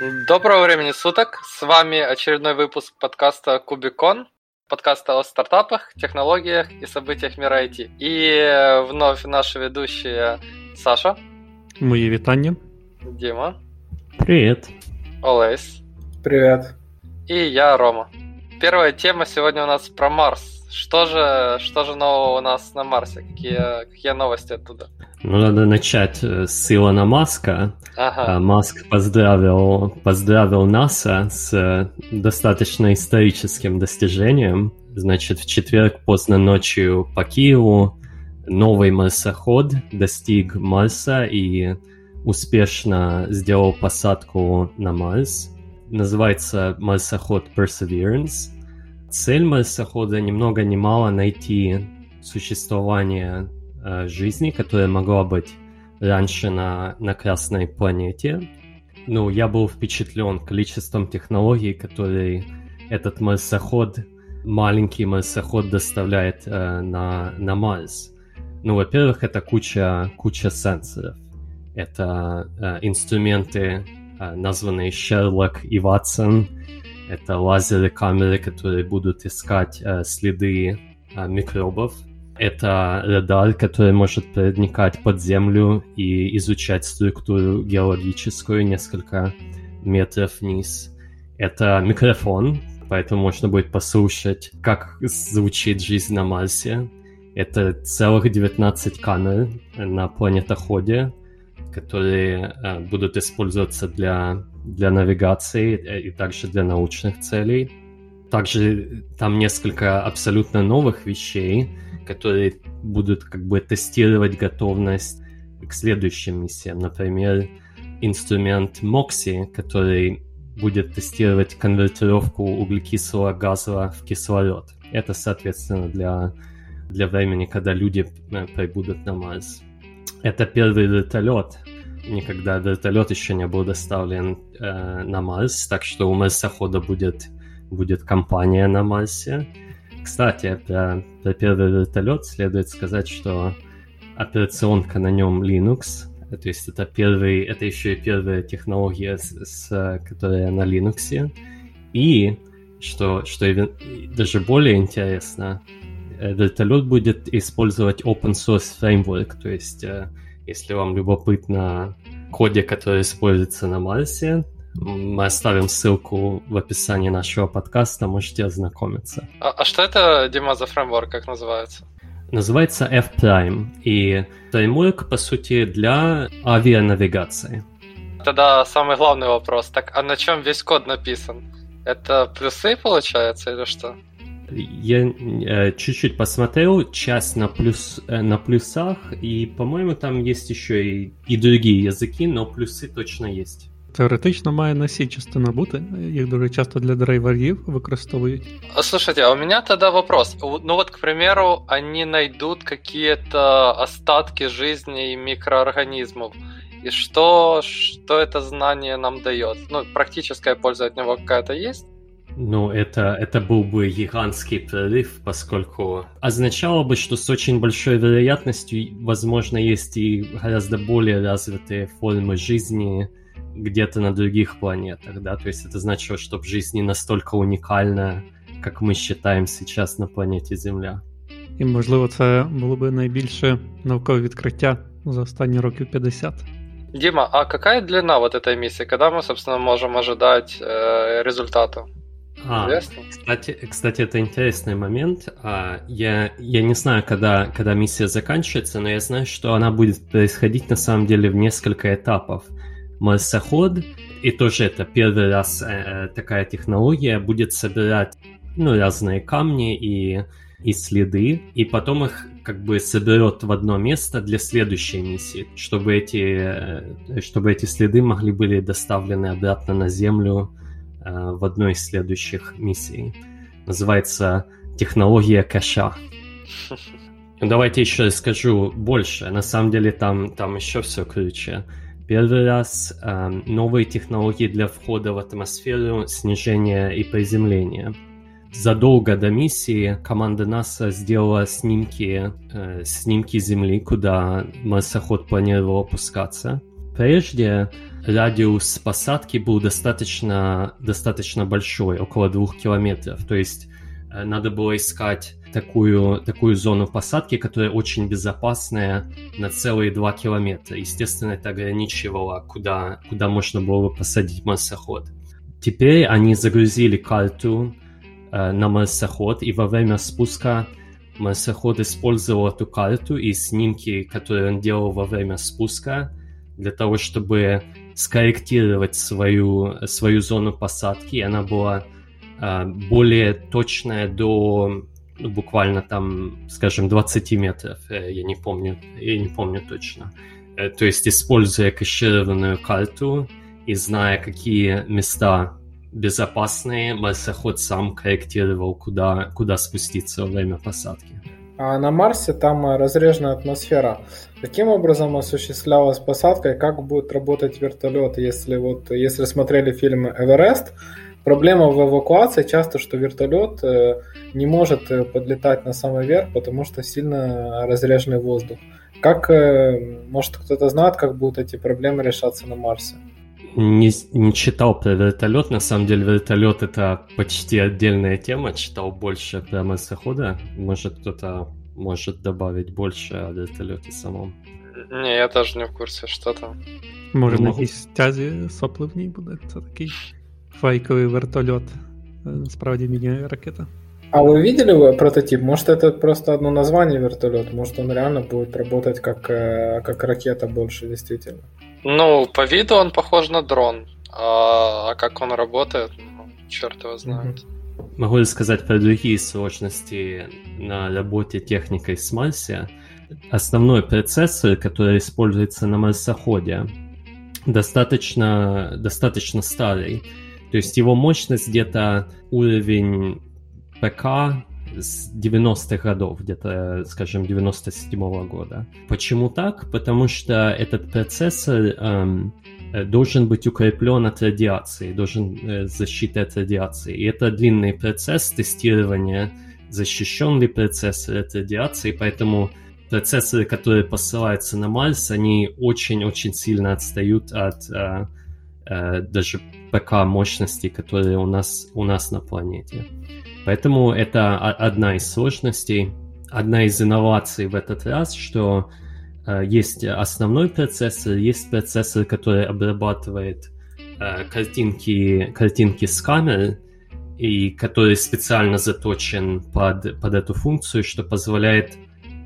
Доброго 0.00 0.62
времени 0.62 0.92
суток. 0.92 1.40
С 1.44 1.66
вами 1.66 1.98
очередной 1.98 2.54
выпуск 2.54 2.94
подкаста 3.00 3.58
Кубикон. 3.58 4.28
Подкаста 4.68 5.18
о 5.18 5.24
стартапах, 5.24 5.92
технологиях 5.94 6.70
и 6.70 6.86
событиях 6.86 7.36
мира 7.36 7.64
IT. 7.64 7.90
И 7.98 8.84
вновь 8.88 9.24
наши 9.24 9.58
ведущие 9.58 10.38
Саша. 10.76 11.16
Мої 11.80 12.10
вітання. 12.10 12.54
Дима. 13.02 13.60
Привет. 14.18 14.68
Олесь. 15.22 15.82
Привет. 16.22 16.74
И 17.28 17.34
я, 17.34 17.76
Рома. 17.76 18.08
Первая 18.60 18.92
тема 18.92 19.26
сегодня 19.26 19.64
у 19.64 19.66
нас 19.66 19.88
про 19.88 20.10
Марс. 20.10 20.68
Что 20.70 21.06
же, 21.06 21.58
что 21.58 21.84
же 21.84 21.96
нового 21.96 22.38
у 22.38 22.40
нас 22.40 22.74
на 22.74 22.84
Марсе? 22.84 23.22
Какие, 23.22 23.84
какие 23.90 24.12
новости 24.12 24.52
оттуда? 24.52 24.90
Ну, 25.22 25.38
надо 25.38 25.66
начать 25.66 26.22
э, 26.22 26.46
с 26.46 26.70
Илона 26.70 27.04
Маска. 27.04 27.74
Ага. 27.96 28.36
А, 28.36 28.40
Маск 28.40 28.88
поздравил, 28.88 29.90
поздравил 30.04 30.64
НАСА 30.64 31.28
с 31.30 31.52
э, 31.52 31.90
достаточно 32.12 32.92
историческим 32.92 33.80
достижением. 33.80 34.72
Значит, 34.94 35.40
в 35.40 35.46
четверг 35.46 36.00
поздно 36.04 36.38
ночью 36.38 37.08
по 37.16 37.24
Киеву 37.24 37.98
новый 38.46 38.92
марсоход 38.92 39.74
достиг 39.92 40.54
Марса 40.54 41.24
и 41.24 41.74
успешно 42.24 43.26
сделал 43.28 43.72
посадку 43.72 44.70
на 44.78 44.92
Марс. 44.92 45.50
Называется 45.90 46.76
марсоход 46.78 47.46
Perseverance. 47.56 48.50
Цель 49.10 49.44
марсохода 49.44 50.20
ни 50.20 50.30
много 50.30 50.62
ни 50.62 50.76
мало 50.76 51.10
найти 51.10 51.88
существование 52.22 53.48
э, 53.50 53.57
жизни, 54.06 54.50
которая 54.50 54.88
могла 54.88 55.24
быть 55.24 55.54
раньше 56.00 56.50
на, 56.50 56.96
на 56.98 57.14
Красной 57.14 57.66
планете. 57.66 58.48
Ну, 59.06 59.30
я 59.30 59.48
был 59.48 59.68
впечатлен 59.68 60.38
количеством 60.38 61.08
технологий, 61.08 61.72
которые 61.72 62.44
этот 62.90 63.20
марсоход, 63.20 63.98
маленький 64.44 65.06
марсоход 65.06 65.70
доставляет 65.70 66.42
э, 66.46 66.80
на, 66.80 67.32
на 67.38 67.54
Марс. 67.54 68.12
Ну, 68.62 68.74
во-первых, 68.74 69.24
это 69.24 69.40
куча, 69.40 70.10
куча 70.16 70.50
сенсоров. 70.50 71.16
Это 71.74 72.50
э, 72.60 72.78
инструменты, 72.82 73.84
э, 74.18 74.34
названные 74.34 74.90
Sherlock 74.90 75.62
и 75.62 75.78
Watson, 75.78 76.46
это 77.08 77.38
лазеры, 77.38 77.88
камеры, 77.88 78.38
которые 78.38 78.84
будут 78.84 79.24
искать 79.24 79.80
э, 79.82 80.04
следы 80.04 80.78
э, 81.14 81.28
микробов. 81.28 81.94
Это 82.38 83.02
радар, 83.04 83.52
который 83.54 83.92
может 83.92 84.32
проникать 84.32 85.02
под 85.02 85.20
землю 85.20 85.84
и 85.96 86.36
изучать 86.36 86.84
структуру 86.84 87.62
геологическую 87.62 88.64
несколько 88.64 89.34
метров 89.82 90.40
вниз. 90.40 90.94
Это 91.36 91.80
микрофон, 91.84 92.60
поэтому 92.88 93.22
можно 93.22 93.48
будет 93.48 93.70
послушать, 93.70 94.50
как 94.62 94.96
звучит 95.00 95.82
жизнь 95.82 96.14
на 96.14 96.24
Марсе. 96.24 96.88
Это 97.34 97.72
целых 97.72 98.30
19 98.30 99.00
камер 99.00 99.48
на 99.76 100.08
планетоходе, 100.08 101.12
которые 101.72 102.54
э, 102.62 102.80
будут 102.80 103.16
использоваться 103.16 103.86
для 103.86 104.44
для 104.68 104.90
навигации 104.90 105.76
э, 105.76 106.00
и 106.00 106.10
также 106.10 106.48
для 106.48 106.64
научных 106.64 107.20
целей. 107.20 107.70
Также 108.30 109.04
там 109.18 109.38
несколько 109.38 110.02
абсолютно 110.02 110.62
новых 110.62 111.06
вещей, 111.06 111.70
которые 112.06 112.54
будут 112.82 113.24
как 113.24 113.46
бы 113.46 113.60
тестировать 113.60 114.36
готовность 114.36 115.22
к 115.66 115.72
следующим 115.72 116.42
миссиям. 116.42 116.78
Например, 116.78 117.48
инструмент 118.00 118.82
MOXIE, 118.82 119.46
который 119.46 120.22
будет 120.60 120.94
тестировать 120.94 121.54
конвертировку 121.54 122.42
углекислого 122.42 123.32
газа 123.32 123.90
в 123.90 124.04
кислород. 124.04 124.70
Это, 124.92 125.14
соответственно, 125.14 125.88
для, 125.88 126.32
для 126.88 127.06
времени, 127.06 127.46
когда 127.46 127.72
люди 127.72 128.06
э, 128.30 128.46
прибудут 128.46 129.04
на 129.04 129.14
Марс. 129.14 129.62
Это 130.22 130.46
первый 130.46 130.86
вертолет, 130.86 131.58
никогда 132.08 132.58
вертолет 132.58 133.10
еще 133.10 133.34
не 133.34 133.46
был 133.46 133.64
доставлен 133.64 134.38
э, 134.58 135.02
на 135.04 135.20
Марс, 135.20 135.66
так 135.68 135.84
что 135.84 136.10
у 136.10 136.14
марсохода 136.14 136.80
будет, 136.80 137.28
будет 137.70 138.02
компания 138.02 138.66
на 138.66 138.82
Марсе. 138.82 139.46
Кстати, 140.02 140.60
про, 140.66 141.02
про 141.22 141.34
первый 141.34 141.70
вертолет 141.70 142.24
следует 142.24 142.68
сказать, 142.68 143.08
что 143.08 143.54
операционка 144.16 144.98
на 144.98 145.10
нем 145.10 145.42
Linux, 145.42 146.08
то 146.30 146.48
есть 146.48 146.68
это 146.68 146.84
первый, 146.84 147.42
это 147.42 147.64
еще 147.64 147.94
и 147.94 147.96
первая 147.96 148.42
технология, 148.42 149.16
с, 149.16 149.32
с, 149.44 150.02
которая 150.06 150.50
на 150.50 150.62
Linux. 150.62 151.30
И, 151.92 152.38
что, 152.80 153.24
что 153.24 153.70
даже 154.16 154.40
более 154.40 154.76
интересно, 154.76 155.62
э, 156.18 156.34
вертолет 156.34 156.86
будет 156.86 157.32
использовать 157.32 158.02
open 158.02 158.32
source 158.32 158.78
framework, 158.80 159.40
то 159.40 159.48
есть 159.48 159.84
э, 159.84 160.10
если 160.46 160.74
вам 160.74 160.96
любопытно 160.96 161.96
коде, 162.30 162.62
который 162.62 163.02
используется 163.02 163.66
на 163.66 163.80
Марсе, 163.80 164.44
мы 164.80 165.24
оставим 165.26 165.68
ссылку 165.68 166.42
в 166.48 166.56
описании 166.56 167.08
нашего 167.08 167.46
подкаста, 167.46 168.06
можете 168.06 168.44
ознакомиться. 168.44 169.28
А, 169.40 169.50
а 169.50 169.64
что 169.64 169.82
это, 169.82 170.28
Дима, 170.28 170.54
за 170.54 170.66
фреймворк, 170.66 171.10
как 171.10 171.26
называется? 171.26 171.84
Называется 172.30 172.84
F-Prime, 172.84 173.66
и 173.84 174.24
фреймворк, 174.52 175.08
по 175.08 175.16
сути, 175.16 175.64
для 175.64 176.28
авианавигации. 176.44 177.64
Тогда 178.24 178.64
самый 178.64 178.96
главный 178.96 179.28
вопрос, 179.28 179.68
так 179.68 179.92
а 179.94 180.02
на 180.02 180.16
чем 180.16 180.42
весь 180.42 180.62
код 180.62 180.86
написан? 180.86 181.52
Это 181.84 182.26
плюсы, 182.38 182.76
получается, 182.76 183.52
или 183.52 183.64
что? 183.64 183.96
Я 184.50 185.06
э, 185.06 185.72
чуть-чуть 185.72 186.16
посмотрел, 186.16 186.90
часть 186.90 187.36
на, 187.36 187.48
плюс, 187.48 188.00
э, 188.08 188.22
на 188.22 188.38
плюсах, 188.38 188.98
и, 189.12 189.46
по-моему, 189.46 189.94
там 189.94 190.22
есть 190.22 190.50
еще 190.50 190.84
и, 190.84 191.14
и 191.26 191.36
другие 191.36 191.82
языки, 191.82 192.26
но 192.26 192.46
плюсы 192.46 192.88
точно 192.88 193.26
есть. 193.26 193.67
Теоретично 193.95 194.51
має 194.51 194.73
носій 194.73 195.07
частина 195.07 195.51
бути. 195.51 195.83
Їх 195.99 196.27
дуже 196.27 196.49
часто 196.49 196.79
для 196.79 196.95
драйверів 196.95 197.63
використовують. 197.67 198.43
Слушайте, 198.81 199.21
а 199.21 199.31
у 199.31 199.35
меня 199.35 199.61
тогда 199.61 199.89
вопрос. 199.89 200.37
Ну 200.41 200.75
вот, 200.75 200.89
к 200.89 200.99
примеру, 200.99 201.63
они 201.67 202.05
найдут 202.05 202.63
какие-то 202.63 203.71
остатки 203.83 204.47
жизни 204.47 205.13
и 205.13 205.17
микроорганизмов. 205.17 206.33
И 206.85 206.89
что, 206.89 207.61
что 207.61 208.19
это 208.19 208.41
знание 208.41 208.97
нам 208.97 209.21
дает? 209.21 209.57
Ну, 209.69 209.85
практическая 209.93 210.55
польза 210.55 210.85
от 210.85 210.97
него 210.97 211.15
какая-то 211.15 211.53
есть? 211.53 211.85
Ну, 212.35 212.71
это, 212.71 213.15
это 213.19 213.39
был 213.39 213.63
бы 213.63 213.87
гигантский 213.89 214.59
прорыв, 214.59 215.21
поскольку 215.23 216.05
означало 216.19 216.83
бы, 216.83 216.95
что 216.95 217.15
с 217.15 217.29
очень 217.29 217.59
большой 217.59 217.97
вероятностью, 217.97 218.87
возможно, 219.05 219.57
есть 219.57 219.97
и 219.97 220.23
гораздо 220.41 220.77
более 220.77 221.21
развитые 221.21 221.87
формы 221.99 222.37
жизни 222.37 223.07
где-то 223.57 223.99
на 223.99 224.11
других 224.11 224.59
планетах, 224.59 225.21
да, 225.21 225.35
то 225.35 225.47
есть 225.47 225.65
это 225.65 225.79
значило, 225.79 226.17
что 226.17 226.41
жизнь 226.41 226.77
не 226.77 226.83
настолько 226.83 227.35
уникальна, 227.35 228.23
как 228.61 228.81
мы 228.81 228.93
считаем 228.93 229.47
сейчас 229.47 229.99
на 229.99 230.07
планете 230.07 230.55
Земля. 230.55 231.01
І, 231.59 231.65
можливо, 231.65 232.07
це 232.07 232.45
було 232.51 232.75
би 232.75 232.91
найбільше 232.91 233.59
наукове 233.83 234.21
відкриття 234.21 234.77
за 235.05 235.21
останні 235.21 235.59
років 235.59 235.91
50. 235.91 236.33
Дима, 236.93 237.29
а 237.31 237.45
какая 237.45 237.81
длина 237.81 238.19
вот 238.19 238.35
этой 238.35 238.55
миссии? 238.55 238.85
Когда 238.85 239.09
мы, 239.09 239.23
собственно, 239.23 239.57
можем 239.57 239.97
ожидать 239.97 240.61
э, 240.61 241.23
результата? 241.23 241.85
А, 242.47 242.69
кстати, 243.09 243.67
кстати, 243.69 244.01
это 244.01 244.19
интересный 244.19 244.75
момент. 244.75 245.29
А, 245.41 245.79
я, 245.87 246.31
я 246.39 246.61
не 246.61 246.75
знаю, 246.75 247.03
когда, 247.07 247.47
когда 247.57 247.73
миссия 247.73 248.07
заканчивается, 248.07 248.79
но 248.79 248.89
я 248.89 248.99
знаю, 248.99 249.25
что 249.25 249.53
она 249.53 249.71
будет 249.71 250.09
происходить 250.09 250.69
на 250.69 250.75
самом 250.75 251.07
деле 251.07 251.29
в 251.29 251.35
несколько 251.35 251.93
этапов. 251.93 252.43
Марсоход, 253.00 253.84
и 254.22 254.30
тоже 254.30 254.64
это 254.64 254.84
первый 254.84 255.30
раз 255.30 255.62
э, 255.62 256.08
такая 256.14 256.44
технология, 256.44 257.18
будет 257.18 257.52
собирать 257.52 258.16
ну, 258.56 258.76
разные 258.76 259.20
камни 259.20 259.76
и, 259.76 260.24
и 260.62 260.72
следы, 260.72 261.42
и 261.54 261.64
потом 261.64 262.04
их 262.04 262.26
как 262.42 262.64
бы 262.64 262.80
соберет 262.80 263.42
в 263.42 263.52
одно 263.52 263.78
место 263.78 264.20
для 264.20 264.38
следующей 264.38 265.02
миссии, 265.02 265.46
чтобы 265.54 265.96
эти, 265.96 266.36
э, 266.38 267.20
чтобы 267.20 267.52
эти 267.52 267.66
следы 267.66 268.02
могли 268.02 268.32
были 268.32 268.60
доставлены 268.60 269.26
обратно 269.26 269.74
на 269.74 269.88
Землю 269.88 270.50
Э, 271.08 271.32
в 271.32 271.44
одной 271.44 271.72
из 271.72 271.84
следующих 271.84 272.54
миссий. 272.58 273.14
Называется 273.66 274.46
«Технология 274.76 275.42
кэша». 275.42 275.94
Ну, 277.40 277.46
давайте 277.46 277.82
еще 277.82 278.06
расскажу 278.06 278.72
больше. 278.74 279.30
На 279.30 279.42
самом 279.42 279.70
деле 279.70 279.92
там, 279.92 280.34
там 280.34 280.56
еще 280.56 280.82
все 280.82 281.04
круче. 281.04 281.64
Первый 282.08 282.44
раз 282.44 282.98
э, 283.02 283.28
новые 283.46 283.84
технологии 283.84 284.48
для 284.48 284.66
входа 284.66 285.12
в 285.12 285.18
атмосферу, 285.18 286.06
снижения 286.06 286.88
и 286.88 287.04
приземления. 287.04 287.94
Задолго 288.52 289.16
до 289.16 289.30
миссии 289.30 289.98
команда 290.02 290.46
НАСА 290.46 290.90
сделала 290.90 291.46
снимки, 291.46 292.32
э, 292.52 292.82
снимки 292.84 293.38
Земли, 293.38 293.78
куда 293.78 294.46
марсоход 294.64 295.28
планировал 295.28 295.80
опускаться 295.80 296.62
прежде 296.98 297.70
радиус 298.04 298.80
посадки 298.80 299.38
был 299.38 299.60
достаточно, 299.60 300.74
достаточно 300.80 301.46
большой, 301.46 301.98
около 301.98 302.28
двух 302.28 302.56
километров. 302.56 303.24
То 303.24 303.36
есть 303.36 303.68
э, 304.12 304.24
надо 304.24 304.50
было 304.50 304.76
искать 304.76 305.36
такую, 305.52 306.20
такую 306.20 306.56
зону 306.56 306.86
посадки, 306.86 307.36
которая 307.36 307.70
очень 307.70 308.08
безопасная 308.08 309.10
на 309.38 309.50
целые 309.50 309.90
два 309.90 310.12
километра. 310.12 310.76
Естественно, 310.76 311.32
это 311.32 311.50
ограничивало, 311.50 312.44
куда, 312.46 313.00
куда 313.08 313.28
можно 313.28 313.60
было 313.60 313.88
посадить 313.88 314.44
марсоход. 314.44 315.08
Теперь 315.60 316.06
они 316.06 316.34
загрузили 316.34 316.96
карту 316.96 317.74
э, 318.30 318.52
на 318.52 318.68
марсоход, 318.68 319.42
и 319.42 319.52
во 319.52 319.66
время 319.66 319.98
спуска 319.98 320.66
марсоход 321.18 321.80
использовал 321.80 322.48
эту 322.48 322.66
карту 322.66 323.16
и 323.16 323.32
снимки, 323.32 324.04
которые 324.04 324.48
он 324.48 324.60
делал 324.60 324.92
во 324.92 325.04
время 325.04 325.36
спуска, 325.36 326.12
для 326.56 326.72
того, 326.72 326.96
чтобы 326.96 327.62
скорректировать 327.94 328.94
свою, 328.94 329.86
свою 329.86 330.20
зону 330.20 330.52
посадки. 330.52 331.16
И 331.16 331.20
она 331.20 331.42
была 331.42 331.84
э, 332.40 332.64
более 332.66 333.34
точная 333.34 334.08
до 334.08 334.84
ну, 335.18 335.30
буквально 335.30 335.82
там, 335.82 336.48
скажем, 336.48 336.88
20 336.88 337.32
метров, 337.32 337.78
э, 337.90 338.12
я 338.12 338.22
не 338.22 338.36
помню, 338.36 338.78
я 339.00 339.18
не 339.18 339.28
помню 339.28 339.62
точно. 339.68 340.12
Э, 340.56 340.70
то 340.70 340.84
есть, 340.84 341.06
используя 341.08 341.70
кэшированную 341.70 342.58
карту 342.58 343.28
и 343.66 343.74
зная, 343.74 344.18
какие 344.18 344.84
места 344.88 345.58
безопасные, 345.92 346.94
марсоход 346.94 347.60
сам 347.60 347.94
корректировал, 347.94 348.74
куда, 348.74 349.30
куда 349.34 349.56
спуститься 349.56 350.22
во 350.22 350.28
время 350.28 350.58
посадки. 350.58 351.20
А 351.60 351.76
на 351.78 351.90
Марсе 351.90 352.34
там 352.34 352.64
разреженная 352.76 353.32
атмосфера. 353.32 354.02
Каким 354.40 354.68
образом 354.68 355.16
осуществлялась 355.16 355.98
посадка 355.98 356.52
и 356.52 356.58
как 356.58 356.80
будет 356.84 357.10
работать 357.10 357.60
вертолет, 357.60 358.16
если 358.16 358.56
вот 358.56 358.92
если 358.92 359.24
смотрели 359.24 359.72
фильм 359.72 360.06
Эверест, 360.06 360.72
Проблема 361.27 361.69
в 361.69 361.79
эвакуации 361.79 362.43
часто, 362.43 362.79
что 362.79 362.97
вертолет 362.97 363.63
э, 363.63 364.01
не 364.33 364.45
может 364.45 364.91
э, 364.91 365.05
подлетать 365.05 365.65
на 365.65 365.73
самый 365.73 366.05
верх, 366.05 366.33
потому 366.33 366.65
что 366.65 366.83
сильно 366.83 367.65
разреженный 367.65 368.19
воздух. 368.19 368.57
Как, 369.01 369.29
э, 369.29 370.01
может, 370.09 370.37
кто-то 370.37 370.69
знает, 370.69 370.97
как 370.97 371.17
будут 371.17 371.37
эти 371.37 371.55
проблемы 371.55 372.03
решаться 372.03 372.47
на 372.47 372.55
Марсе? 372.55 372.95
Не, 373.55 373.91
не 374.13 374.33
читал 374.33 374.79
про 374.79 374.95
вертолет. 374.95 375.51
На 375.51 375.59
самом 375.59 375.85
деле 375.85 376.03
вертолет 376.03 376.63
это 376.63 377.05
почти 377.15 377.59
отдельная 377.59 378.17
тема. 378.17 378.53
Читал 378.53 378.91
больше 378.91 379.41
про 379.41 379.63
марсохода. 379.63 380.37
Может, 380.57 380.99
кто-то 380.99 381.47
может 381.75 382.21
добавить 382.21 382.73
больше 382.73 383.15
о 383.15 383.31
вертолете 383.31 383.91
самом. 383.91 384.33
Не, 384.91 385.15
я 385.15 385.27
даже 385.27 385.57
не 385.57 385.65
в 385.65 385.73
курсе, 385.73 386.07
что 386.07 386.33
там. 386.33 386.61
Може, 387.13 387.39
на 387.39 387.49
якійсь 387.49 387.87
тязі 387.93 388.49
сопливній 388.49 389.07
буде. 389.07 389.37
Це 389.47 389.61
такий 389.61 389.91
фейковый 390.60 391.06
вертолет. 391.06 391.62
Справді 392.48 392.88
мини-ракета. 392.88 393.66
А 394.10 394.22
вы 394.22 394.42
видели 394.42 394.96
прототип? 394.96 395.42
Может, 395.42 395.68
это 395.68 395.90
просто 395.90 396.32
одно 396.32 396.50
название 396.50 397.00
вертолет? 397.00 397.52
Может, 397.52 397.78
он 397.78 397.92
реально 397.92 398.20
будет 398.20 398.56
работать 398.56 399.00
как, 399.00 399.22
как 399.22 400.04
ракета 400.04 400.46
больше, 400.46 400.88
действительно? 400.88 401.40
Ну, 401.84 402.26
по 402.34 402.46
виду 402.46 402.74
он 402.74 402.90
похож 402.90 403.28
на 403.30 403.42
дрон. 403.42 403.86
А, 404.10 404.90
а 404.90 404.94
как 404.94 405.20
он 405.20 405.32
работает, 405.32 405.90
ну, 405.98 406.26
черт 406.48 406.82
его 406.84 406.98
знает. 406.98 407.44
Могу 407.96 408.24
сказать 408.24 408.66
про 408.66 408.78
другие 408.78 409.18
сложности 409.18 410.26
на 410.58 410.88
работе 410.94 411.40
техникой 411.40 411.96
с 411.96 412.12
Марсе. 412.12 412.68
Основной 413.30 413.82
процессор, 413.82 414.56
который 414.56 414.98
используется 414.98 415.66
на 415.66 415.78
марсоходе, 415.78 416.66
достаточно, 417.46 418.76
достаточно 418.76 419.42
старый. 419.42 420.02
То 420.50 420.56
есть 420.56 420.76
его 420.76 420.94
мощность 420.94 421.48
где-то 421.48 422.08
уровень 422.30 423.20
ПК 423.80 424.44
с 424.76 425.12
90-х 425.14 425.76
годов, 425.78 426.20
где-то, 426.20 426.84
скажем, 426.86 427.22
97-го 427.22 428.24
года. 428.24 428.66
Почему 428.88 429.28
так? 429.28 429.70
Потому 429.70 430.08
что 430.08 430.50
этот 430.50 430.90
процессор 430.90 431.74
эм, 431.78 432.34
должен 432.86 433.28
быть 433.28 433.46
укреплен 433.46 434.06
от 434.06 434.22
радиации, 434.22 434.92
должен 434.92 435.38
э, 435.42 435.66
защиты 435.66 436.20
от 436.20 436.36
радиации. 436.36 436.96
И 436.96 437.04
это 437.04 437.30
длинный 437.30 437.72
процесс 437.72 438.30
тестирования, 438.30 439.32
защищен 439.70 440.40
ли 440.40 440.48
процессор 440.48 441.18
от 441.18 441.34
радиации, 441.34 441.92
поэтому 441.92 442.50
процессоры, 442.90 443.44
которые 443.44 443.84
посылаются 443.84 444.56
на 444.56 444.68
Марс, 444.68 445.10
они 445.10 445.50
очень-очень 445.58 446.32
сильно 446.34 446.72
отстают 446.72 447.32
от 447.32 447.70
э, 447.70 447.74
э, 447.74 448.06
даже 448.68 449.40
ПК 449.72 450.04
мощности, 450.04 450.68
которые 450.68 451.18
у 451.18 451.26
нас, 451.26 451.68
у 451.74 451.84
нас 451.84 452.10
на 452.10 452.20
планете. 452.20 452.84
Поэтому 453.44 453.92
это 453.92 454.36
одна 454.36 454.96
из 454.96 455.10
сложностей, 455.10 455.92
одна 456.30 456.64
из 456.64 456.80
инноваций 456.80 457.46
в 457.46 457.54
этот 457.54 457.86
раз, 457.86 458.14
что 458.14 458.70
э, 459.26 459.42
есть 459.46 459.84
основной 459.84 460.48
процессор, 460.48 461.16
есть 461.16 461.50
процессор, 461.50 462.04
который 462.04 462.44
обрабатывает 462.44 463.50
э, 463.98 464.24
картинки, 464.24 465.32
картинки 465.34 465.86
с 465.86 466.02
камер, 466.02 466.58
и 467.16 467.50
который 467.50 467.96
специально 467.96 468.58
заточен 468.58 469.40
под, 469.40 470.00
под 470.00 470.14
эту 470.14 470.34
функцию, 470.34 470.84
что 470.84 471.02
позволяет 471.02 471.76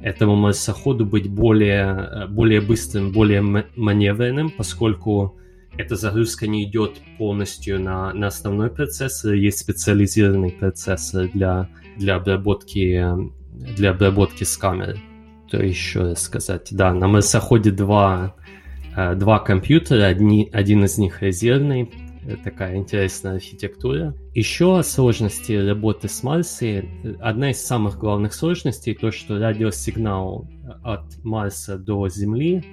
этому 0.02 0.36
марсоходу 0.36 1.06
быть 1.06 1.30
более, 1.30 1.86
э, 1.86 2.26
более 2.26 2.60
быстрым, 2.60 3.12
более 3.12 3.42
маневренным, 3.76 4.50
поскольку 4.50 5.38
эта 5.76 5.96
загрузка 5.96 6.46
не 6.46 6.64
идет 6.64 7.00
полностью 7.18 7.80
на, 7.80 8.12
на 8.12 8.26
основной 8.28 8.70
процессор, 8.70 9.32
есть 9.32 9.58
специализированный 9.58 10.50
процессор 10.50 11.28
для, 11.28 11.68
для, 11.96 12.16
обработки, 12.16 13.04
для 13.52 13.90
обработки 13.90 14.44
с 14.44 14.56
камеры. 14.56 14.98
То 15.50 15.62
еще 15.62 16.00
раз 16.00 16.22
сказать, 16.22 16.68
да, 16.70 16.92
на 16.92 17.08
марсоходе 17.08 17.70
два, 17.70 18.34
э, 18.96 19.14
два 19.14 19.38
компьютера, 19.38 20.04
одни, 20.06 20.48
один 20.52 20.84
из 20.84 20.98
них 20.98 21.22
резервный, 21.22 21.90
такая 22.44 22.76
интересная 22.76 23.34
архитектура. 23.34 24.14
Еще 24.34 24.82
сложности 24.82 25.52
работы 25.52 26.08
с 26.08 26.22
Марсом, 26.22 26.88
одна 27.20 27.50
из 27.50 27.64
самых 27.64 27.98
главных 27.98 28.34
сложностей, 28.34 28.94
то, 28.94 29.10
что 29.10 29.38
радиосигнал 29.38 30.48
от 30.82 31.02
Марса 31.24 31.78
до 31.78 32.08
Земли 32.08 32.64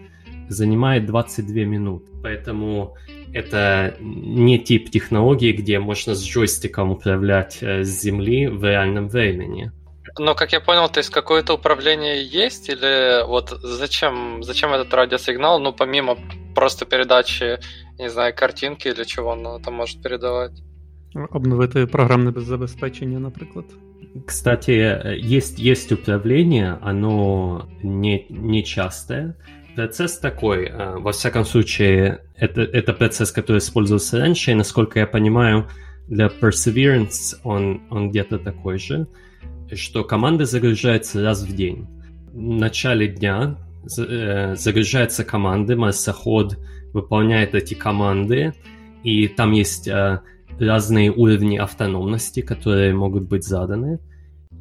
занимает 0.49 1.05
22 1.05 1.63
минуты. 1.65 2.11
Поэтому 2.23 2.95
это 3.33 3.95
не 3.99 4.59
тип 4.59 4.89
технологии, 4.91 5.51
где 5.51 5.79
можно 5.79 6.15
с 6.15 6.23
джойстиком 6.23 6.91
управлять 6.91 7.59
э, 7.61 7.83
с 7.83 8.01
Земли 8.01 8.47
в 8.47 8.63
реальном 8.63 9.07
времени. 9.07 9.71
Но, 10.17 10.35
как 10.35 10.53
я 10.53 10.59
понял, 10.59 10.89
то 10.89 10.99
есть 10.99 11.11
какое-то 11.11 11.53
управление 11.53 12.25
есть, 12.25 12.69
или 12.69 13.25
вот 13.25 13.49
зачем, 13.61 14.43
зачем 14.43 14.73
этот 14.73 14.93
радиосигнал, 14.93 15.59
ну, 15.59 15.71
помимо 15.71 16.17
просто 16.55 16.85
передачи, 16.85 17.59
не 17.99 18.09
знаю, 18.09 18.33
картинки 18.35 18.87
или 18.87 19.03
чего 19.03 19.29
он 19.29 19.47
это 19.47 19.71
может 19.71 20.01
передавать? 20.01 20.51
Обновити 21.31 21.85
програмне 21.85 22.33
забезпечення, 22.35 23.19
наприклад. 23.19 23.65
Кстати, 24.25 24.71
есть, 25.17 25.59
есть 25.59 25.91
управление, 25.91 26.77
оно 26.81 27.67
не, 27.83 28.25
не 28.29 28.63
частое, 28.63 29.35
Процесс 29.75 30.17
такой, 30.17 30.65
э, 30.65 30.97
во 30.97 31.11
всяком 31.11 31.45
случае, 31.45 32.21
это, 32.35 32.61
это 32.61 32.93
процесс, 32.93 33.31
который 33.31 33.59
использовался 33.59 34.19
раньше, 34.19 34.51
и, 34.51 34.55
насколько 34.55 34.99
я 34.99 35.07
понимаю, 35.07 35.67
для 36.07 36.27
Perseverance 36.27 37.37
он, 37.43 37.81
он 37.89 38.09
где-то 38.09 38.39
такой 38.39 38.79
же, 38.79 39.07
что 39.73 40.03
команда 40.03 40.45
загружается 40.45 41.21
раз 41.21 41.43
в 41.43 41.55
день. 41.55 41.87
В 42.33 42.37
начале 42.37 43.07
дня 43.07 43.57
э, 43.97 44.55
загружаются 44.55 45.23
команды, 45.23 45.75
марсоход 45.75 46.57
выполняет 46.93 47.53
эти 47.53 47.75
команды, 47.75 48.53
и 49.03 49.27
там 49.27 49.51
есть 49.51 49.87
э, 49.87 50.21
разные 50.59 51.11
уровни 51.11 51.57
автономности, 51.57 52.41
которые 52.41 52.93
могут 52.93 53.23
быть 53.23 53.43
заданы. 53.43 53.99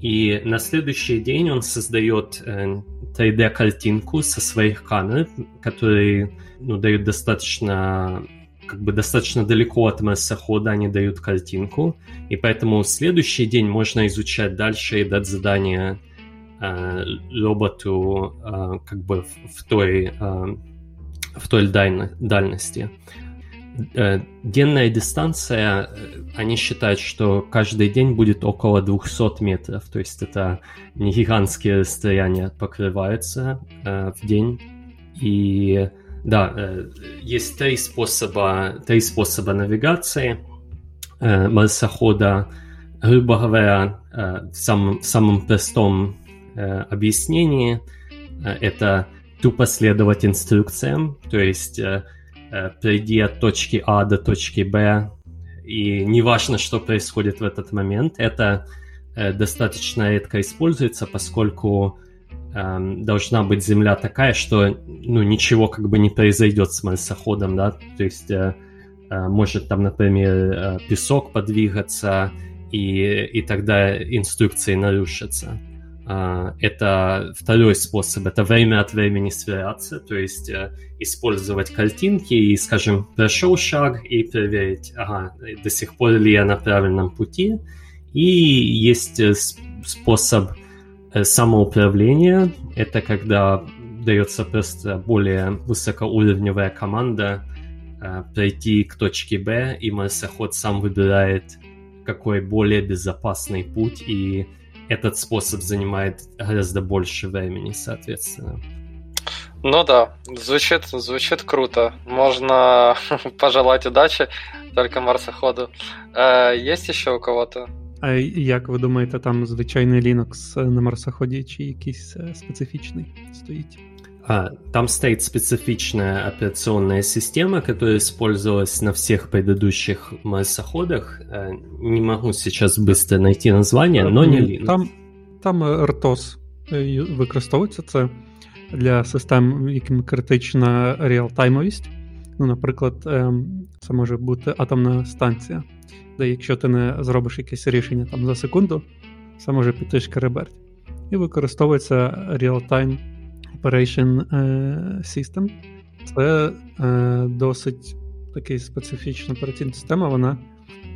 И 0.01 0.41
на 0.45 0.59
следующий 0.59 1.19
день 1.19 1.51
он 1.51 1.63
создает 1.63 2.43
3D-картинку 2.47 4.23
со 4.23 4.41
своих 4.41 4.85
камер, 4.85 5.29
которые 5.61 6.39
ну, 6.61 6.77
дают 6.77 7.05
достаточно 7.05 8.23
как 8.69 8.83
бы 8.83 8.93
достаточно 8.93 9.45
далеко 9.45 9.87
от 9.87 10.03
марсохода 10.03 10.71
они 10.71 10.89
дают 10.89 11.21
картинку, 11.21 11.97
и 12.29 12.37
поэтому 12.37 12.85
следующий 12.85 13.47
день 13.47 13.67
можно 13.67 14.07
изучать 14.07 14.57
дальше 14.57 15.01
и 15.01 15.05
дать 15.05 15.27
задание 15.27 15.99
э, 16.61 17.05
роботу 17.33 18.37
э, 18.45 18.79
как 18.87 19.03
бы 19.05 19.23
в, 19.23 19.59
в 19.59 19.65
той, 19.65 20.13
э, 20.21 20.47
в 21.35 21.49
той 21.49 21.67
дально, 21.69 22.13
дальности. 22.21 22.91
Э, 23.95 24.21
денная 24.43 24.91
дистанция, 24.91 25.85
э, 25.85 25.87
они 26.37 26.57
считают, 26.57 26.99
что 26.99 27.43
каждый 27.43 27.89
день 27.89 28.15
будет 28.15 28.45
около 28.45 28.83
200 28.83 29.43
метров, 29.43 29.85
то 29.89 30.01
есть 30.01 30.21
это 30.23 30.61
не 30.95 31.13
гигантские 31.13 31.81
расстояния 31.81 32.51
покрываются 32.59 33.61
э, 33.85 34.13
в 34.21 34.27
день. 34.27 34.61
И 35.21 35.91
Да, 36.25 36.53
э, 36.57 36.91
есть 37.23 37.57
три 37.59 37.77
способа, 37.77 38.83
три 38.85 39.01
способа 39.01 39.53
навигации 39.53 40.45
э, 41.21 41.49
марсохода. 41.49 42.49
Грубо 43.01 43.39
говоря, 43.39 44.01
в 44.11 44.55
самом, 44.55 44.99
в 44.99 45.05
самом 45.05 45.47
простом 45.47 46.17
объяснении 46.57 47.81
это 48.43 49.07
тупо 49.41 49.67
следовать 49.67 50.25
инструкциям, 50.25 51.17
то 51.31 51.39
есть 51.39 51.81
пройди 52.81 53.21
от 53.21 53.41
точки 53.41 53.83
А 53.87 54.05
до 54.05 54.19
точки 54.19 54.63
Б, 54.63 55.11
и 55.65 56.05
неважно, 56.05 56.59
что 56.59 56.81
происходит 56.81 57.41
в 57.41 57.45
этот 57.45 57.73
момент, 57.73 58.15
это 58.19 58.67
достаточно 59.15 60.11
редко 60.11 60.41
используется, 60.41 61.07
поскольку 61.07 61.99
Эм, 62.55 63.05
должна 63.05 63.43
быть 63.43 63.65
земля 63.65 63.95
такая, 63.95 64.33
что 64.33 64.69
ну, 64.87 65.23
ничего 65.23 65.69
как 65.69 65.89
бы 65.89 65.99
не 65.99 66.09
произойдет 66.09 66.73
с 66.73 66.83
марсоходом, 66.83 67.57
да, 67.57 67.73
то 67.97 68.05
есть 68.05 68.31
э, 68.31 68.55
э, 69.11 69.29
может 69.29 69.69
там, 69.69 69.83
например, 69.83 70.35
э, 70.35 70.79
песок 70.89 71.33
подвигаться, 71.33 72.33
и, 72.73 73.05
и 73.33 73.43
тогда 73.43 73.97
инструкции 74.03 74.75
нарушатся. 74.75 75.61
Uh, 76.09 76.55
это 76.61 77.35
второй 77.37 77.75
способ, 77.75 78.27
это 78.27 78.43
время 78.43 78.81
от 78.81 78.95
времени 78.95 79.29
сверяться, 79.29 80.01
то 80.01 80.15
есть 80.15 80.51
uh, 80.51 80.71
использовать 80.99 81.71
картинки 81.71 82.33
и, 82.33 82.57
скажем, 82.57 83.05
прошел 83.15 83.59
шаг 83.59 84.03
и 84.07 84.23
проверить, 84.23 84.95
ага, 84.97 85.35
до 85.63 85.69
сих 85.69 85.99
пор 85.99 86.13
ли 86.13 86.33
я 86.33 86.47
на 86.47 86.57
правильном 86.57 87.11
пути. 87.11 87.59
И 88.15 88.23
есть 88.23 89.21
способ 89.85 90.53
Э, 91.13 91.25
самоуправление— 91.25 92.53
это 92.77 93.01
когда 93.01 93.65
дается 94.05 94.45
просто 94.45 94.99
более 94.99 95.51
высокоуровневая 95.51 96.71
команда 96.71 97.45
э, 98.01 98.25
пройти 98.35 98.85
к 98.85 98.95
точке 98.97 99.39
Б, 99.39 99.77
и 99.81 99.91
марсоход 99.91 100.55
сам 100.55 100.81
выбирает, 100.81 101.59
какой 102.05 102.41
более 102.41 102.83
безопасный 102.83 103.65
путь, 103.65 104.03
и 104.07 104.47
этот 104.90 105.18
способ 105.18 105.62
занимает 105.62 106.22
гораздо 106.38 106.82
больше 106.82 107.28
времени, 107.28 107.72
соответственно. 107.72 108.60
Ну 109.64 109.84
да, 109.84 110.18
звучит, 110.26 110.86
звучит 110.86 111.42
круто. 111.42 111.94
Можно 112.06 112.96
пожелать 113.40 113.86
удачи 113.86 114.28
только 114.76 115.02
марсоходу. 115.02 115.70
Э, 116.14 116.54
есть 116.58 116.90
еще 116.90 117.12
у 117.12 117.20
кого-то 117.20 117.68
А 118.02 118.12
як 118.36 118.68
ви 118.68 118.78
думаєте, 118.78 119.20
там 119.20 119.46
звичайний 119.46 120.02
Linux 120.02 120.66
на 120.70 120.82
марсоході 120.82 121.44
чи 121.44 121.64
якийсь 121.64 122.18
специфічний 122.34 123.06
стоїть? 123.34 123.80
А, 124.29 124.51
там 124.73 124.89
стоит 124.89 125.23
специфичная 125.23 126.29
операционная 126.29 127.03
система, 127.03 127.61
которая 127.63 127.97
использовалась 127.97 128.83
на 128.83 128.93
всех 128.93 129.31
предыдущих 129.31 130.13
марсоходах. 130.23 131.23
Не 131.81 132.01
могу 132.01 132.33
сейчас 132.33 132.79
быстро 132.79 133.19
найти 133.19 133.51
название, 133.51 134.09
но 134.09 134.25
не 134.25 134.41
Linux. 134.41 134.67
Там, 134.67 134.91
там 135.43 135.63
RTOS 135.65 136.37
використовується 137.17 137.83
це 137.83 138.09
для 138.73 139.05
систем, 139.05 139.69
яким 139.69 140.03
критична 140.03 140.97
реалтаймовість. 140.99 141.89
Ну, 142.39 142.47
наприклад, 142.47 142.95
це 143.81 143.93
може 143.93 144.17
бути 144.17 144.55
атомна 144.59 145.05
станція 145.05 145.63
де 146.19 146.29
якщо 146.29 146.57
ти 146.57 146.69
не 146.69 146.97
зробиш 147.01 147.39
якесь 147.39 147.67
рішення 147.67 148.07
там 148.11 148.27
за 148.27 148.35
секунду, 148.35 148.83
все 149.39 149.53
може 149.53 149.73
піти 149.73 150.01
шкереберть. 150.01 150.57
І 151.11 151.17
використовується 151.17 151.97
Real-Time 152.41 152.97
Operation 153.63 154.35
System. 155.01 155.51
Це 156.05 156.53
е, 156.81 157.27
досить 157.29 157.97
такий 158.35 158.59
специфічна 158.59 159.35
операційна 159.35 159.73
система. 159.73 160.09
Вона 160.09 160.39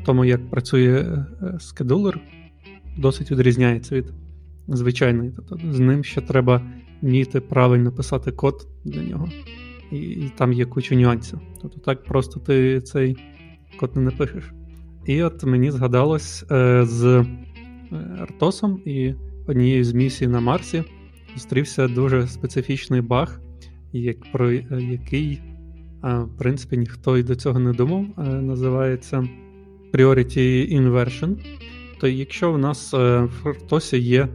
в 0.03 0.07
тому, 0.07 0.25
як 0.25 0.51
працює 0.51 1.25
скедулер, 1.59 2.21
досить 2.99 3.31
відрізняється 3.31 3.95
від 3.95 4.13
звичайної. 4.69 5.33
Тобто 5.37 5.59
з 5.73 5.81
ним 5.81 6.05
ще 6.05 6.21
треба 6.21 6.63
вміти 7.03 7.41
правильно 7.41 7.93
писати 7.93 8.33
код 8.33 8.69
для 8.85 9.03
нього. 9.03 9.29
І, 9.91 9.97
і 9.97 10.33
там 10.37 10.53
є 10.53 10.65
куча 10.65 10.95
нюансів. 10.95 11.41
Тобто 11.63 11.81
так 11.81 12.05
просто 12.05 12.41
ти 12.41 12.81
цей 12.81 13.17
код 13.81 13.97
не 13.97 14.03
напишеш. 14.03 14.53
І 15.07 15.23
от 15.23 15.45
мені 15.45 15.71
згадалось 15.71 16.45
е, 16.51 16.85
з 16.85 17.27
Артосом 18.19 18.81
і 18.85 19.15
однією 19.47 19.85
з 19.85 19.93
місій 19.93 20.27
на 20.27 20.41
Марсі 20.41 20.85
зустрівся 21.35 21.89
дуже 21.89 22.27
специфічний 22.27 23.01
баг, 23.01 23.41
як, 23.93 24.33
про 24.33 24.51
е, 24.51 24.65
який, 24.71 25.41
е, 26.05 26.19
в 26.19 26.37
принципі, 26.39 26.77
ніхто 26.77 27.17
й 27.17 27.23
до 27.23 27.35
цього 27.35 27.59
не 27.59 27.73
думав. 27.73 28.07
Е, 28.19 28.23
називається 28.23 29.29
Priority 29.93 30.73
Inversion. 30.81 31.37
То 32.01 32.09
якщо 32.09 32.53
в 32.53 32.59
нас 32.59 32.95
е, 32.95 33.21
в 33.21 33.49
Артосі 33.49 33.99
є 33.99 34.29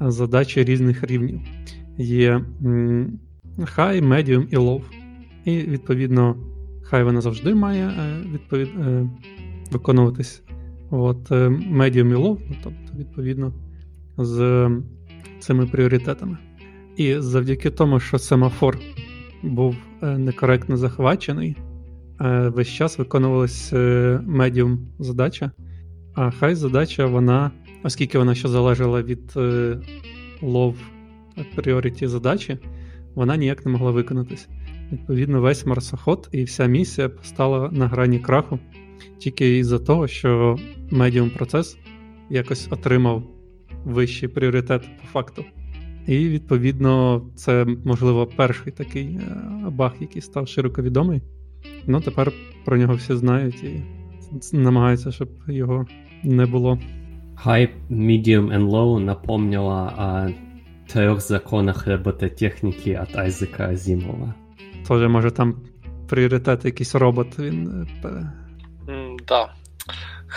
задачі 0.00 0.64
різних 0.64 1.04
рівнів, 1.04 1.40
є 1.98 2.44
High, 3.58 4.08
Medium 4.08 4.46
і 4.50 4.56
Low. 4.56 4.82
І 5.44 5.56
відповідно, 5.56 6.36
хай 6.82 7.04
вона 7.04 7.20
завжди 7.20 7.54
має 7.54 7.90
відповід, 8.32 8.68
виконуватись. 9.72 10.42
От, 10.90 11.32
е, 11.32 11.48
Medium 11.48 12.10
і 12.10 12.14
low, 12.14 12.38
ну, 12.48 12.56
тобто, 12.64 12.98
відповідно, 12.98 13.52
з 14.18 14.70
цими 15.44 15.66
пріоритетами. 15.66 16.38
І 16.96 17.14
завдяки 17.18 17.70
тому, 17.70 18.00
що 18.00 18.18
семафор 18.18 18.78
був 19.42 19.76
е, 20.02 20.18
некоректно 20.18 20.76
захвачений, 20.76 21.56
е, 22.20 22.48
весь 22.48 22.68
час 22.68 22.98
виконувалася 22.98 24.20
медіум 24.26 24.78
задача. 24.98 25.50
А 26.14 26.30
хай 26.30 26.54
задача, 26.54 27.06
вона, 27.06 27.50
оскільки 27.82 28.18
вона 28.18 28.34
ще 28.34 28.48
залежала 28.48 29.02
від 29.02 29.32
лов 30.42 30.76
пріоріті 31.56 32.06
задачі, 32.06 32.58
вона 33.14 33.36
ніяк 33.36 33.66
не 33.66 33.72
могла 33.72 33.90
виконатись. 33.90 34.48
Відповідно, 34.92 35.40
весь 35.40 35.66
марсоход 35.66 36.28
і 36.32 36.44
вся 36.44 36.66
місія 36.66 37.10
стала 37.22 37.70
на 37.72 37.86
грані 37.86 38.18
краху 38.18 38.58
тільки 39.18 39.58
із-за 39.58 39.78
того, 39.78 40.08
що 40.08 40.56
медіум 40.90 41.30
процес 41.30 41.76
якось 42.30 42.68
отримав 42.70 43.22
вищий 43.84 44.28
пріоритет 44.28 44.82
по 45.00 45.06
факту. 45.06 45.44
І, 46.06 46.28
відповідно, 46.28 47.22
це, 47.34 47.66
можливо, 47.84 48.26
перший 48.26 48.72
такий 48.72 49.06
е, 49.06 49.36
баг, 49.70 49.92
який 50.00 50.22
став 50.22 50.48
широко 50.48 50.82
відомий. 50.82 51.22
Ну, 51.86 52.00
тепер 52.00 52.32
про 52.64 52.76
нього 52.76 52.94
всі 52.94 53.16
знають 53.16 53.64
і 53.64 53.82
намагаються, 54.52 55.12
щоб 55.12 55.28
його 55.48 55.86
не 56.22 56.46
було. 56.46 56.78
High, 57.44 57.68
Medium 57.90 58.58
and 58.58 58.70
Low 58.70 58.98
напомнила 58.98 59.92
о 59.98 60.32
трех 60.92 61.20
законах 61.20 61.86
робототехніки 61.86 62.90
від 62.90 63.16
Айзека 63.16 63.68
Азімова. 63.68 64.34
Тоже, 64.88 65.08
може, 65.08 65.30
там 65.30 65.54
пріоритет 66.08 66.64
якийсь 66.64 66.94
робот 66.94 67.38
він 67.38 67.88
е, 68.04 69.16
да. 69.28 69.54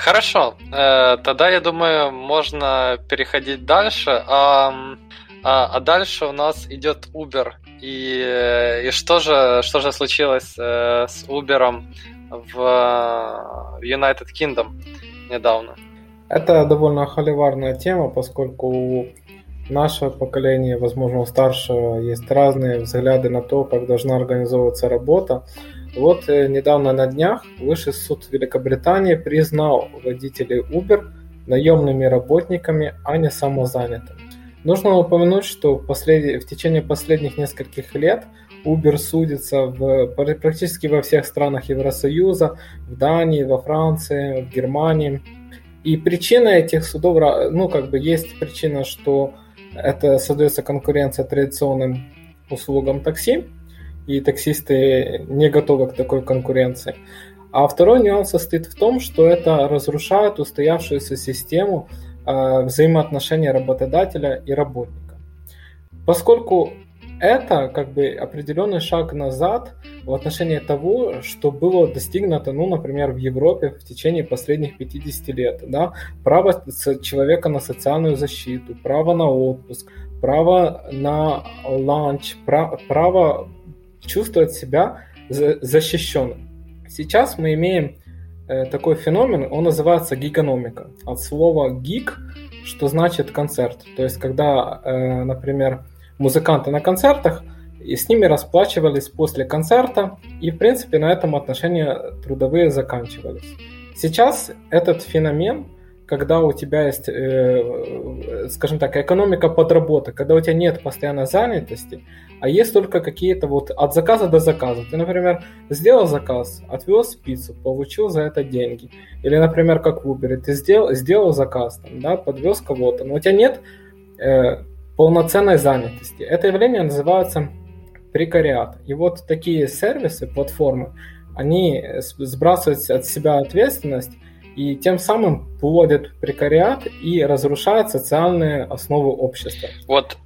Хорошо. 0.03 0.53
Э, 0.71 1.17
тогда, 1.23 1.49
я 1.49 1.59
думаю, 1.59 2.11
можно 2.11 2.97
переходить 3.09 3.65
дальше. 3.65 4.23
А, 4.27 4.71
а, 5.43 5.65
а 5.65 5.79
дальше 5.79 6.25
у 6.25 6.31
нас 6.31 6.67
идет 6.69 7.07
Uber. 7.13 7.53
И, 7.81 8.83
и 8.87 8.91
что, 8.91 9.19
же, 9.19 9.61
что 9.63 9.79
же 9.79 9.91
случилось 9.91 10.55
э, 10.59 11.07
с 11.07 11.25
Uber 11.27 11.83
в 12.29 13.79
United 13.81 14.27
Kingdom 14.39 14.67
недавно? 15.31 15.75
Это 16.29 16.65
довольно 16.65 17.07
холиварная 17.07 17.73
тема, 17.73 18.09
поскольку 18.09 19.07
наше 19.69 20.11
поколение, 20.11 20.77
возможно, 20.77 21.19
у 21.19 21.25
старшего, 21.25 21.99
есть 21.99 22.29
разные 22.29 22.81
взгляды 22.81 23.29
на 23.29 23.41
то, 23.41 23.63
как 23.63 23.87
должна 23.87 24.15
организовываться 24.15 24.89
работа. 24.89 25.43
Вот 25.97 26.29
э, 26.29 26.47
недавно 26.47 26.93
на 26.93 27.07
днях 27.07 27.43
Высший 27.59 27.93
суд 27.93 28.27
Великобритании 28.31 29.15
признал 29.15 29.89
водителей 30.03 30.61
Uber 30.61 31.07
наемными 31.47 32.05
работниками, 32.05 32.93
а 33.03 33.17
не 33.17 33.31
самозанятыми. 33.31 34.19
Нужно 34.63 34.95
упомянуть, 34.97 35.45
что 35.45 35.75
в, 35.75 35.85
послед... 35.87 36.43
в 36.43 36.47
течение 36.47 36.81
последних 36.81 37.37
нескольких 37.37 37.95
лет 37.95 38.25
Uber 38.63 38.97
судится 38.97 39.65
в... 39.65 40.07
практически 40.07 40.87
во 40.87 41.01
всех 41.01 41.25
странах 41.25 41.69
Евросоюза, 41.69 42.59
в 42.87 42.95
Дании, 42.95 43.43
во 43.43 43.59
Франции, 43.59 44.41
в 44.41 44.53
Германии. 44.53 45.21
И 45.83 45.97
причина 45.97 46.49
этих 46.49 46.83
судов, 46.83 47.17
ну 47.51 47.69
как 47.69 47.89
бы 47.89 47.97
есть 47.97 48.37
причина, 48.39 48.83
что 48.83 49.33
это 49.73 50.19
создается 50.19 50.61
конкуренция 50.61 51.25
традиционным 51.25 52.05
услугам 52.49 53.01
такси, 53.01 53.45
и 54.07 54.21
таксисты 54.21 55.25
не 55.27 55.49
готовы 55.49 55.87
к 55.87 55.93
такой 55.93 56.21
конкуренции. 56.23 56.95
А 57.51 57.67
второй 57.67 58.01
нюанс 58.01 58.29
состоит 58.29 58.65
в 58.65 58.75
том, 58.75 58.99
что 58.99 59.25
это 59.25 59.67
разрушает 59.67 60.39
устоявшуюся 60.39 61.15
систему 61.15 61.87
э, 62.25 62.63
взаимоотношений 62.63 63.51
работодателя 63.51 64.41
и 64.45 64.53
работника. 64.53 65.17
Поскольку 66.05 66.73
это 67.19 67.67
как 67.69 67.93
бы 67.93 68.09
определенный 68.09 68.79
шаг 68.79 69.13
назад 69.13 69.73
в 70.03 70.13
отношении 70.13 70.59
того, 70.59 71.21
что 71.21 71.51
было 71.51 71.87
достигнуто, 71.87 72.51
ну, 72.51 72.67
например, 72.67 73.11
в 73.11 73.17
Европе 73.17 73.69
в 73.69 73.83
течение 73.83 74.23
последних 74.23 74.77
50 74.77 75.27
лет. 75.29 75.63
Да? 75.67 75.93
Право 76.23 76.63
человека 77.01 77.49
на 77.49 77.59
социальную 77.59 78.17
защиту, 78.17 78.75
право 78.75 79.15
на 79.15 79.29
отпуск, 79.29 79.91
право 80.21 80.87
на 80.91 81.43
ланч, 81.65 82.35
право 82.45 83.49
чувствовать 84.07 84.53
себя 84.53 85.05
защищенным. 85.29 86.49
Сейчас 86.87 87.37
мы 87.37 87.53
имеем 87.53 87.97
э, 88.47 88.65
такой 88.65 88.95
феномен, 88.95 89.47
он 89.51 89.65
называется 89.65 90.15
гигономика. 90.15 90.89
От 91.05 91.19
слова 91.19 91.69
гиг, 91.69 92.17
что 92.63 92.87
значит 92.87 93.31
концерт. 93.31 93.85
То 93.95 94.03
есть, 94.03 94.17
когда, 94.17 94.81
э, 94.83 95.23
например, 95.23 95.85
музыканты 96.17 96.71
на 96.71 96.79
концертах, 96.79 97.43
и 97.79 97.95
с 97.95 98.09
ними 98.09 98.25
расплачивались 98.25 99.07
после 99.09 99.45
концерта, 99.45 100.17
и, 100.41 100.51
в 100.51 100.57
принципе, 100.57 100.97
на 100.97 101.11
этом 101.11 101.35
отношения 101.35 101.95
трудовые 102.23 102.71
заканчивались. 102.71 103.55
Сейчас 103.95 104.51
этот 104.69 105.03
феномен, 105.03 105.67
когда 106.07 106.39
у 106.39 106.53
тебя 106.53 106.87
есть, 106.87 107.09
э, 107.09 108.47
скажем 108.49 108.79
так, 108.79 108.95
экономика 108.95 109.49
подработок, 109.49 110.15
когда 110.15 110.35
у 110.35 110.39
тебя 110.39 110.53
нет 110.53 110.81
постоянной 110.81 111.25
занятости, 111.25 112.03
а 112.39 112.47
есть 112.47 112.73
только 112.73 113.01
какие-то 113.01 113.47
вот 113.47 113.71
от 113.71 113.93
заказа 113.93 114.27
до 114.29 114.39
заказа. 114.39 114.83
Ты, 114.89 114.95
например, 114.95 115.43
сделал 115.69 116.07
заказ, 116.07 116.63
отвез 116.69 117.15
пиццу, 117.15 117.53
получил 117.53 118.07
за 118.09 118.21
это 118.21 118.43
деньги. 118.43 118.89
Или, 119.21 119.37
например, 119.37 119.79
как 119.79 120.05
в 120.05 120.09
Uber, 120.09 120.37
ты 120.37 120.53
сделал, 120.53 120.93
сделал 120.93 121.33
заказ, 121.33 121.79
там, 121.79 121.99
да, 121.99 122.15
подвез 122.15 122.61
кого-то, 122.61 123.03
но 123.03 123.15
у 123.15 123.19
тебя 123.19 123.33
нет 123.33 123.59
э, 124.17 124.63
полноценной 124.95 125.57
занятости. 125.57 126.23
Это 126.23 126.47
явление 126.47 126.83
называется 126.83 127.49
прекариат. 128.13 128.77
И 128.85 128.93
вот 128.93 129.25
такие 129.27 129.67
сервисы, 129.67 130.25
платформы, 130.25 130.93
они 131.35 131.83
сбрасывают 131.99 132.89
от 132.89 133.05
себя 133.05 133.39
ответственность 133.39 134.11
и 134.57 134.75
тем 134.75 134.97
самым 134.97 135.45
плодят 135.59 136.19
прекариат 136.19 136.87
и 137.01 137.23
разрушают 137.23 137.89
социальные 137.91 138.63
основы 138.63 139.11
общества. 139.11 139.69
Вот 139.87 140.17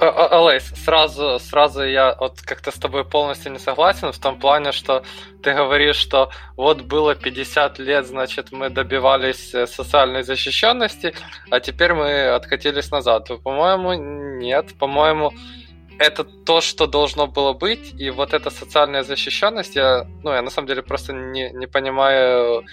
а, 0.00 0.06
а, 0.06 0.38
Алейс, 0.38 0.72
сразу, 0.84 1.38
сразу 1.40 1.82
я 1.82 2.16
вот 2.18 2.40
как-то 2.40 2.70
с 2.70 2.76
тобой 2.76 3.04
полностью 3.04 3.52
не 3.52 3.58
согласен 3.58 4.12
в 4.12 4.18
том 4.18 4.38
плане, 4.38 4.72
что 4.72 5.02
ты 5.42 5.52
говоришь, 5.52 5.96
что 5.96 6.30
вот 6.56 6.82
было 6.82 7.14
50 7.14 7.78
лет, 7.80 8.06
значит, 8.06 8.52
мы 8.52 8.70
добивались 8.70 9.52
э, 9.54 9.66
социальной 9.66 10.22
защищенности, 10.22 11.12
а 11.50 11.60
теперь 11.60 11.92
мы 11.92 12.28
откатились 12.28 12.90
назад. 12.90 13.28
По-моему, 13.42 13.92
нет. 14.38 14.78
По-моему, 14.78 15.32
это 15.98 16.24
то, 16.24 16.62
что 16.62 16.86
должно 16.86 17.26
было 17.26 17.52
быть, 17.52 17.92
и 18.00 18.08
вот 18.08 18.32
эта 18.32 18.48
социальная 18.48 19.02
защищенность, 19.02 19.76
я, 19.76 20.06
ну, 20.22 20.32
я 20.32 20.40
на 20.40 20.50
самом 20.50 20.68
деле 20.68 20.82
просто 20.82 21.12
не, 21.12 21.50
не 21.50 21.66
понимаю, 21.66 22.64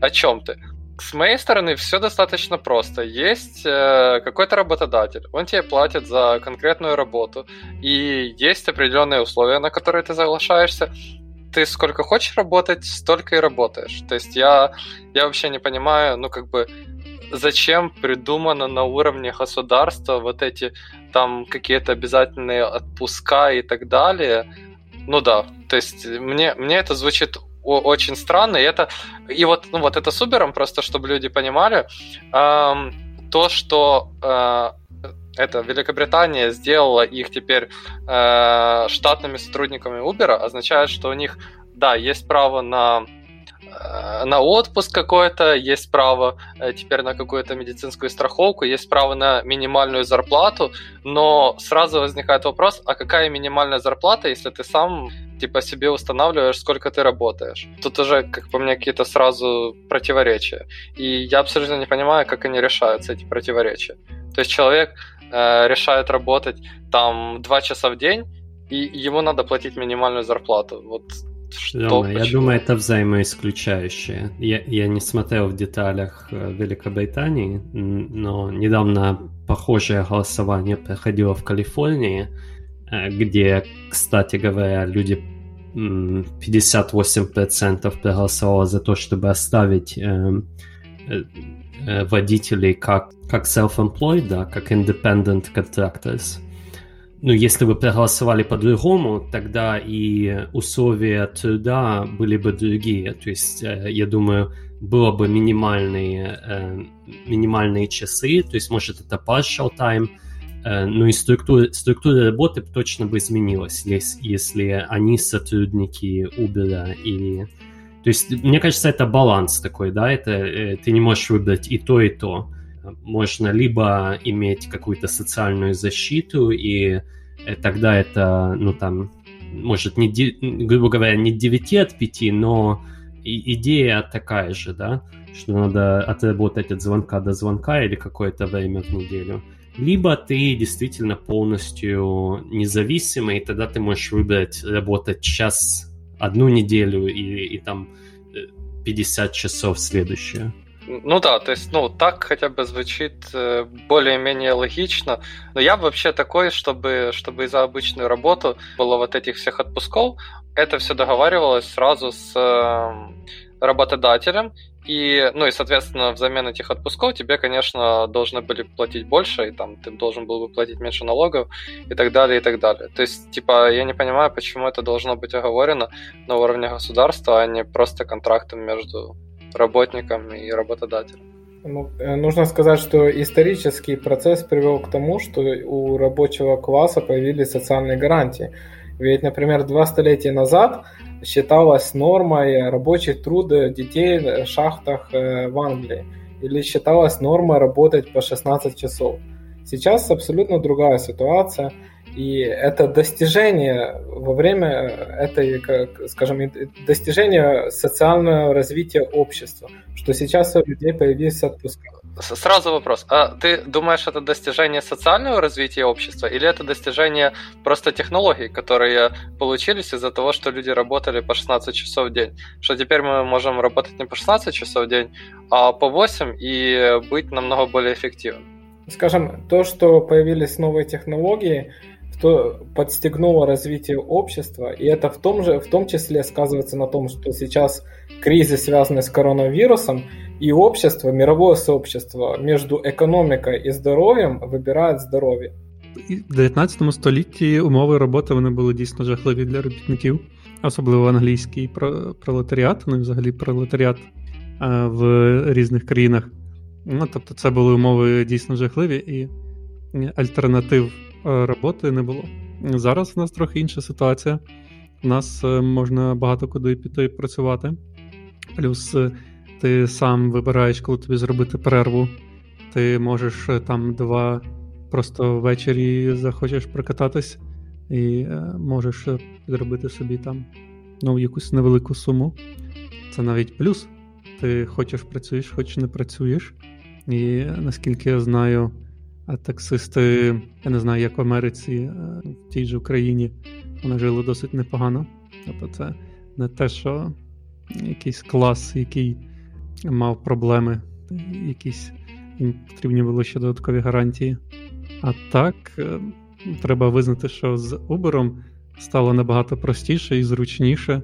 о 0.00 0.10
чем 0.10 0.40
ты. 0.40 0.58
С 0.98 1.14
моей 1.14 1.38
стороны 1.38 1.76
все 1.76 1.98
достаточно 1.98 2.58
просто. 2.58 3.02
Есть 3.02 3.64
э, 3.64 4.20
какой-то 4.22 4.56
работодатель, 4.56 5.26
он 5.32 5.46
тебе 5.46 5.62
платит 5.62 6.06
за 6.06 6.40
конкретную 6.44 6.94
работу, 6.94 7.46
и 7.82 8.34
есть 8.36 8.68
определенные 8.68 9.22
условия, 9.22 9.58
на 9.60 9.70
которые 9.70 10.02
ты 10.02 10.14
соглашаешься. 10.14 10.92
Ты 11.52 11.66
сколько 11.66 12.02
хочешь 12.02 12.36
работать, 12.36 12.84
столько 12.84 13.36
и 13.36 13.40
работаешь. 13.40 14.02
То 14.08 14.14
есть 14.14 14.36
я, 14.36 14.72
я 15.14 15.24
вообще 15.24 15.48
не 15.48 15.58
понимаю, 15.58 16.16
ну 16.16 16.28
как 16.28 16.48
бы 16.48 16.66
зачем 17.32 17.90
придумано 17.90 18.68
на 18.68 18.84
уровне 18.84 19.32
государства 19.32 20.18
вот 20.18 20.42
эти 20.42 20.72
там 21.12 21.46
какие-то 21.46 21.92
обязательные 21.92 22.64
отпуска 22.64 23.52
и 23.52 23.62
так 23.62 23.88
далее. 23.88 24.54
Ну 25.06 25.20
да, 25.20 25.46
то 25.68 25.76
есть 25.76 26.06
мне, 26.06 26.54
мне 26.54 26.76
это 26.76 26.94
звучит 26.94 27.36
очень 27.62 28.16
странно. 28.16 28.56
И 28.56 28.62
это 28.62 28.88
и 29.28 29.44
вот, 29.44 29.66
ну 29.72 29.78
вот 29.80 29.96
это 29.96 30.10
с 30.10 30.22
Uber, 30.22 30.52
просто 30.52 30.82
чтобы 30.82 31.08
люди 31.08 31.28
понимали, 31.28 31.86
эм, 32.32 32.92
то, 33.30 33.48
что 33.48 34.12
э, 34.22 34.70
это 35.36 35.60
Великобритания 35.60 36.50
сделала 36.50 37.02
их 37.02 37.30
теперь 37.30 37.68
э, 38.08 38.88
штатными 38.88 39.36
сотрудниками 39.36 40.00
Uber, 40.00 40.32
означает, 40.32 40.90
что 40.90 41.08
у 41.08 41.14
них, 41.14 41.38
да, 41.74 41.94
есть 41.94 42.26
право 42.26 42.60
на 42.62 43.06
на 44.24 44.40
отпуск 44.40 44.94
какой-то, 44.94 45.54
есть 45.54 45.90
право 45.90 46.36
э, 46.58 46.72
теперь 46.72 47.02
на 47.02 47.14
какую-то 47.14 47.54
медицинскую 47.54 48.10
страховку, 48.10 48.64
есть 48.64 48.88
право 48.88 49.14
на 49.14 49.42
минимальную 49.42 50.04
зарплату, 50.04 50.72
но 51.04 51.56
сразу 51.58 52.00
возникает 52.00 52.44
вопрос, 52.44 52.82
а 52.84 52.94
какая 52.94 53.30
минимальная 53.30 53.78
зарплата, 53.78 54.28
если 54.28 54.50
ты 54.50 54.64
сам 54.64 55.08
типа 55.40 55.62
себе 55.62 55.90
устанавливаешь, 55.90 56.58
сколько 56.58 56.90
ты 56.90 57.02
работаешь. 57.02 57.66
Тут 57.82 57.98
уже, 57.98 58.22
как 58.22 58.50
по 58.50 58.58
мне, 58.58 58.76
какие-то 58.76 59.04
сразу 59.04 59.74
противоречия. 59.88 60.66
И 60.96 61.22
я 61.30 61.40
абсолютно 61.40 61.78
не 61.78 61.86
понимаю, 61.86 62.26
как 62.26 62.44
они 62.44 62.60
решаются, 62.60 63.12
эти 63.12 63.24
противоречия. 63.24 63.96
То 64.34 64.40
есть 64.40 64.50
человек 64.50 64.90
э, 65.32 65.68
решает 65.68 66.10
работать 66.10 66.56
там 66.92 67.40
два 67.42 67.60
часа 67.60 67.88
в 67.88 67.96
день, 67.96 68.24
и 68.68 68.76
ему 68.76 69.22
надо 69.22 69.42
платить 69.44 69.76
минимальную 69.76 70.22
зарплату. 70.22 70.82
Вот 70.84 71.02
что, 71.50 71.78
Лёна, 71.78 72.08
я 72.08 72.30
думаю, 72.30 72.56
это 72.56 72.74
взаимоисключающее. 72.74 74.30
Я, 74.38 74.62
я 74.66 74.88
не 74.88 75.00
смотрел 75.00 75.48
в 75.48 75.56
деталях 75.56 76.28
э, 76.30 76.52
Великобритании, 76.52 77.60
но 77.72 78.50
недавно 78.50 79.30
похожее 79.46 80.04
голосование 80.08 80.76
проходило 80.76 81.34
в 81.34 81.44
Калифорнии, 81.44 82.28
э, 82.90 83.10
где, 83.10 83.64
кстати 83.90 84.36
говоря, 84.36 84.86
люди 84.86 85.22
58% 85.74 88.00
проголосовало 88.02 88.66
за 88.66 88.80
то, 88.80 88.96
чтобы 88.96 89.30
оставить 89.30 89.98
э, 89.98 90.42
э, 91.08 91.24
водителей 92.04 92.74
как, 92.74 93.12
как 93.28 93.44
self-employed, 93.44 94.28
да, 94.28 94.44
как 94.44 94.72
independent 94.72 95.46
contractors 95.54 96.40
ну, 97.22 97.32
если 97.32 97.66
бы 97.66 97.74
проголосовали 97.74 98.42
по-другому, 98.42 99.28
тогда 99.30 99.78
и 99.78 100.46
условия 100.52 101.26
труда 101.26 102.06
были 102.06 102.36
бы 102.36 102.52
другие. 102.52 103.12
То 103.12 103.30
есть, 103.30 103.62
э, 103.62 103.90
я 103.90 104.06
думаю, 104.06 104.52
было 104.80 105.12
бы 105.12 105.28
минимальные, 105.28 106.40
э, 106.42 106.78
минимальные 107.26 107.88
часы, 107.88 108.42
то 108.42 108.54
есть, 108.54 108.70
может, 108.70 109.00
это 109.00 109.22
partial 109.24 109.70
time, 109.78 110.08
э, 110.64 110.86
но 110.86 111.06
и 111.06 111.12
структура, 111.12 111.70
структура 111.72 112.24
работы 112.24 112.62
точно 112.62 113.04
бы 113.04 113.18
изменилась, 113.18 113.82
если, 113.84 114.26
если 114.26 114.86
они 114.88 115.18
сотрудники 115.18 116.26
Uber 116.38 116.94
или... 117.04 117.48
То 118.02 118.08
есть, 118.08 118.30
мне 118.30 118.60
кажется, 118.60 118.88
это 118.88 119.04
баланс 119.04 119.60
такой, 119.60 119.90
да, 119.90 120.10
это 120.10 120.78
ты 120.82 120.90
не 120.90 121.00
можешь 121.00 121.28
выбрать 121.28 121.70
и 121.70 121.76
то, 121.76 122.00
и 122.00 122.08
то 122.08 122.48
можно 123.02 123.48
либо 123.48 124.18
иметь 124.24 124.68
какую-то 124.68 125.08
социальную 125.08 125.74
защиту, 125.74 126.50
и 126.50 127.00
э, 127.46 127.56
тогда 127.62 127.96
это, 127.96 128.54
ну 128.58 128.72
там, 128.72 129.12
может, 129.52 129.96
не, 129.96 130.08
грубо 130.64 130.88
говоря, 130.88 131.16
не 131.16 131.32
9 131.32 131.74
от 131.74 131.98
5, 131.98 132.20
но 132.32 132.82
идея 133.24 134.02
такая 134.02 134.54
же, 134.54 134.72
да, 134.72 135.02
что 135.34 135.52
надо 135.52 136.02
отработать 136.02 136.72
от 136.72 136.82
звонка 136.82 137.20
до 137.20 137.32
звонка 137.32 137.84
или 137.84 137.96
какое-то 137.96 138.46
время 138.46 138.82
в 138.82 138.90
неделю. 138.90 139.42
Либо 139.76 140.16
ты 140.16 140.54
действительно 140.56 141.16
полностью 141.16 142.44
независимый, 142.50 143.38
и 143.38 143.44
тогда 143.44 143.66
ты 143.66 143.80
можешь 143.80 144.12
выбрать 144.12 144.64
работать 144.64 145.20
час 145.20 145.90
одну 146.18 146.48
неделю 146.48 147.06
и, 147.06 147.46
и 147.46 147.58
там 147.58 147.88
50 148.84 149.30
э, 149.30 149.32
часов 149.32 149.78
следующую. 149.78 150.52
Ну 150.86 151.20
да, 151.20 151.38
то 151.38 151.50
есть, 151.50 151.72
ну, 151.72 151.88
так 151.88 152.24
хотя 152.24 152.48
бы 152.48 152.64
звучит 152.64 153.26
э, 153.34 153.64
более-менее 153.88 154.52
логично. 154.52 155.20
Но 155.54 155.60
я 155.60 155.76
вообще 155.76 156.12
такой, 156.12 156.50
чтобы, 156.50 157.10
чтобы 157.12 157.48
за 157.48 157.62
обычную 157.62 158.08
работу 158.08 158.56
было 158.78 158.96
вот 158.96 159.14
этих 159.14 159.36
всех 159.36 159.60
отпусков, 159.60 160.16
это 160.54 160.78
все 160.78 160.94
договаривалось 160.94 161.66
сразу 161.66 162.12
с 162.12 162.34
э, 162.34 162.92
работодателем, 163.60 164.52
и, 164.86 165.30
ну 165.34 165.46
и, 165.46 165.50
соответственно, 165.50 166.12
взамен 166.12 166.48
этих 166.48 166.70
отпусков 166.70 167.14
тебе, 167.14 167.36
конечно, 167.36 168.06
должны 168.06 168.40
были 168.40 168.62
платить 168.62 169.06
больше, 169.06 169.48
и 169.48 169.52
там 169.52 169.76
ты 169.76 169.90
должен 169.90 170.26
был 170.26 170.40
бы 170.40 170.52
платить 170.52 170.80
меньше 170.80 171.04
налогов, 171.04 171.48
и 171.86 171.94
так 171.94 172.10
далее, 172.12 172.38
и 172.38 172.42
так 172.42 172.58
далее. 172.58 172.88
То 172.88 173.02
есть, 173.02 173.30
типа, 173.30 173.70
я 173.70 173.84
не 173.84 173.94
понимаю, 173.94 174.32
почему 174.32 174.66
это 174.66 174.82
должно 174.82 175.14
быть 175.16 175.34
оговорено 175.34 175.90
на 176.26 176.36
уровне 176.36 176.68
государства, 176.68 177.42
а 177.42 177.46
не 177.46 177.64
просто 177.64 178.04
контрактом 178.06 178.60
между 178.60 179.16
работникам 179.54 180.32
и 180.34 180.50
работодателям. 180.50 181.30
Ну, 181.62 181.90
э, 181.98 182.16
нужно 182.16 182.46
сказать, 182.46 182.78
что 182.78 183.10
исторический 183.10 183.96
процесс 183.96 184.42
привел 184.42 184.78
к 184.78 184.90
тому, 184.90 185.18
что 185.18 185.42
у 185.42 185.98
рабочего 185.98 186.56
класса 186.56 187.00
появились 187.00 187.50
социальные 187.50 187.98
гарантии. 187.98 188.52
Ведь, 188.98 189.22
например, 189.22 189.64
два 189.64 189.86
столетия 189.86 190.32
назад 190.32 190.84
считалось 191.22 191.94
нормой 191.94 192.70
рабочий 192.70 193.14
труд 193.14 193.48
детей 193.48 194.18
в 194.18 194.46
шахтах 194.46 195.08
э, 195.12 195.48
в 195.48 195.58
Англии. 195.58 196.06
Или 196.40 196.62
считалось 196.62 197.20
нормой 197.20 197.58
работать 197.58 198.12
по 198.12 198.22
16 198.22 198.76
часов. 198.76 199.20
Сейчас 199.64 200.10
абсолютно 200.10 200.58
другая 200.58 200.98
ситуация. 200.98 201.72
И 202.16 202.40
это 202.40 202.88
достижение 202.88 204.00
во 204.06 204.34
время 204.34 204.68
этой, 204.68 205.62
скажем, 206.08 206.50
достижения 206.86 207.70
социального 207.70 208.52
развития 208.52 209.02
общества, 209.02 209.70
что 209.94 210.12
сейчас 210.12 210.56
у 210.56 210.64
людей 210.64 210.92
появились 210.92 211.42
отпуска. 211.42 211.88
Сразу 212.20 212.72
вопрос. 212.72 213.06
А 213.08 213.28
ты 213.28 213.58
думаешь, 213.58 214.06
это 214.06 214.20
достижение 214.20 214.82
социального 214.82 215.40
развития 215.40 215.84
общества 215.84 216.26
или 216.26 216.46
это 216.46 216.64
достижение 216.64 217.32
просто 217.64 217.92
технологий, 217.92 218.48
которые 218.48 219.12
получились 219.38 219.94
из-за 219.94 220.10
того, 220.10 220.32
что 220.32 220.50
люди 220.50 220.70
работали 220.70 221.20
по 221.20 221.34
16 221.34 221.74
часов 221.74 222.08
в 222.08 222.12
день? 222.12 222.36
Что 222.60 222.76
теперь 222.76 223.02
мы 223.02 223.24
можем 223.24 223.60
работать 223.60 223.98
не 223.98 224.04
по 224.04 224.16
16 224.16 224.52
часов 224.52 224.86
в 224.86 224.88
день, 224.88 225.14
а 225.50 225.72
по 225.72 225.88
8 225.88 226.36
и 226.38 227.00
быть 227.08 227.30
намного 227.30 227.66
более 227.66 227.94
эффективным? 227.94 228.44
Скажем, 228.88 229.46
то, 229.48 229.62
что 229.62 230.00
появились 230.00 230.58
новые 230.58 230.84
технологии, 230.84 231.72
то 232.21 232.65
подстегнуло 232.75 233.45
развитие 233.45 233.97
общества, 233.97 234.71
и 234.71 234.85
это 234.85 235.09
в 235.09 235.17
том 235.17 235.43
же, 235.43 235.59
в 235.59 235.67
том 235.67 235.85
числе 235.85 236.23
сказывается 236.23 236.77
на 236.77 236.87
том, 236.87 237.09
что 237.09 237.31
сейчас 237.31 237.83
кризис, 238.21 238.63
связанный 238.63 239.01
с 239.01 239.09
коронавирусом, 239.09 240.03
и 240.39 240.51
общество, 240.51 241.11
мировое 241.11 241.55
сообщество 241.55 242.37
между 242.41 242.81
економікою 242.83 243.61
і 243.61 243.71
здоров'ям 243.71 244.39
вибирає 244.43 244.99
здоров'я. 244.99 245.51
В 246.29 246.35
19 246.35 246.93
столітті 246.93 247.59
умови 247.59 247.97
роботи 247.97 248.33
вони 248.33 248.49
були 248.49 248.73
дійсно 248.73 249.05
жахливі 249.05 249.45
для 249.45 249.61
робітників, 249.61 250.19
особливо 250.63 251.07
англійський 251.07 251.69
пролетаріат, 252.25 252.83
ну 252.87 252.95
і 252.95 252.99
взагалі 252.99 253.31
пролетаріат 253.31 253.97
в 254.85 255.53
різних 255.53 255.85
країнах. 255.85 256.29
Ну, 256.85 257.07
Тобто, 257.13 257.33
це 257.33 257.49
були 257.49 257.73
умови 257.73 258.25
дійсно 258.25 258.55
жахливі, 258.55 258.95
і 258.95 259.29
альтернатив 260.15 260.91
роботи 261.24 261.90
не 261.90 262.02
було. 262.02 262.24
Зараз 262.64 263.12
у 263.16 263.20
нас 263.20 263.30
трохи 263.30 263.60
інша 263.60 263.80
ситуація. 263.80 264.38
У 265.04 265.08
нас 265.08 265.44
можна 265.62 266.14
багато 266.14 266.48
куди 266.48 266.76
піти 266.76 267.08
працювати. 267.08 267.72
Плюс 268.56 268.96
ти 269.60 269.86
сам 269.86 270.30
вибираєш, 270.30 270.80
коли 270.80 270.98
тобі 270.98 271.16
зробити 271.16 271.58
перерву. 271.58 272.08
Ти 272.72 272.98
можеш 272.98 273.48
там 273.66 273.94
два 273.94 274.40
просто 274.90 275.40
ввечері 275.40 276.12
захочеш 276.14 276.66
прокататись 276.66 277.38
і 277.90 278.26
можеш 278.58 279.08
підробити 279.46 279.88
собі 279.88 280.18
там 280.18 280.44
ну, 281.02 281.18
якусь 281.18 281.52
невелику 281.52 281.94
суму. 281.94 282.34
Це 283.12 283.22
навіть 283.22 283.58
плюс. 283.58 283.88
Ти 284.40 284.66
хочеш 284.66 285.02
працюєш, 285.02 285.50
хоч 285.50 285.76
не 285.76 285.86
працюєш. 285.86 286.54
І 287.06 287.44
наскільки 287.58 288.10
я 288.10 288.20
знаю, 288.20 288.70
таксисти, 289.36 290.34
я 290.64 290.70
не 290.70 290.80
знаю, 290.80 291.02
як 291.02 291.18
в 291.18 291.20
Америці, 291.20 291.90
в 292.24 292.52
тій 292.52 292.64
же 292.64 292.76
Україні, 292.76 293.30
вони 293.82 293.98
жили 293.98 294.22
досить 294.22 294.54
непогано. 294.54 295.06
Тобто 295.46 295.68
це 295.68 295.94
не 296.36 296.48
те, 296.48 296.68
що 296.68 297.12
якийсь 297.82 298.22
клас, 298.22 298.76
який 298.76 299.16
мав 299.84 300.24
проблеми, 300.24 300.82
якісь 301.46 301.92
їм 302.38 302.54
потрібні 302.68 303.02
були 303.02 303.24
ще 303.24 303.40
додаткові 303.40 303.80
гарантії. 303.80 304.36
А 305.02 305.12
так, 305.32 305.54
треба 306.62 306.88
визнати, 306.88 307.28
що 307.28 307.56
з 307.56 307.72
Uber 307.72 308.30
стало 308.78 309.14
набагато 309.14 309.56
простіше 309.56 310.18
і 310.18 310.24
зручніше 310.24 311.02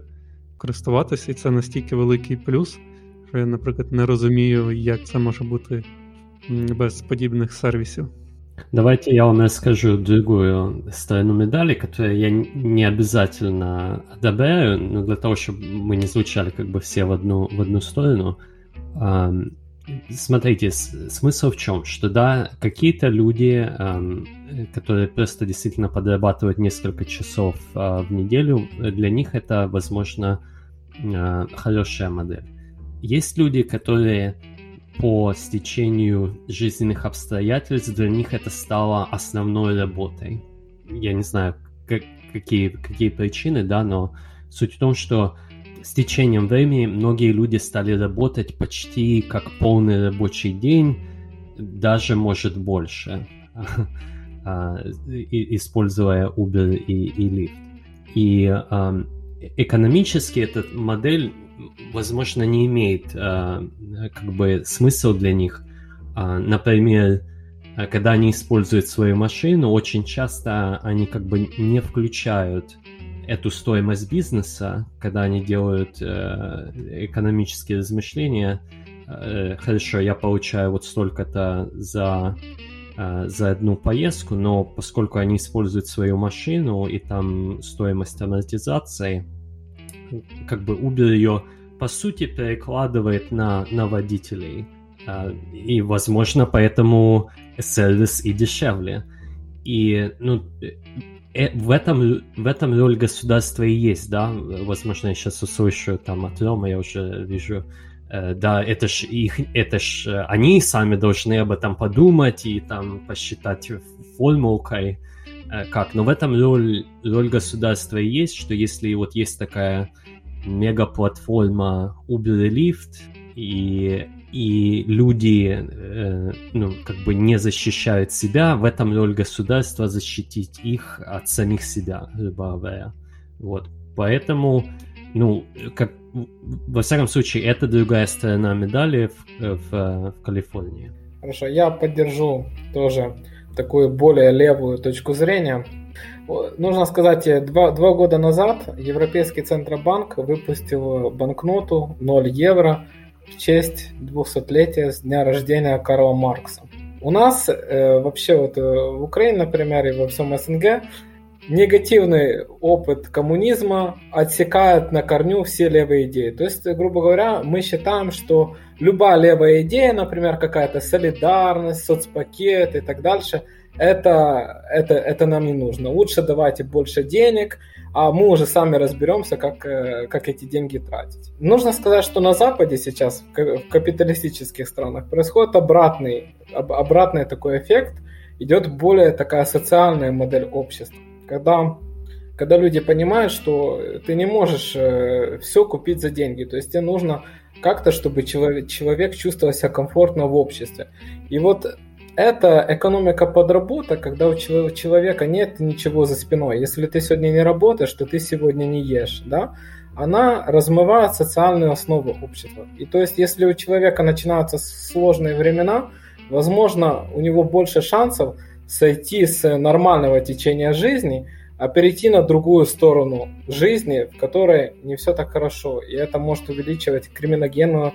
користуватися, 0.58 1.32
і 1.32 1.34
це 1.34 1.50
настільки 1.50 1.96
великий 1.96 2.36
плюс, 2.36 2.78
що 3.28 3.38
я, 3.38 3.46
наприклад, 3.46 3.92
не 3.92 4.06
розумію, 4.06 4.72
як 4.72 5.04
це 5.04 5.18
може 5.18 5.44
бути 5.44 5.84
без 6.48 7.02
подібных 7.02 7.52
сервисов. 7.52 8.08
Давайте 8.72 9.14
я 9.14 9.26
вам 9.26 9.40
расскажу 9.40 9.98
другую 9.98 10.90
сторону 10.92 11.34
медали, 11.34 11.74
которую 11.74 12.18
я 12.18 12.30
не 12.30 12.84
обязательно 12.84 14.02
одобряю, 14.10 14.80
но 14.80 15.04
для 15.04 15.16
того, 15.16 15.36
чтобы 15.36 15.64
мы 15.66 15.96
не 15.96 16.06
звучали 16.06 16.50
как 16.50 16.68
бы 16.68 16.80
все 16.80 17.04
в 17.04 17.12
одну, 17.12 17.48
в 17.48 17.60
одну 17.60 17.80
сторону. 17.80 18.38
Смотрите, 20.10 20.70
смысл 20.70 21.50
в 21.50 21.56
чем? 21.56 21.84
Что 21.84 22.08
да, 22.08 22.50
какие-то 22.58 23.06
люди, 23.08 23.70
которые 24.74 25.06
просто 25.06 25.46
действительно 25.46 25.88
подрабатывают 25.88 26.58
несколько 26.58 27.04
часов 27.04 27.56
а, 27.74 28.02
в 28.02 28.10
неделю, 28.10 28.68
для 28.78 29.10
них 29.10 29.34
это, 29.34 29.68
возможно, 29.68 30.40
а, 31.04 31.46
хорошая 31.54 32.10
модель. 32.10 32.44
Есть 33.00 33.38
люди, 33.38 33.62
которые 33.62 34.34
по 34.98 35.32
стечению 35.34 36.40
жизненных 36.48 37.04
обстоятельств 37.04 37.94
для 37.94 38.08
них 38.08 38.34
это 38.34 38.50
стало 38.50 39.04
основной 39.04 39.78
работой. 39.78 40.42
Я 40.88 41.12
не 41.12 41.22
знаю, 41.22 41.56
как, 41.86 42.02
какие, 42.32 42.68
какие 42.68 43.08
причины, 43.08 43.64
да, 43.64 43.84
но 43.84 44.14
суть 44.50 44.74
в 44.74 44.78
том, 44.78 44.94
что 44.94 45.36
с 45.82 45.92
течением 45.92 46.48
времени 46.48 46.86
многие 46.86 47.32
люди 47.32 47.56
стали 47.56 47.92
работать 47.92 48.56
почти 48.58 49.22
как 49.22 49.44
полный 49.58 50.08
рабочий 50.08 50.52
день, 50.52 50.98
даже 51.58 52.16
может 52.16 52.56
больше, 52.56 53.26
а, 54.44 54.78
используя 55.30 56.28
Uber 56.28 56.74
и, 56.74 57.04
и 57.06 57.28
Lyft. 57.28 57.50
И 58.14 58.46
экономически 59.56 60.40
эта 60.40 60.64
модель 60.74 61.32
возможно, 61.92 62.42
не 62.42 62.66
имеет 62.66 63.14
э, 63.14 63.68
как 64.14 64.32
бы 64.32 64.62
смысл 64.64 65.14
для 65.14 65.32
них. 65.32 65.62
Э, 66.16 66.38
например, 66.38 67.22
когда 67.90 68.12
они 68.12 68.30
используют 68.30 68.86
свою 68.86 69.16
машину, 69.16 69.70
очень 69.70 70.04
часто 70.04 70.78
они 70.78 71.06
как 71.06 71.26
бы 71.26 71.50
не 71.58 71.80
включают 71.80 72.76
эту 73.26 73.50
стоимость 73.50 74.10
бизнеса, 74.10 74.86
когда 74.98 75.22
они 75.22 75.44
делают 75.44 76.00
э, 76.00 76.72
экономические 77.06 77.78
размышления. 77.78 78.60
Э, 79.06 79.56
хорошо, 79.56 80.00
я 80.00 80.14
получаю 80.14 80.70
вот 80.70 80.84
столько-то 80.84 81.68
за 81.72 82.36
э, 82.96 83.28
за 83.28 83.50
одну 83.50 83.76
поездку, 83.76 84.36
но 84.36 84.64
поскольку 84.64 85.18
они 85.18 85.36
используют 85.36 85.86
свою 85.86 86.16
машину 86.16 86.86
и 86.86 86.98
там 86.98 87.62
стоимость 87.62 88.22
амортизации, 88.22 89.26
как 90.48 90.64
бы 90.64 90.74
Uber 90.74 91.14
ее 91.14 91.42
по 91.78 91.88
сути 91.88 92.26
перекладывает 92.26 93.30
на, 93.30 93.66
на 93.70 93.86
водителей. 93.86 94.66
А, 95.06 95.30
и, 95.52 95.80
возможно, 95.80 96.46
поэтому 96.46 97.30
сервис 97.58 98.24
и 98.24 98.32
дешевле. 98.32 99.04
И, 99.64 100.12
ну, 100.20 100.42
э, 101.34 101.50
в 101.54 101.70
этом, 101.70 102.22
в 102.36 102.46
этом 102.46 102.78
роль 102.78 102.96
государства 102.96 103.62
и 103.62 103.72
есть, 103.72 104.10
да. 104.10 104.32
Возможно, 104.32 105.08
я 105.08 105.14
сейчас 105.14 105.42
услышу 105.42 105.98
там 105.98 106.24
от 106.24 106.40
Рома, 106.40 106.68
я 106.68 106.78
уже 106.78 107.24
вижу, 107.24 107.64
э, 108.08 108.34
да, 108.34 108.62
это 108.62 108.88
ж 108.88 109.04
их, 109.04 109.40
это 109.54 109.78
ж 109.78 110.06
э, 110.06 110.22
они 110.28 110.60
сами 110.60 110.96
должны 110.96 111.38
об 111.38 111.52
этом 111.52 111.76
подумать 111.76 112.46
и 112.46 112.60
там 112.60 113.06
посчитать 113.06 113.70
формулкой, 114.16 114.98
как. 115.70 115.94
Но 115.94 116.04
в 116.04 116.08
этом 116.08 116.38
роль, 116.38 116.86
роль 117.04 117.28
государства 117.28 117.98
и 117.98 118.06
есть, 118.06 118.36
что 118.36 118.54
если 118.54 118.92
вот 118.94 119.14
есть 119.14 119.38
такая 119.38 119.90
мегаплатформа 120.44 121.96
Uber 122.08 122.46
и 122.46 122.70
Lyft, 122.70 122.96
и, 123.34 124.08
и 124.32 124.84
люди 124.84 125.58
э, 125.58 126.32
ну, 126.52 126.72
как 126.84 126.96
бы 127.04 127.14
не 127.14 127.38
защищают 127.38 128.12
себя, 128.12 128.56
в 128.56 128.64
этом 128.64 128.94
роль 128.94 129.14
государства 129.14 129.88
защитить 129.88 130.60
их 130.62 131.00
от 131.04 131.28
самих 131.28 131.62
себя, 131.62 132.08
грубо. 132.14 132.94
Вот. 133.38 133.68
Поэтому, 133.94 134.64
ну, 135.14 135.44
как, 135.74 135.92
во 136.12 136.82
всяком 136.82 137.08
случае, 137.08 137.44
это 137.44 137.66
другая 137.66 138.06
сторона 138.06 138.54
медали 138.54 139.10
в, 139.38 139.56
в, 139.70 140.14
в 140.18 140.22
Калифорнии. 140.22 140.92
Хорошо, 141.20 141.46
я 141.46 141.70
поддержу 141.70 142.46
тоже 142.72 143.16
такую 143.56 143.88
более 143.88 144.30
левую 144.30 144.78
точку 144.78 145.14
зрения. 145.14 145.64
Нужно 146.58 146.84
сказать, 146.84 147.26
э, 147.26 147.40
два, 147.40 147.70
два 147.70 147.92
года 147.94 148.18
назад 148.18 148.62
Европейский 148.76 149.42
Центробанк 149.42 150.16
выпустил 150.18 151.10
банкноту 151.10 151.96
0 152.00 152.28
евро 152.28 152.86
в 153.26 153.38
честь 153.38 153.92
200-летия 154.00 154.90
с 154.90 155.00
дня 155.00 155.24
рождения 155.24 155.78
Карла 155.78 156.12
Маркса. 156.12 156.62
У 157.00 157.10
нас 157.10 157.48
э, 157.48 158.00
вообще 158.00 158.36
вот 158.36 158.58
э, 158.58 158.60
в 158.60 159.02
Украине, 159.02 159.38
например, 159.38 159.86
и 159.86 159.96
во 159.96 160.08
всем 160.08 160.36
СНГ 160.36 160.82
негативный 161.48 162.44
опыт 162.44 163.08
коммунизма 163.08 163.98
отсекает 164.12 164.92
на 164.92 165.02
корню 165.02 165.42
все 165.44 165.68
левые 165.68 166.06
идеи. 166.06 166.30
То 166.30 166.44
есть, 166.44 166.66
грубо 166.66 167.02
говоря, 167.02 167.42
мы 167.42 167.60
считаем, 167.60 168.10
что 168.10 168.56
любая 168.78 169.16
левая 169.16 169.62
идея, 169.62 169.92
например, 169.92 170.36
какая-то 170.38 170.80
солидарность, 170.80 171.84
соцпакет 171.84 172.74
и 172.74 172.80
так 172.80 173.02
дальше– 173.02 173.42
это, 173.78 174.64
это, 174.70 174.94
это 174.94 175.26
нам 175.26 175.46
не 175.46 175.52
нужно. 175.52 175.90
Лучше 175.90 176.22
давайте 176.22 176.64
больше 176.64 177.02
денег, 177.02 177.58
а 177.92 178.10
мы 178.10 178.28
уже 178.28 178.46
сами 178.46 178.76
разберемся, 178.76 179.36
как, 179.36 179.64
э, 179.66 180.06
как 180.08 180.28
эти 180.28 180.44
деньги 180.44 180.78
тратить. 180.78 181.32
Нужно 181.38 181.72
сказать, 181.72 182.04
что 182.04 182.20
на 182.20 182.32
Западе 182.32 182.76
сейчас, 182.78 183.22
в 183.36 183.68
капиталистических 183.68 184.66
странах, 184.68 185.10
происходит 185.10 185.56
обратный, 185.56 186.36
обратный 186.52 187.24
такой 187.24 187.58
эффект, 187.58 187.94
идет 188.38 188.70
более 188.70 189.10
такая 189.10 189.44
социальная 189.44 190.12
модель 190.12 190.44
общества, 190.44 190.98
когда 191.28 191.78
когда 192.36 192.58
люди 192.58 192.80
понимают, 192.80 193.32
что 193.32 193.80
ты 194.06 194.14
не 194.14 194.26
можешь 194.26 194.76
э, 194.76 195.38
все 195.38 195.64
купить 195.64 196.00
за 196.00 196.10
деньги, 196.10 196.44
то 196.44 196.56
есть 196.56 196.70
тебе 196.70 196.82
нужно 196.82 197.24
как-то, 197.62 197.90
чтобы 197.90 198.22
человек, 198.24 198.68
человек 198.68 199.14
чувствовал 199.14 199.54
себя 199.54 199.70
комфортно 199.70 200.26
в 200.26 200.36
обществе. 200.36 200.88
И 201.30 201.38
вот 201.38 201.66
это 202.14 202.64
экономика 202.68 203.26
подработок, 203.26 204.00
когда 204.00 204.28
у 204.28 204.34
человека 204.34 205.26
нет 205.26 205.60
ничего 205.60 206.04
за 206.04 206.14
спиной. 206.14 206.60
Если 206.60 206.86
ты 206.86 207.00
сегодня 207.00 207.28
не 207.28 207.42
работаешь, 207.42 207.92
то 207.92 208.06
ты 208.06 208.18
сегодня 208.18 208.64
не 208.64 208.82
ешь, 208.82 209.22
да? 209.24 209.54
Она 209.94 210.44
размывает 210.46 211.14
социальную 211.14 211.72
основу 211.72 212.14
общества. 212.22 212.66
И 212.76 212.84
то 212.84 213.00
есть, 213.00 213.16
если 213.16 213.46
у 213.46 213.54
человека 213.54 214.02
начинаются 214.02 214.58
сложные 214.58 215.36
времена, 215.36 215.90
возможно, 216.28 217.06
у 217.14 217.20
него 217.22 217.44
больше 217.44 217.80
шансов 217.80 218.36
сойти 218.68 219.26
с 219.26 219.56
нормального 219.56 220.20
течения 220.20 220.72
жизни, 220.72 221.28
а 221.58 221.68
перейти 221.68 222.10
на 222.10 222.22
другую 222.22 222.66
сторону 222.66 223.28
жизни, 223.48 224.08
в 224.12 224.18
которой 224.18 224.74
не 224.82 224.96
все 224.96 225.14
так 225.14 225.30
хорошо. 225.30 225.80
И 225.80 225.94
это 225.94 226.18
может 226.18 226.48
увеличивать 226.48 227.08
криминогенную 227.08 227.94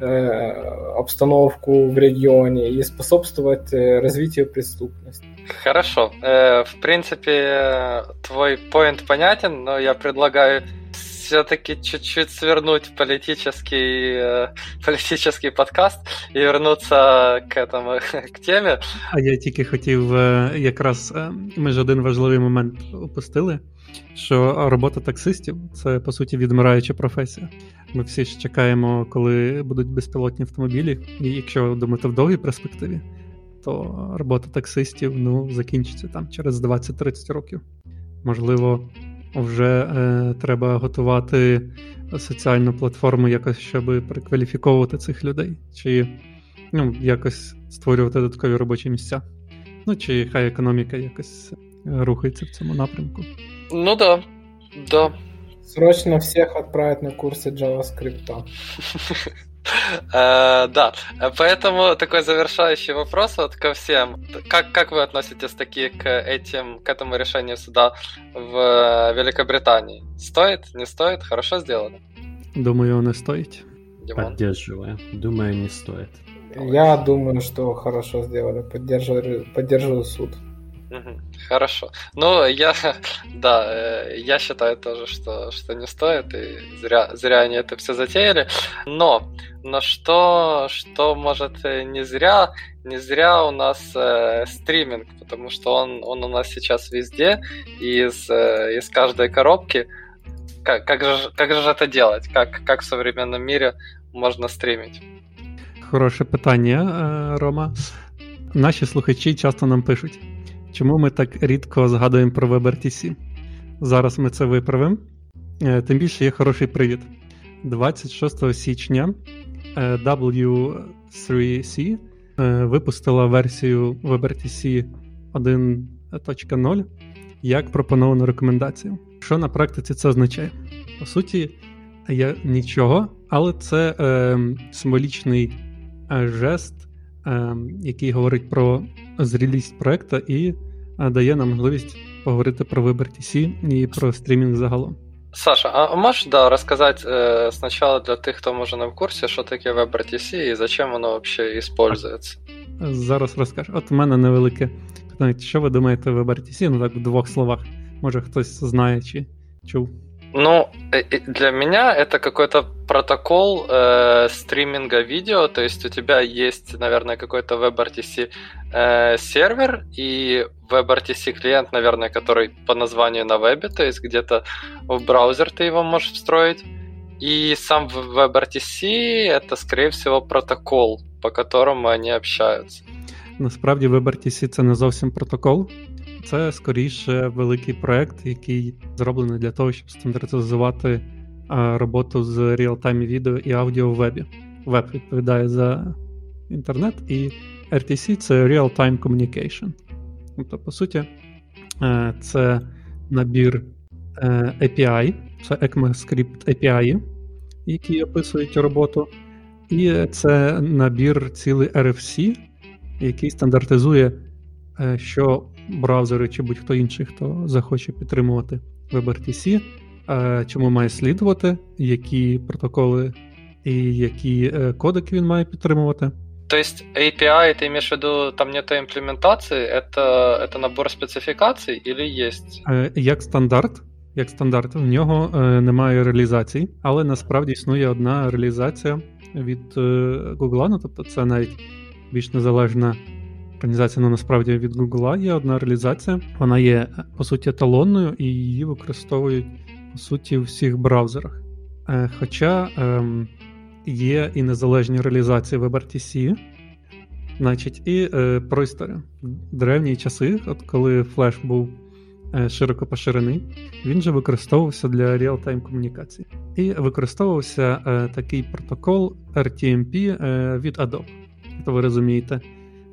э, 0.00 0.04
обстановку 0.96 1.88
в 1.88 1.96
регионе 1.96 2.68
и 2.70 2.82
способствовать 2.82 3.72
э, 3.72 4.00
развитию 4.00 4.46
преступности. 4.46 5.24
Хорошо. 5.62 6.12
Э, 6.22 6.64
в 6.64 6.80
принципе, 6.80 8.04
твой 8.22 8.58
поинт 8.58 9.06
понятен, 9.06 9.64
но 9.64 9.78
я 9.78 9.94
предлагаю 9.94 10.62
все-таки 11.28 11.76
чуть-чуть 11.76 12.30
свернуть 12.30 12.96
политический, 12.96 14.12
э, 14.14 14.48
политический 14.84 15.50
подкаст 15.50 15.98
і 16.34 16.38
вернутися 16.38 16.96
к 17.40 17.64
этому, 17.64 18.00
к 18.32 18.38
темі. 18.46 18.78
А 19.10 19.20
я 19.20 19.36
тільки 19.36 19.64
хотів 19.64 20.14
якраз 20.56 21.14
ми 21.56 21.72
ж 21.72 21.80
один 21.80 22.00
важливий 22.00 22.38
момент 22.38 22.80
опустили. 22.92 23.58
Що 24.14 24.68
робота 24.68 25.00
таксистів 25.00 25.56
це 25.74 26.00
по 26.00 26.12
суті 26.12 26.36
відмираюча 26.36 26.94
професія. 26.94 27.48
Ми 27.94 28.02
всі 28.02 28.24
ж 28.24 28.40
чекаємо, 28.40 29.06
коли 29.10 29.62
будуть 29.62 29.86
безпілотні 29.86 30.42
автомобілі, 30.42 30.98
і 31.20 31.28
якщо 31.28 31.74
думати 31.74 32.08
в 32.08 32.14
довгій 32.14 32.36
перспективі, 32.36 33.00
то 33.64 33.94
робота 34.18 34.48
таксистів 34.48 35.18
ну, 35.18 35.50
закінчиться 35.50 36.08
там 36.08 36.28
через 36.28 36.60
20-30 36.60 37.32
років. 37.32 37.60
Можливо, 38.24 38.90
вже 39.34 39.80
е, 39.80 40.34
треба 40.40 40.76
готувати 40.76 41.60
соціальну 42.18 42.72
платформу 42.72 43.28
якось, 43.28 43.58
щоб 43.58 44.08
перекваліфіковувати 44.08 44.96
цих 44.96 45.24
людей, 45.24 45.58
чи 45.74 46.08
ну, 46.72 46.94
якось 47.00 47.54
створювати 47.70 48.20
додаткові 48.20 48.56
робочі 48.56 48.90
місця. 48.90 49.22
Ну, 49.86 49.96
чи 49.96 50.28
хай 50.32 50.46
економіка 50.46 50.96
якось 50.96 51.52
рухається 51.84 52.44
в 52.44 52.48
цьому 52.48 52.74
напрямку. 52.74 53.22
Ну 53.72 53.96
да, 53.96 54.22
да. 54.90 55.12
Срочно 55.64 56.18
всех 56.18 56.56
отправить 56.56 57.02
на 57.02 57.10
курсы 57.10 57.50
JavaScript. 57.50 58.30
Э, 60.12 60.68
да, 60.68 60.92
поэтому 61.36 61.96
такой 61.96 62.22
завершающий 62.22 62.94
вопрос 62.94 63.36
вот 63.36 63.56
ко 63.56 63.74
всем. 63.74 64.16
Как, 64.48 64.72
как 64.72 64.92
вы 64.92 65.02
относитесь 65.02 65.52
таки 65.52 65.88
к, 65.88 66.08
этим, 66.08 66.80
к 66.80 66.88
этому 66.88 67.16
решению 67.16 67.56
суда 67.56 67.92
в 68.34 69.12
Великобритании? 69.14 70.04
Стоит, 70.18 70.74
не 70.74 70.86
стоит? 70.86 71.22
Хорошо 71.22 71.60
сделано? 71.60 71.98
Думаю, 72.54 73.00
не 73.02 73.14
стоит. 73.14 73.64
Димон? 74.02 74.24
Поддерживаю. 74.24 74.98
Думаю, 75.12 75.54
не 75.54 75.68
стоит. 75.68 76.10
Я 76.54 76.96
думаю, 76.96 77.40
что 77.40 77.74
хорошо 77.74 78.22
сделали. 78.22 78.62
Поддерживаю, 78.62 79.46
поддерживаю 79.54 80.04
суд. 80.04 80.30
Хорошо. 81.48 81.90
Ну, 82.14 82.46
я, 82.46 82.74
да, 83.34 83.64
э, 83.66 84.18
я 84.18 84.38
считаю 84.38 84.76
тоже, 84.76 85.06
что, 85.06 85.50
что 85.50 85.74
не 85.74 85.86
стоит, 85.86 86.34
и 86.34 86.58
зря, 86.80 87.10
зря 87.14 87.40
они 87.40 87.56
это 87.56 87.76
все 87.76 87.94
затеяли. 87.94 88.48
Но, 88.86 89.28
но 89.62 89.80
что, 89.80 90.66
что 90.70 91.14
может 91.14 91.64
э, 91.64 91.82
не 91.82 92.04
зря, 92.04 92.52
не 92.84 92.98
зря 92.98 93.44
у 93.44 93.50
нас 93.50 93.92
э, 93.94 94.46
стриминг, 94.46 95.06
потому 95.18 95.50
что 95.50 95.74
он, 95.74 96.00
он 96.04 96.24
у 96.24 96.28
нас 96.28 96.48
сейчас 96.48 96.92
везде, 96.92 97.40
и 97.80 98.06
из, 98.06 98.30
э, 98.30 98.78
из 98.78 98.88
каждой 98.88 99.28
коробки. 99.28 99.88
Как, 100.64 100.84
как, 100.86 101.02
же, 101.02 101.30
как 101.36 101.52
же 101.52 101.70
это 101.70 101.86
делать? 101.86 102.28
Как, 102.32 102.62
как 102.64 102.80
в 102.80 102.84
современном 102.84 103.42
мире 103.42 103.74
можно 104.12 104.48
стримить? 104.48 105.02
Хороше 105.90 106.24
питання, 106.24 107.36
Рома. 107.40 107.74
Наші 108.54 108.86
слухачі 108.86 109.34
часто 109.34 109.66
нам 109.66 109.82
пишуть. 109.82 110.18
Чому 110.72 110.98
ми 110.98 111.10
так 111.10 111.42
рідко 111.42 111.88
згадуємо 111.88 112.30
про 112.30 112.48
WebRTC? 112.48 113.16
Зараз 113.80 114.18
ми 114.18 114.30
це 114.30 114.44
виправимо. 114.44 114.96
Е, 115.62 115.82
тим 115.82 115.98
більше 115.98 116.24
є 116.24 116.30
хороший 116.30 116.66
привід. 116.66 117.00
26 117.64 118.54
січня 118.54 119.14
е, 119.76 119.96
W3C 119.96 121.98
е, 122.38 122.64
випустила 122.64 123.26
версію 123.26 123.92
WebRTC 123.92 124.84
1.0 125.34 126.84
як 127.42 127.72
пропоновану 127.72 128.26
рекомендацію. 128.26 128.98
Що 129.20 129.38
на 129.38 129.48
практиці 129.48 129.94
це 129.94 130.08
означає? 130.08 130.50
По 131.00 131.06
суті, 131.06 131.50
я 132.08 132.34
нічого, 132.44 133.08
але 133.28 133.52
це 133.52 133.94
е, 134.00 134.38
символічний 134.72 135.52
жест, 136.10 136.74
е, 137.26 137.56
який 137.80 138.10
говорить 138.10 138.50
про 138.50 138.82
зрілість 139.18 139.78
проекту 139.78 140.16
і 140.16 140.54
дає 140.98 141.36
нам 141.36 141.50
можливість 141.50 141.96
поговорити 142.24 142.64
про 142.64 142.82
WebRTC 142.82 143.52
і 143.68 143.86
про 143.86 144.12
стрімінг 144.12 144.56
загалом. 144.56 144.96
Саша, 145.32 145.68
а 145.68 145.96
можешь, 145.96 146.26
да, 146.26 146.48
рассказать 146.48 147.04
э, 147.04 147.52
сначала 147.52 148.00
для 148.00 148.16
тих, 148.16 148.36
хто 148.36 148.54
може 148.54 148.76
не 148.76 148.86
в 148.86 148.94
курсі, 148.94 149.28
що 149.28 149.42
таке 149.42 149.72
WebRTC 149.72 150.36
і 150.36 150.54
зачем 150.54 150.92
воно 150.92 151.08
вообще 151.08 151.58
используется? 151.58 152.38
Зараз 152.80 153.38
розкажу. 153.38 153.72
От 153.76 153.92
у 153.92 153.94
мене 153.94 154.16
невелике 154.16 154.70
питання. 155.10 155.38
Що 155.38 155.60
ви 155.60 155.70
думаєте 155.70 156.10
WebRTC? 156.10 156.68
Ну 156.68 156.80
так 156.80 156.96
в 156.96 157.02
двох 157.02 157.28
словах. 157.28 157.64
Може 158.02 158.20
хтось 158.20 158.60
знає 158.60 159.02
чи 159.02 159.26
чув. 159.66 159.88
Ну, 160.34 160.68
для 161.26 161.50
меня 161.50 161.94
это 161.94 162.18
какой-то 162.18 162.62
протокол 162.86 163.66
э, 163.68 164.28
стриминга 164.28 165.00
видео, 165.00 165.48
то 165.48 165.62
есть 165.62 165.84
у 165.86 165.88
тебя 165.88 166.20
есть, 166.20 166.78
наверное, 166.78 167.16
какой-то 167.16 167.54
WebRTC 167.54 168.28
э, 168.72 169.16
сервер 169.18 169.86
и 169.96 170.46
WebRTC 170.70 171.32
клиент, 171.32 171.72
наверное, 171.72 172.10
который 172.10 172.50
по 172.66 172.74
названию 172.74 173.24
на 173.24 173.38
вебе, 173.38 173.68
то 173.68 173.84
есть 173.84 174.02
где-то 174.02 174.44
в 174.82 175.04
браузер 175.04 175.50
ты 175.50 175.64
его 175.64 175.82
можешь 175.82 176.12
встроить. 176.12 176.64
И 177.20 177.54
сам 177.56 177.86
WebRTC 177.88 178.86
это, 179.28 179.56
скорее 179.56 179.90
всего, 179.90 180.20
протокол, 180.20 181.00
по 181.22 181.30
которому 181.30 181.88
они 181.88 182.10
общаются. 182.10 182.84
Насправді 183.38 183.88
WebRTC 183.88 184.48
це 184.48 184.62
не 184.62 184.74
зовсім 184.74 185.10
протокол. 185.10 185.68
Це 186.24 186.52
скоріше 186.52 187.28
великий 187.28 187.74
проект, 187.74 188.26
який 188.26 188.74
зроблений 188.96 189.38
для 189.38 189.50
того, 189.50 189.72
щоб 189.72 189.90
стандартизувати 189.90 191.00
роботу 191.50 192.24
з 192.24 192.38
реал-тайм 192.38 193.06
відео 193.06 193.38
і 193.38 193.52
аудіо 193.52 193.90
в 193.90 193.94
вебі. 193.94 194.24
Веб 194.66 194.86
відповідає 194.94 195.48
за 195.48 195.94
інтернет, 196.50 196.94
і 197.08 197.30
RTC 197.72 198.16
це 198.16 198.46
Real-Time 198.46 198.98
Communication. 198.98 199.72
Тобто, 200.36 200.58
по 200.58 200.72
суті, 200.72 201.04
е, 201.82 202.14
це 202.20 202.60
набір 203.10 203.62
е, 204.18 204.54
API, 204.60 205.14
це 205.42 205.54
ECMAScript 205.54 206.48
API, 206.48 207.00
які 207.66 208.02
описують 208.02 208.56
роботу. 208.56 209.08
І 209.70 210.06
це 210.10 210.60
набір 210.60 211.30
цілий 211.30 211.68
RFC, 211.68 212.38
який 213.00 213.30
стандартизує, 213.30 214.12
е, 214.80 214.98
що 214.98 215.44
браузери 215.69 216.27
чи 216.27 216.43
будь-хто 216.43 216.73
інший, 216.73 217.05
хто 217.05 217.43
захоче 217.45 217.91
підтримувати 217.91 218.59
WebRTC, 218.91 219.61
чому 220.47 220.69
має 220.69 220.89
слідувати, 220.89 221.57
які 221.77 222.39
протоколи 222.47 223.13
і 223.63 223.95
які 223.95 224.53
кодики 224.77 225.15
він 225.15 225.25
має 225.25 225.45
підтримувати. 225.45 226.11
То 226.47 226.57
есть 226.57 226.85
API, 226.95 227.55
ты 227.61 227.65
имеешь 227.65 227.91
в 227.91 227.95
виду, 227.95 228.31
там 228.31 228.51
нет 228.51 228.71
имплементации, 228.71 229.57
это, 229.57 230.37
это 230.43 230.59
набор 230.59 230.91
специфікацій 230.91 231.81
или 231.87 232.07
есть? 232.27 232.63
Як 232.95 233.21
стандарт, 233.21 233.81
як 234.15 234.29
стандарт, 234.29 234.75
в 234.75 234.85
нього 234.85 235.39
немає 235.61 236.03
реалізації, 236.03 236.69
але 236.81 237.03
насправді 237.03 237.51
існує 237.51 237.87
одна 237.87 238.31
реалізація 238.31 239.01
від 239.35 239.77
Google, 240.37 240.67
ну 240.69 240.79
тобто 240.79 241.03
це 241.03 241.25
навіть 241.25 241.59
більш 242.11 242.33
незалежна 242.33 242.95
організація, 243.58 244.04
ну 244.04 244.10
насправді 244.10 244.58
від 244.58 244.76
Google 244.76 245.20
є 245.20 245.32
одна 245.32 245.58
реалізація. 245.58 246.20
Вона 246.38 246.58
є 246.58 246.86
по 247.16 247.24
суті 247.24 247.50
еталонною 247.50 248.14
і 248.18 248.24
її 248.24 248.64
використовують 248.64 249.46
по 249.92 249.98
суті 249.98 250.38
в 250.38 250.42
всіх 250.42 250.78
браузерах. 250.78 251.42
Хоча 252.18 252.68
ем, 252.76 253.28
є 253.86 254.30
і 254.34 254.42
незалежні 254.42 255.00
реалізації 255.00 255.60
WebRTC, 255.60 256.36
Значить, 257.38 257.82
і 257.84 258.10
е, 258.14 258.40
про 258.40 258.62
історію. 258.62 259.02
В 259.22 259.56
древні 259.56 259.96
часи, 259.96 260.40
от 260.46 260.62
коли 260.62 261.02
флеш 261.02 261.38
був 261.44 261.68
е, 262.34 262.48
широко 262.48 262.86
поширений, 262.86 263.42
він 263.86 264.02
же 264.02 264.10
використовувався 264.10 264.88
для 264.88 265.18
реал-тайм 265.18 265.60
комунікації. 265.60 266.26
І 266.56 266.72
використовувався 266.72 267.82
е, 267.86 268.08
такий 268.14 268.42
протокол 268.42 269.16
RTMP 269.34 270.24
е, 270.24 270.58
від 270.58 270.76
Adobe. 270.76 271.04
То 271.64 271.72
ви 271.72 271.80
розумієте, 271.80 272.40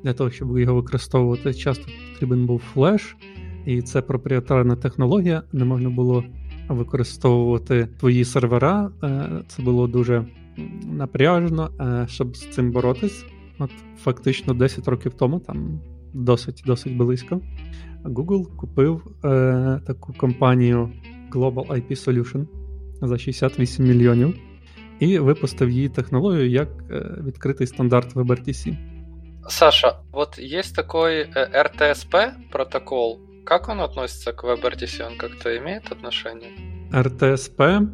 для 0.06 0.12
того, 0.12 0.30
щоб 0.30 0.58
його 0.58 0.74
використовувати, 0.74 1.54
часто 1.54 1.84
потрібен 2.12 2.46
був 2.46 2.58
флеш, 2.58 3.16
і 3.64 3.82
це 3.82 4.02
проприєтарна 4.02 4.76
технологія, 4.76 5.42
не 5.52 5.64
можна 5.64 5.90
було 5.90 6.24
використовувати 6.68 7.88
твої 7.98 8.24
сервера. 8.24 8.90
Е, 9.02 9.28
це 9.48 9.62
було 9.62 9.86
дуже 9.86 10.26
напряжно, 10.92 11.70
е, 11.80 12.06
щоб 12.08 12.36
з 12.36 12.50
цим 12.50 12.72
боротись. 12.72 13.24
От 13.58 13.70
фактично 13.98 14.54
10 14.54 14.88
років 14.88 15.14
тому, 15.14 15.40
там 15.40 15.80
досить 16.14 16.62
досить 16.66 16.96
близько, 16.96 17.40
Google 18.04 18.56
купив 18.56 19.02
е, 19.24 19.80
таку 19.86 20.12
компанію 20.12 20.90
Global 21.32 21.66
IP 21.66 21.90
Solution 21.90 22.46
за 23.02 23.18
68 23.18 23.86
мільйонів 23.86 24.34
і 25.00 25.18
випустив 25.18 25.70
її 25.70 25.88
технологію 25.88 26.50
як 26.50 26.68
е, 26.90 27.22
відкритий 27.26 27.66
стандарт 27.66 28.16
WebRTC. 28.16 28.76
Саша, 29.48 29.96
вот 30.12 30.38
есть 30.38 30.74
такой 30.74 31.20
э, 31.20 31.26
RTSP 31.34 32.32
протокол. 32.52 33.20
Как 33.44 33.68
он 33.68 33.80
относится 33.80 34.32
к 34.32 34.44
WebRTC? 34.44 35.06
Он 35.06 35.16
как-то 35.16 35.56
имеет 35.56 35.92
отношение? 35.92 36.50
RTSP 36.92 37.86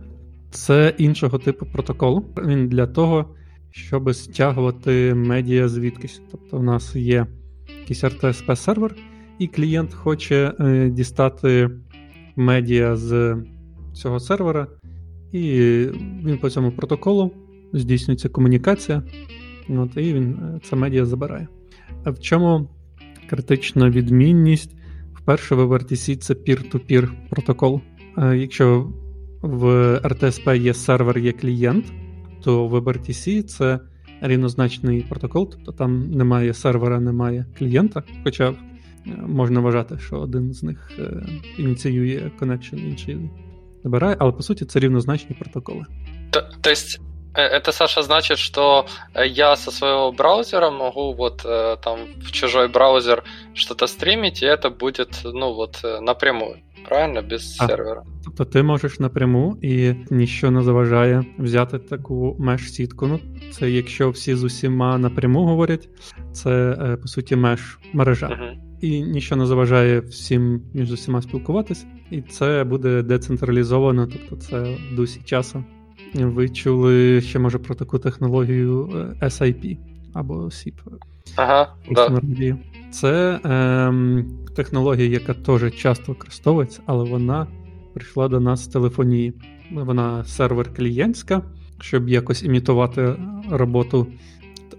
це 0.51 0.95
іншого 0.99 1.39
типу 1.39 1.67
протокол. 1.67 2.25
Він 2.47 2.69
для 2.69 2.87
того, 2.87 3.35
щоб 3.71 4.15
стягувати 4.15 5.15
медіа 5.15 5.69
звідкись. 5.69 6.23
Тобто, 6.31 6.57
у 6.57 6.63
нас 6.63 6.97
є 6.97 7.27
якийсь 7.81 8.05
RTSP 8.05 8.57
сервер, 8.57 8.95
і 9.39 9.47
клієнт 9.47 9.95
хоче 9.95 10.53
е, 10.61 10.89
дістати 10.91 11.71
медіа 12.37 12.97
з 12.97 13.37
цього 13.93 14.21
сервера, 14.21 14.67
і 15.33 15.41
він 16.25 16.39
по 16.39 16.51
цьому 16.51 16.73
протоколу 16.73 17.33
здійснюється 17.73 18.29
комунікація, 18.29 19.03
от, 19.69 19.97
і 19.97 20.15
він 20.15 20.33
е, 20.33 20.61
це 20.63 20.77
медіа 20.77 21.05
забирає. 21.05 21.49
А 22.05 22.11
в 22.11 22.21
чому 22.21 22.69
критична 23.27 23.91
відмінність? 23.91 24.77
Вперше 25.15 25.55
в 25.55 25.61
WebRTC 25.61 26.17
це 26.17 26.35
peer-to-peer 26.35 27.09
протокол. 27.31 27.81
Е, 28.19 28.37
якщо 28.37 28.93
в 29.43 29.65
RTSP 29.97 30.57
є 30.57 30.75
сервер, 30.75 31.19
є 31.19 31.33
клієнт, 31.33 31.93
то 32.43 32.67
в 32.67 32.75
WebRTC 32.75 33.43
це 33.43 33.81
рівнозначний 34.21 35.03
протокол, 35.09 35.51
тобто 35.51 35.73
там 35.73 36.11
немає 36.11 36.55
сервера, 36.55 37.01
немає 37.01 37.47
клієнта. 37.59 38.03
Хоча 38.25 38.51
е, 38.51 38.55
можна 39.27 39.61
вважати, 39.61 39.99
що 39.99 40.17
один 40.17 40.53
з 40.53 40.63
них 40.63 40.91
ініціює 41.59 42.31
connection, 42.41 42.89
інший 42.89 43.31
забирає, 43.83 44.17
але 44.19 44.33
по 44.33 44.43
суті 44.43 44.65
це 44.65 44.81
рівнозначні 44.81 45.37
протоколи. 45.39 45.85
То, 46.31 46.43
то 46.61 46.71
есть 46.71 47.01
это, 47.35 47.73
Саша, 47.73 48.03
значит, 48.03 48.39
что 48.39 48.87
я 49.15 49.57
со 49.57 49.71
своего 49.71 50.13
браузера 50.13 50.71
могу 50.71 51.15
вот 51.15 51.43
там 51.83 51.99
в 52.17 52.33
чужой 52.33 52.69
браузер 52.69 53.25
что-то 53.55 53.87
стримить, 53.87 54.43
и 54.43 54.47
это 54.47 54.71
будет, 54.71 55.21
ну 55.25 55.55
вот, 55.55 55.81
напрямую, 56.01 56.57
правильно, 56.89 57.23
без 57.23 57.57
А. 57.61 57.67
сервера? 57.67 58.03
Тобто 58.25 58.45
ти 58.45 58.63
можеш 58.63 59.01
напряму 59.01 59.59
і 59.63 59.95
ніщо 60.11 60.51
не 60.51 60.63
заважає 60.63 61.25
взяти 61.39 61.79
таку 61.79 62.37
меш-сітку. 62.39 63.07
Ну, 63.07 63.21
це 63.53 63.71
якщо 63.71 64.11
всі 64.11 64.35
з 64.35 64.45
усіма 64.45 64.99
напряму 64.99 65.45
говорять, 65.45 65.89
це 66.33 66.77
е, 66.81 66.97
по 66.97 67.09
суті 67.09 67.37
меш 67.37 67.79
мережа. 67.93 68.29
Мгм. 68.29 68.61
І 68.81 69.01
нічого 69.01 69.41
не 69.41 69.47
заважає 69.47 70.01
всім 70.01 70.63
між 70.75 70.93
усіма 70.93 71.23
спілкуватись, 71.23 71.87
і 72.11 72.23
це 72.23 72.65
буде 72.65 73.03
децентралізовано, 73.03 74.07
тобто 74.07 74.37
це 74.37 74.63
в 74.63 74.97
дусі 74.97 75.21
часу. 75.25 75.65
Ви 76.15 76.49
чули 76.49 77.21
ще 77.21 77.39
може 77.39 77.59
про 77.59 77.75
таку 77.75 77.99
технологію 77.99 78.91
е, 79.23 79.25
SIP 79.27 79.79
або 80.15 80.35
SIP. 80.35 80.75
Ага, 81.37 81.75
да. 81.91 82.23
Це 82.91 83.41
ем, 83.45 84.39
технологія, 84.57 85.09
яка 85.09 85.35
теж 85.35 85.75
часто 85.75 86.13
використовується, 86.13 86.81
але 86.87 87.05
вона 87.05 87.47
прийшла 87.95 88.29
до 88.29 88.41
нас 88.41 88.65
з 88.65 88.69
телефонії. 88.69 89.33
Вона 89.73 90.25
сервер 90.25 90.75
клієнтська, 90.75 91.43
щоб 91.81 92.09
якось 92.09 92.43
імітувати 92.43 93.17
роботу 93.51 94.07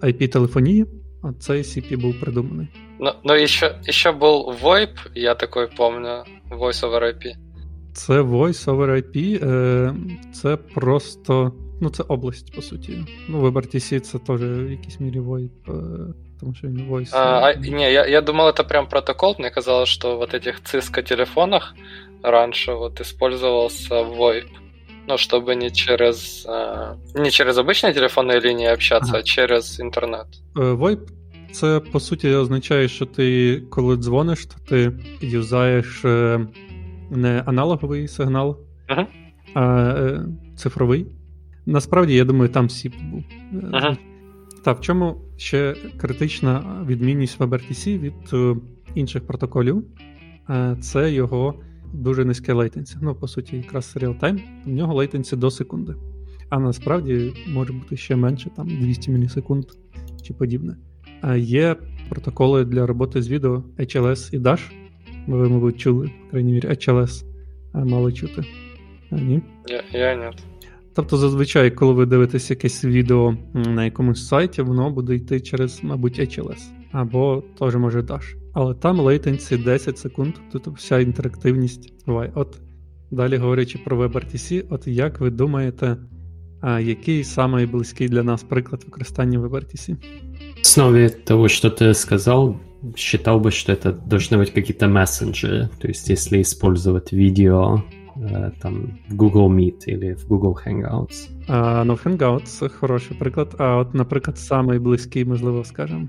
IP-телефонії, 0.01 0.85
а 1.23 1.33
цей 1.33 1.61
CP 1.61 2.01
був 2.01 2.19
придуманий. 2.19 2.67
Но, 2.99 3.15
но 3.23 3.35
еще, 3.35 3.75
еще 3.87 4.11
был 4.11 4.53
VoIP, 4.61 4.95
я 5.15 5.35
такой 5.35 5.67
помню, 5.67 6.23
Voice 6.51 6.83
over 6.83 7.03
IP. 7.03 7.33
Це 7.92 8.20
Voice 8.20 8.64
over 8.64 8.90
IP, 8.90 9.44
е, 9.48 9.94
це 10.32 10.56
просто. 10.56 11.52
Ну, 11.80 11.90
це 11.90 12.04
область, 12.08 12.54
по 12.54 12.62
суті. 12.62 13.06
Ну, 13.28 13.42
WebRTC 13.42 14.00
це 14.00 14.18
теж 14.18 14.40
в 14.40 14.70
якійсь 14.70 15.00
мірі 15.00 15.20
VoIP, 15.20 15.50
е, 15.68 16.14
тому 16.40 16.54
що 16.54 16.68
він 16.68 16.88
Voice. 16.90 17.10
А, 17.12 17.18
а, 17.18 17.54
не, 17.54 17.92
я, 17.92 18.06
я 18.06 18.20
думал, 18.20 18.48
это 18.48 18.68
прям 18.68 18.88
протокол. 18.88 19.36
Мне 19.38 19.50
казалось, 19.50 19.88
что 19.88 20.16
вот 20.16 20.34
этих 20.34 20.60
Cisco-телефонах 20.62 21.74
раньше 22.22 22.72
вот 22.72 23.00
использовался 23.00 23.94
VoIP. 23.94 24.46
Ну, 25.08 25.14
чтобы 25.14 25.54
не 25.54 25.70
через, 25.70 26.46
а, 26.48 26.96
не 27.14 27.30
через 27.30 27.58
обычные 27.58 27.94
телефонные 27.94 28.40
линии 28.40 28.72
общаться, 28.72 29.12
Ага. 29.12 29.20
а 29.20 29.22
через 29.22 29.80
интернет. 29.80 30.26
Е, 30.56 30.60
VoIP 30.60 30.98
це 31.52 31.80
по 31.92 32.00
суті 32.00 32.28
означає, 32.28 32.88
що 32.88 33.06
ти, 33.06 33.62
коли 33.70 33.96
дзвониш, 33.96 34.46
то 34.46 34.54
ти 34.68 34.92
юзаєш 35.20 36.04
е, 36.04 36.40
не 37.17 37.43
аналоговий 37.45 38.07
сигнал, 38.07 38.57
Мгм. 38.89 39.05
а 39.53 39.93
е, 39.97 40.25
цифровий. 40.55 41.05
Насправді, 41.65 42.13
я 42.15 42.25
думаю, 42.25 42.49
там 42.49 42.67
був. 43.11 43.23
Е, 43.73 43.97
Та 44.63 44.71
в 44.71 44.81
чому 44.81 45.15
ще 45.37 45.75
критична 45.97 46.83
відмінність 46.87 47.39
WebRTC 47.39 47.99
від 47.99 48.13
е, 48.33 48.55
інших 48.95 49.27
протоколів? 49.27 49.83
Це 50.81 51.11
його 51.13 51.53
дуже 51.93 52.25
низьке 52.25 52.53
лейтенсі. 52.53 52.97
Ну, 53.01 53.15
по 53.15 53.27
суті, 53.27 53.57
якраз 53.57 53.93
реal-time, 53.97 54.39
в 54.65 54.69
нього 54.69 54.93
лейтенсі 54.93 55.35
до 55.35 55.51
секунди. 55.51 55.93
А 56.49 56.59
насправді 56.59 57.33
може 57.53 57.73
бути 57.73 57.97
ще 57.97 58.15
менше, 58.15 58.49
там 58.55 58.67
200 58.67 59.11
мілісекунд 59.11 59.65
чи 60.23 60.33
подібне. 60.33 60.75
А 61.21 61.35
є 61.35 61.75
протоколи 62.09 62.65
для 62.65 62.85
роботи 62.87 63.21
з 63.21 63.29
відео 63.29 63.63
HLS 63.79 64.35
і 64.35 64.39
Dash. 64.39 64.71
Ви, 65.27 65.49
мабуть, 65.49 65.79
чули, 65.79 66.11
по 66.25 66.31
крайній 66.31 66.53
мірі, 66.53 66.67
HLS 66.67 67.23
мали 67.73 68.13
чути. 68.13 68.43
А, 69.11 69.15
ні? 69.15 69.41
Я, 69.67 69.83
я 69.99 70.15
нет. 70.15 70.43
Тобто, 70.95 71.17
зазвичай, 71.17 71.71
коли 71.71 71.93
ви 71.93 72.05
дивитесь 72.05 72.49
якесь 72.49 72.85
відео 72.85 73.37
на 73.53 73.85
якомусь 73.85 74.27
сайті, 74.27 74.61
воно 74.61 74.89
буде 74.89 75.15
йти 75.15 75.39
через, 75.39 75.83
мабуть, 75.83 76.19
HLS 76.19 76.61
або 76.93 77.43
теж 77.59 77.75
може 77.75 78.01
Dash. 78.01 78.35
Але 78.53 78.73
там 78.73 78.99
лейтенсі 78.99 79.57
10 79.57 79.97
секунд, 79.97 80.33
тут 80.51 80.67
вся 80.67 80.99
інтерактивність 80.99 82.05
буває. 82.05 82.31
От 82.35 82.61
далі 83.11 83.37
говорячи 83.37 83.77
про 83.77 83.97
WebRTC, 83.97 84.65
от 84.69 84.87
як 84.87 85.19
ви 85.19 85.29
думаєте, 85.29 85.97
а 86.61 86.79
який 86.79 87.23
самий 87.23 87.65
близький 87.65 88.09
для 88.09 88.23
нас 88.23 88.43
приклад 88.43 88.83
використання 88.83 89.39
WebRTC? 89.39 89.95
В 89.95 90.61
основе 90.61 91.09
того, 91.09 91.49
что 91.49 91.69
ты 91.69 91.93
сказал, 91.93 92.55
считал 92.95 93.39
бы, 93.39 93.51
что 93.51 93.71
это 93.71 93.91
должны 93.91 94.37
быть 94.37 94.53
какие-то 94.53 94.87
мессенджеры. 94.87 95.69
То 95.79 95.87
есть, 95.87 96.09
если 96.09 96.41
использовать 96.41 97.11
видео 97.11 97.81
э, 98.15 98.51
там 98.61 98.99
в 99.09 99.15
Google 99.15 99.51
Meet 99.51 99.85
или 99.87 100.13
в 100.13 100.27
Google 100.27 100.57
Hangouts. 100.65 101.29
А, 101.47 101.83
ну, 101.83 101.93
Hangout 101.93 102.43
це 102.43 102.69
хороший 102.69 103.17
приклад. 103.17 103.55
А 103.57 103.77
от, 103.77 103.93
наприклад, 103.93 104.37
самий 104.37 104.79
близький, 104.79 105.25
можливо, 105.25 105.63
скажемо. 105.63 106.07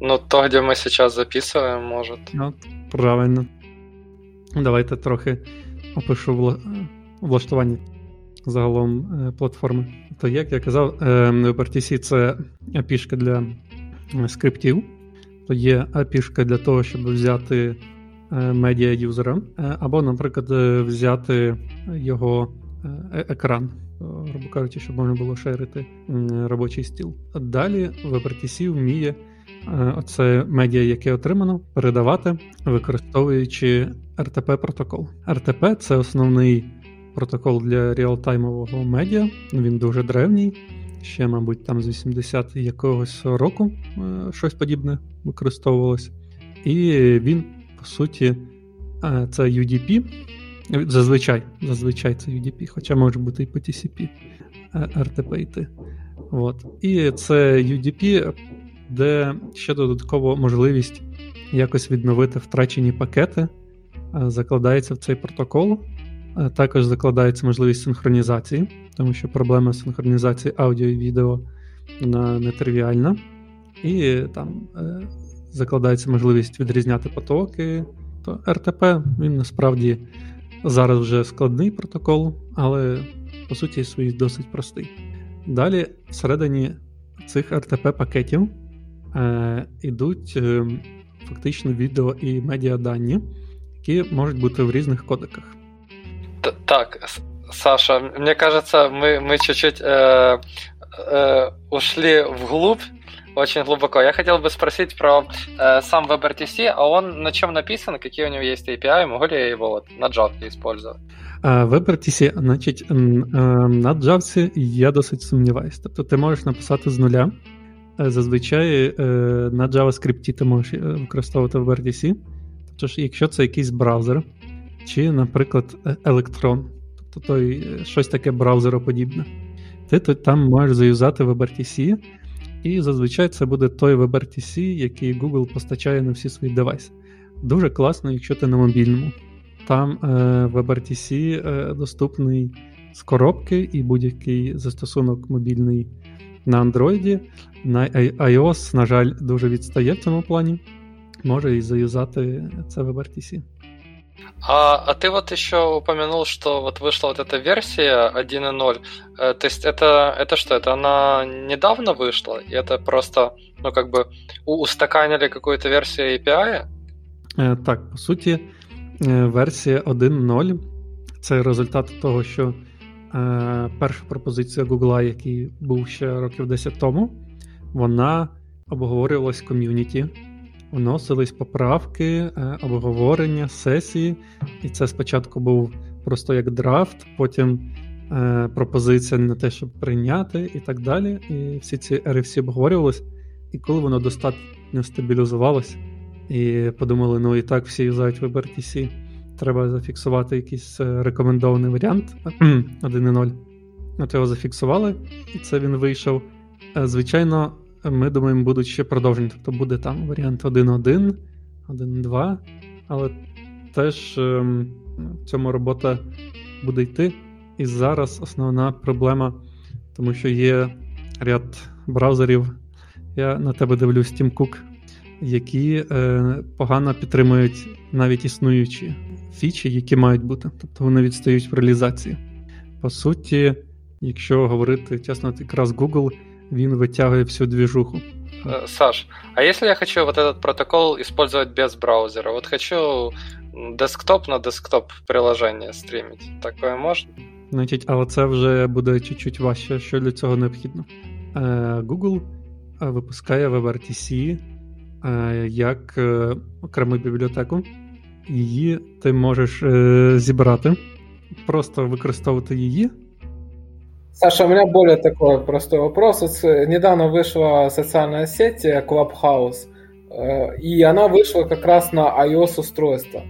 Ну, 0.00 0.18
то, 0.28 0.48
где 0.48 0.60
мы 0.60 0.74
сейчас 0.74 1.14
записываем, 1.14 1.84
может. 1.84 2.20
От, 2.34 2.54
правильно. 2.90 3.46
Давайте 4.54 4.96
трохи 4.96 5.38
опишу 5.96 6.34
вла... 6.36 6.56
влаштування 7.20 7.78
загалом 8.46 9.06
платформи. 9.38 9.86
То, 10.20 10.28
як 10.28 10.52
я 10.52 10.60
казав, 10.60 10.94
WebRTC 11.00 11.98
це 11.98 12.36
API 12.74 13.16
для 13.16 14.28
скриптів. 14.28 14.84
То 15.52 15.56
є 15.56 15.86
API 15.92 16.44
для 16.44 16.58
того, 16.58 16.82
щоб 16.82 17.04
взяти 17.04 17.76
е, 18.32 18.52
медіа 18.52 18.92
юзера, 18.92 19.42
е, 19.58 19.76
або, 19.80 20.02
наприклад, 20.02 20.50
е, 20.50 20.82
взяти 20.82 21.56
його 21.94 22.52
е, 22.84 23.24
екран, 23.28 23.64
е, 23.64 24.04
грубо 24.04 24.48
кажучи, 24.52 24.80
щоб 24.80 24.96
можна 24.96 25.14
було 25.14 25.36
шерити 25.36 25.86
робочий 26.46 26.84
стіл. 26.84 27.14
Далі 27.34 27.90
WebRTC 28.04 28.70
вміє 28.70 29.14
е, 29.68 29.94
оце 29.98 30.44
медіа, 30.48 30.82
яке 30.82 31.12
отримано, 31.12 31.60
передавати, 31.74 32.38
використовуючи 32.64 33.88
RTP 34.16 34.56
протокол. 34.56 35.08
RTP 35.28 35.74
це 35.74 35.96
основний 35.96 36.64
протокол 37.14 37.62
для 37.62 37.94
реалтаймового 37.94 38.84
медіа. 38.84 39.28
Він 39.52 39.78
дуже 39.78 40.02
древній, 40.02 40.52
ще, 41.02 41.26
мабуть, 41.26 41.64
там 41.64 41.82
з 41.82 41.88
80 41.88 42.56
якогось 42.56 43.20
року 43.24 43.72
е, 43.98 44.32
щось 44.32 44.54
подібне 44.54 44.98
використовувалось. 45.24 46.10
І 46.64 46.92
він, 47.22 47.44
по 47.78 47.84
суті, 47.84 48.36
е, 49.04 49.28
це 49.30 49.42
UDP. 49.42 50.04
Зазвичай 50.86 51.42
зазвичай 51.62 52.14
це 52.14 52.30
UDP, 52.30 52.66
хоча 52.66 52.96
може 52.96 53.18
бути 53.18 53.42
і 53.42 53.46
по 53.46 53.58
TCP 53.58 54.08
RTP 54.74 55.36
йти. 55.36 55.66
От. 56.30 56.66
І 56.80 57.10
це 57.10 57.62
UDP, 57.62 58.32
де 58.90 59.34
ще 59.54 59.74
додатково 59.74 60.36
можливість 60.36 61.02
якось 61.52 61.90
відновити 61.90 62.38
втрачені 62.38 62.92
пакети, 62.92 63.48
закладається 64.14 64.94
в 64.94 64.96
цей 64.96 65.14
протокол. 65.14 65.78
Також 66.54 66.84
закладається 66.84 67.46
можливість 67.46 67.82
синхронізації, 67.82 68.68
тому 68.96 69.12
що 69.12 69.28
проблема 69.28 69.72
синхронізації 69.72 70.54
аудіо 70.56 70.88
і 70.88 70.96
відео 70.96 71.40
вона 72.00 72.38
нетривіальна. 72.38 73.16
І 73.82 74.22
там 74.34 74.68
е, 74.76 75.08
закладається 75.50 76.10
можливість 76.10 76.60
відрізняти 76.60 77.08
потоки. 77.08 77.84
То 78.24 78.40
РТП 78.48 78.84
він 79.20 79.36
насправді 79.36 79.98
зараз 80.64 80.98
вже 80.98 81.24
складний 81.24 81.70
протокол, 81.70 82.34
але 82.54 82.98
по 83.48 83.54
суті 83.54 83.84
свій 83.84 84.12
досить 84.12 84.52
простий. 84.52 84.90
Далі 85.46 85.86
всередині 86.10 86.70
цих 87.26 87.52
РТП-пакетів 87.52 88.48
е, 89.14 89.66
ідуть 89.82 90.34
е, 90.36 90.66
фактично 91.28 91.72
відео 91.72 92.14
і 92.20 92.40
медіадані, 92.40 93.20
які 93.76 94.14
можуть 94.14 94.40
бути 94.40 94.62
в 94.62 94.70
різних 94.70 95.06
кодеках. 95.06 95.44
Так, 96.71 96.99
Саша, 97.51 97.99
мне 97.99 98.35
кажется, 98.35 98.89
мы, 98.89 99.19
мы 99.19 99.37
чуть-чуть 99.37 99.81
э, 99.81 100.39
э, 100.97 101.51
ушли 101.71 102.23
вглубь, 102.23 102.81
очень 103.35 103.63
глубоко. 103.63 104.01
Я 104.01 104.13
хотел 104.13 104.39
бы 104.39 104.49
спросить 104.49 104.97
про 104.97 105.25
э, 105.59 105.81
сам 105.81 106.05
WebRTC, 106.05 106.67
а 106.67 106.87
он 106.87 107.21
на 107.21 107.31
чем 107.31 107.53
написан, 107.53 107.99
какие 107.99 108.25
у 108.25 108.29
него 108.29 108.43
есть 108.43 108.67
API, 108.67 109.05
могу 109.05 109.25
ли 109.25 109.35
я 109.35 109.47
его 109.47 109.69
вот 109.69 109.85
на 109.99 110.07
Java 110.07 110.47
использовать? 110.47 111.01
WebRTC, 111.43 112.31
значить, 112.35 112.89
на 112.89 113.93
Java 113.93 114.51
я 114.55 114.91
досить 114.91 115.21
сумніваюся. 115.21 115.79
Тобто 115.83 116.03
ти 116.03 116.17
можеш 116.17 116.45
написати 116.45 116.89
з 116.89 116.99
нуля. 116.99 117.31
Зазвичай 117.99 118.95
на 119.51 119.67
JavaScript 119.67 120.33
ти 120.33 120.45
можеш 120.45 120.73
використовувати 120.73 121.57
WebRTC. 121.57 122.15
Тобто, 122.79 123.01
якщо 123.01 123.27
це 123.27 123.41
якийсь 123.41 123.69
браузер, 123.69 124.23
чи, 124.86 125.12
наприклад, 125.12 125.76
Electron, 126.04 126.64
тобто 126.96 127.20
той, 127.20 127.64
щось 127.84 128.08
таке 128.08 128.30
браузероподібне, 128.30 129.24
ти 129.88 129.98
там 129.98 130.48
можеш 130.48 130.76
заюзати 130.76 131.24
WebRTC, 131.24 131.96
і 132.62 132.80
зазвичай 132.80 133.28
це 133.28 133.46
буде 133.46 133.68
той 133.68 133.94
WebRTC, 133.94 134.60
який 134.60 135.20
Google 135.20 135.52
постачає 135.52 136.02
на 136.02 136.12
всі 136.12 136.28
свої 136.28 136.54
девайси. 136.54 136.92
Дуже 137.42 137.70
класно, 137.70 138.12
якщо 138.12 138.34
ти 138.34 138.46
на 138.46 138.56
мобільному. 138.56 139.12
Там 139.66 139.98
е, 140.02 140.06
WebRTC 140.46 141.14
е, 141.48 141.74
доступний 141.74 142.50
з 142.92 143.02
коробки 143.02 143.68
і 143.72 143.82
будь-який 143.82 144.58
застосунок 144.58 145.30
мобільний 145.30 145.86
на 146.46 146.64
Android. 146.64 147.20
На 147.64 147.88
iOS, 147.88 148.76
на 148.76 148.86
жаль, 148.86 149.12
дуже 149.20 149.48
відстає 149.48 149.92
в 149.92 149.98
цьому 149.98 150.22
плані. 150.22 150.60
Може 151.24 151.56
і 151.56 151.60
заюзати 151.60 152.50
це 152.68 152.82
WebRTC. 152.82 153.42
А, 154.41 154.75
а 154.75 154.93
ты 154.93 155.09
вот 155.09 155.31
еще 155.31 155.57
упомянул, 155.77 156.25
что 156.25 156.61
вот 156.61 156.79
вышла 156.79 157.07
вот 157.07 157.19
эта 157.19 157.37
версия 157.37 158.11
1.0. 158.13 158.79
Э, 159.19 159.33
то 159.33 159.47
есть 159.47 159.65
это, 159.65 160.15
это 160.19 160.35
что? 160.35 160.55
Это 160.55 160.73
она 160.73 161.25
недавно 161.25 161.93
вышла? 161.93 162.37
И 162.37 162.53
это 162.53 162.77
просто, 162.77 163.33
ну, 163.63 163.71
как 163.71 163.89
бы 163.89 164.05
устаканили 164.45 165.27
какую-то 165.27 165.69
версию 165.69 166.15
API? 166.15 166.65
Е, 167.39 167.57
так, 167.65 167.91
по 167.91 167.97
суті, 167.97 168.39
е, 169.01 169.25
версія 169.25 169.79
1.0 169.85 170.59
це 171.21 171.43
результат 171.43 172.01
того, 172.01 172.23
що 172.23 172.53
е, 173.15 173.69
перша 173.79 174.03
пропозиція 174.07 174.65
Google, 174.65 175.03
який 175.03 175.53
був 175.59 175.87
ще 175.87 176.19
років 176.19 176.47
10 176.47 176.79
тому, 176.79 177.11
вона 177.73 178.27
обговорювалась 178.69 179.41
в 179.41 179.47
ком'юніті 179.47 180.05
вносились 180.72 181.32
поправки, 181.32 182.04
е, 182.06 182.58
обговорення, 182.62 183.48
сесії, 183.48 184.16
і 184.62 184.68
це 184.68 184.86
спочатку 184.86 185.40
був 185.40 185.72
просто 186.04 186.34
як 186.34 186.50
драфт, 186.50 187.06
потім 187.16 187.60
е, 188.12 188.48
пропозиція 188.54 189.20
на 189.20 189.34
те, 189.34 189.50
щоб 189.50 189.70
прийняти, 189.80 190.50
і 190.54 190.60
так 190.60 190.80
далі. 190.80 191.18
І 191.30 191.58
всі 191.58 191.76
ці 191.76 191.96
RFC 191.96 192.40
обговорювалися. 192.40 193.02
І 193.52 193.58
коли 193.58 193.80
воно 193.80 193.98
достатньо 193.98 194.82
стабілізувалось, 194.82 195.76
і 196.28 196.70
подумали, 196.78 197.18
ну 197.18 197.36
і 197.36 197.42
так 197.42 197.66
всі 197.66 197.84
юзають 197.84 198.22
WebRTC, 198.22 198.88
треба 199.38 199.68
зафіксувати 199.68 200.36
якийсь 200.36 200.80
е, 200.80 201.02
рекомендований 201.02 201.70
варіант 201.70 202.16
1.0. 202.40 203.32
От 203.98 204.14
його 204.14 204.26
зафіксували, 204.26 204.94
і 205.34 205.38
це 205.38 205.58
він 205.58 205.76
вийшов. 205.76 206.22
Звичайно, 206.76 207.52
ми 207.84 208.10
думаємо, 208.10 208.42
будуть 208.42 208.66
ще 208.66 208.84
продовження. 208.84 209.30
Тобто 209.32 209.52
буде 209.52 209.78
там 209.78 210.06
варіант 210.06 210.44
1.1, 210.44 211.14
1.2, 211.68 212.36
але 212.88 213.10
теж 213.74 214.18
ем, 214.18 214.66
в 215.22 215.24
цьому 215.24 215.52
робота 215.52 215.98
буде 216.64 216.82
йти. 216.82 217.12
І 217.58 217.66
зараз 217.66 218.20
основна 218.22 218.72
проблема, 218.72 219.34
тому 219.96 220.14
що 220.14 220.28
є 220.28 220.76
ряд 221.20 221.68
браузерів. 221.86 222.56
Я 223.16 223.38
на 223.38 223.52
тебе 223.52 223.76
дивлюсь, 223.76 224.12
Tim 224.12 224.32
Cook, 224.32 224.56
які 225.20 225.84
е, 225.90 226.36
погано 226.56 226.94
підтримують 226.94 227.68
навіть 227.92 228.24
існуючі 228.24 228.94
фічі, 229.34 229.70
які 229.72 229.96
мають 229.96 230.24
бути. 230.24 230.50
Тобто 230.60 230.84
вони 230.84 231.02
відстають 231.02 231.52
в 231.52 231.54
реалізації. 231.54 232.16
По 232.80 232.90
суті, 232.90 233.54
якщо 234.00 234.48
говорити 234.48 234.98
чесно, 234.98 235.34
якраз 235.38 235.72
Google 235.72 236.10
він 236.51 236.75
вытягивает 236.75 237.25
всю 237.25 237.47
движуху. 237.47 238.01
Э, 238.45 238.67
Саш, 238.67 239.07
а 239.35 239.43
если 239.43 239.67
я 239.67 239.75
хочу 239.75 240.05
вот 240.05 240.17
этот 240.17 240.41
протокол 240.41 240.97
использовать 240.99 241.49
без 241.49 241.75
браузера? 241.75 242.31
Вот 242.31 242.47
хочу 242.47 243.11
десктоп 243.75 244.27
на 244.27 244.39
десктоп 244.39 244.91
приложення 245.07 245.73
стримить. 245.73 246.29
Такое 246.41 246.75
можна? 246.75 247.09
Значить, 247.51 247.83
але 247.87 248.05
це 248.05 248.25
вже 248.25 248.67
буде 248.67 248.99
чуть-чуть 248.99 249.39
важче, 249.39 249.79
що 249.79 249.99
для 249.99 250.11
цього 250.11 250.37
необхідно. 250.37 250.85
Е, 251.35 251.39
Google 251.81 252.21
е, 252.81 252.85
випускає 252.85 253.49
WebRTC 253.49 254.37
е, 255.05 255.47
як 255.49 255.99
окрему 256.61 256.97
бібліотеку. 256.97 257.63
Її 258.27 258.79
ти 259.01 259.13
можеш 259.13 259.63
зібрати, 260.21 260.75
просто 261.45 261.87
використовувати 261.87 262.55
її. 262.55 262.89
Саша, 264.19 264.45
у 264.45 264.49
меня 264.49 264.65
более 264.65 264.97
такой 264.97 265.45
простой 265.45 265.79
вопрос. 265.79 266.23
Недавно 266.41 267.07
вышла 267.07 267.69
социальная 267.69 268.25
сеть 268.25 268.65
э, 268.65 268.83
Clubhouse, 268.83 269.67
э, 270.09 270.57
и 270.57 270.81
она 270.81 271.07
вышла 271.07 271.43
как 271.43 271.63
раз 271.63 271.91
на 271.91 272.09
iOS-устройство. 272.25 273.21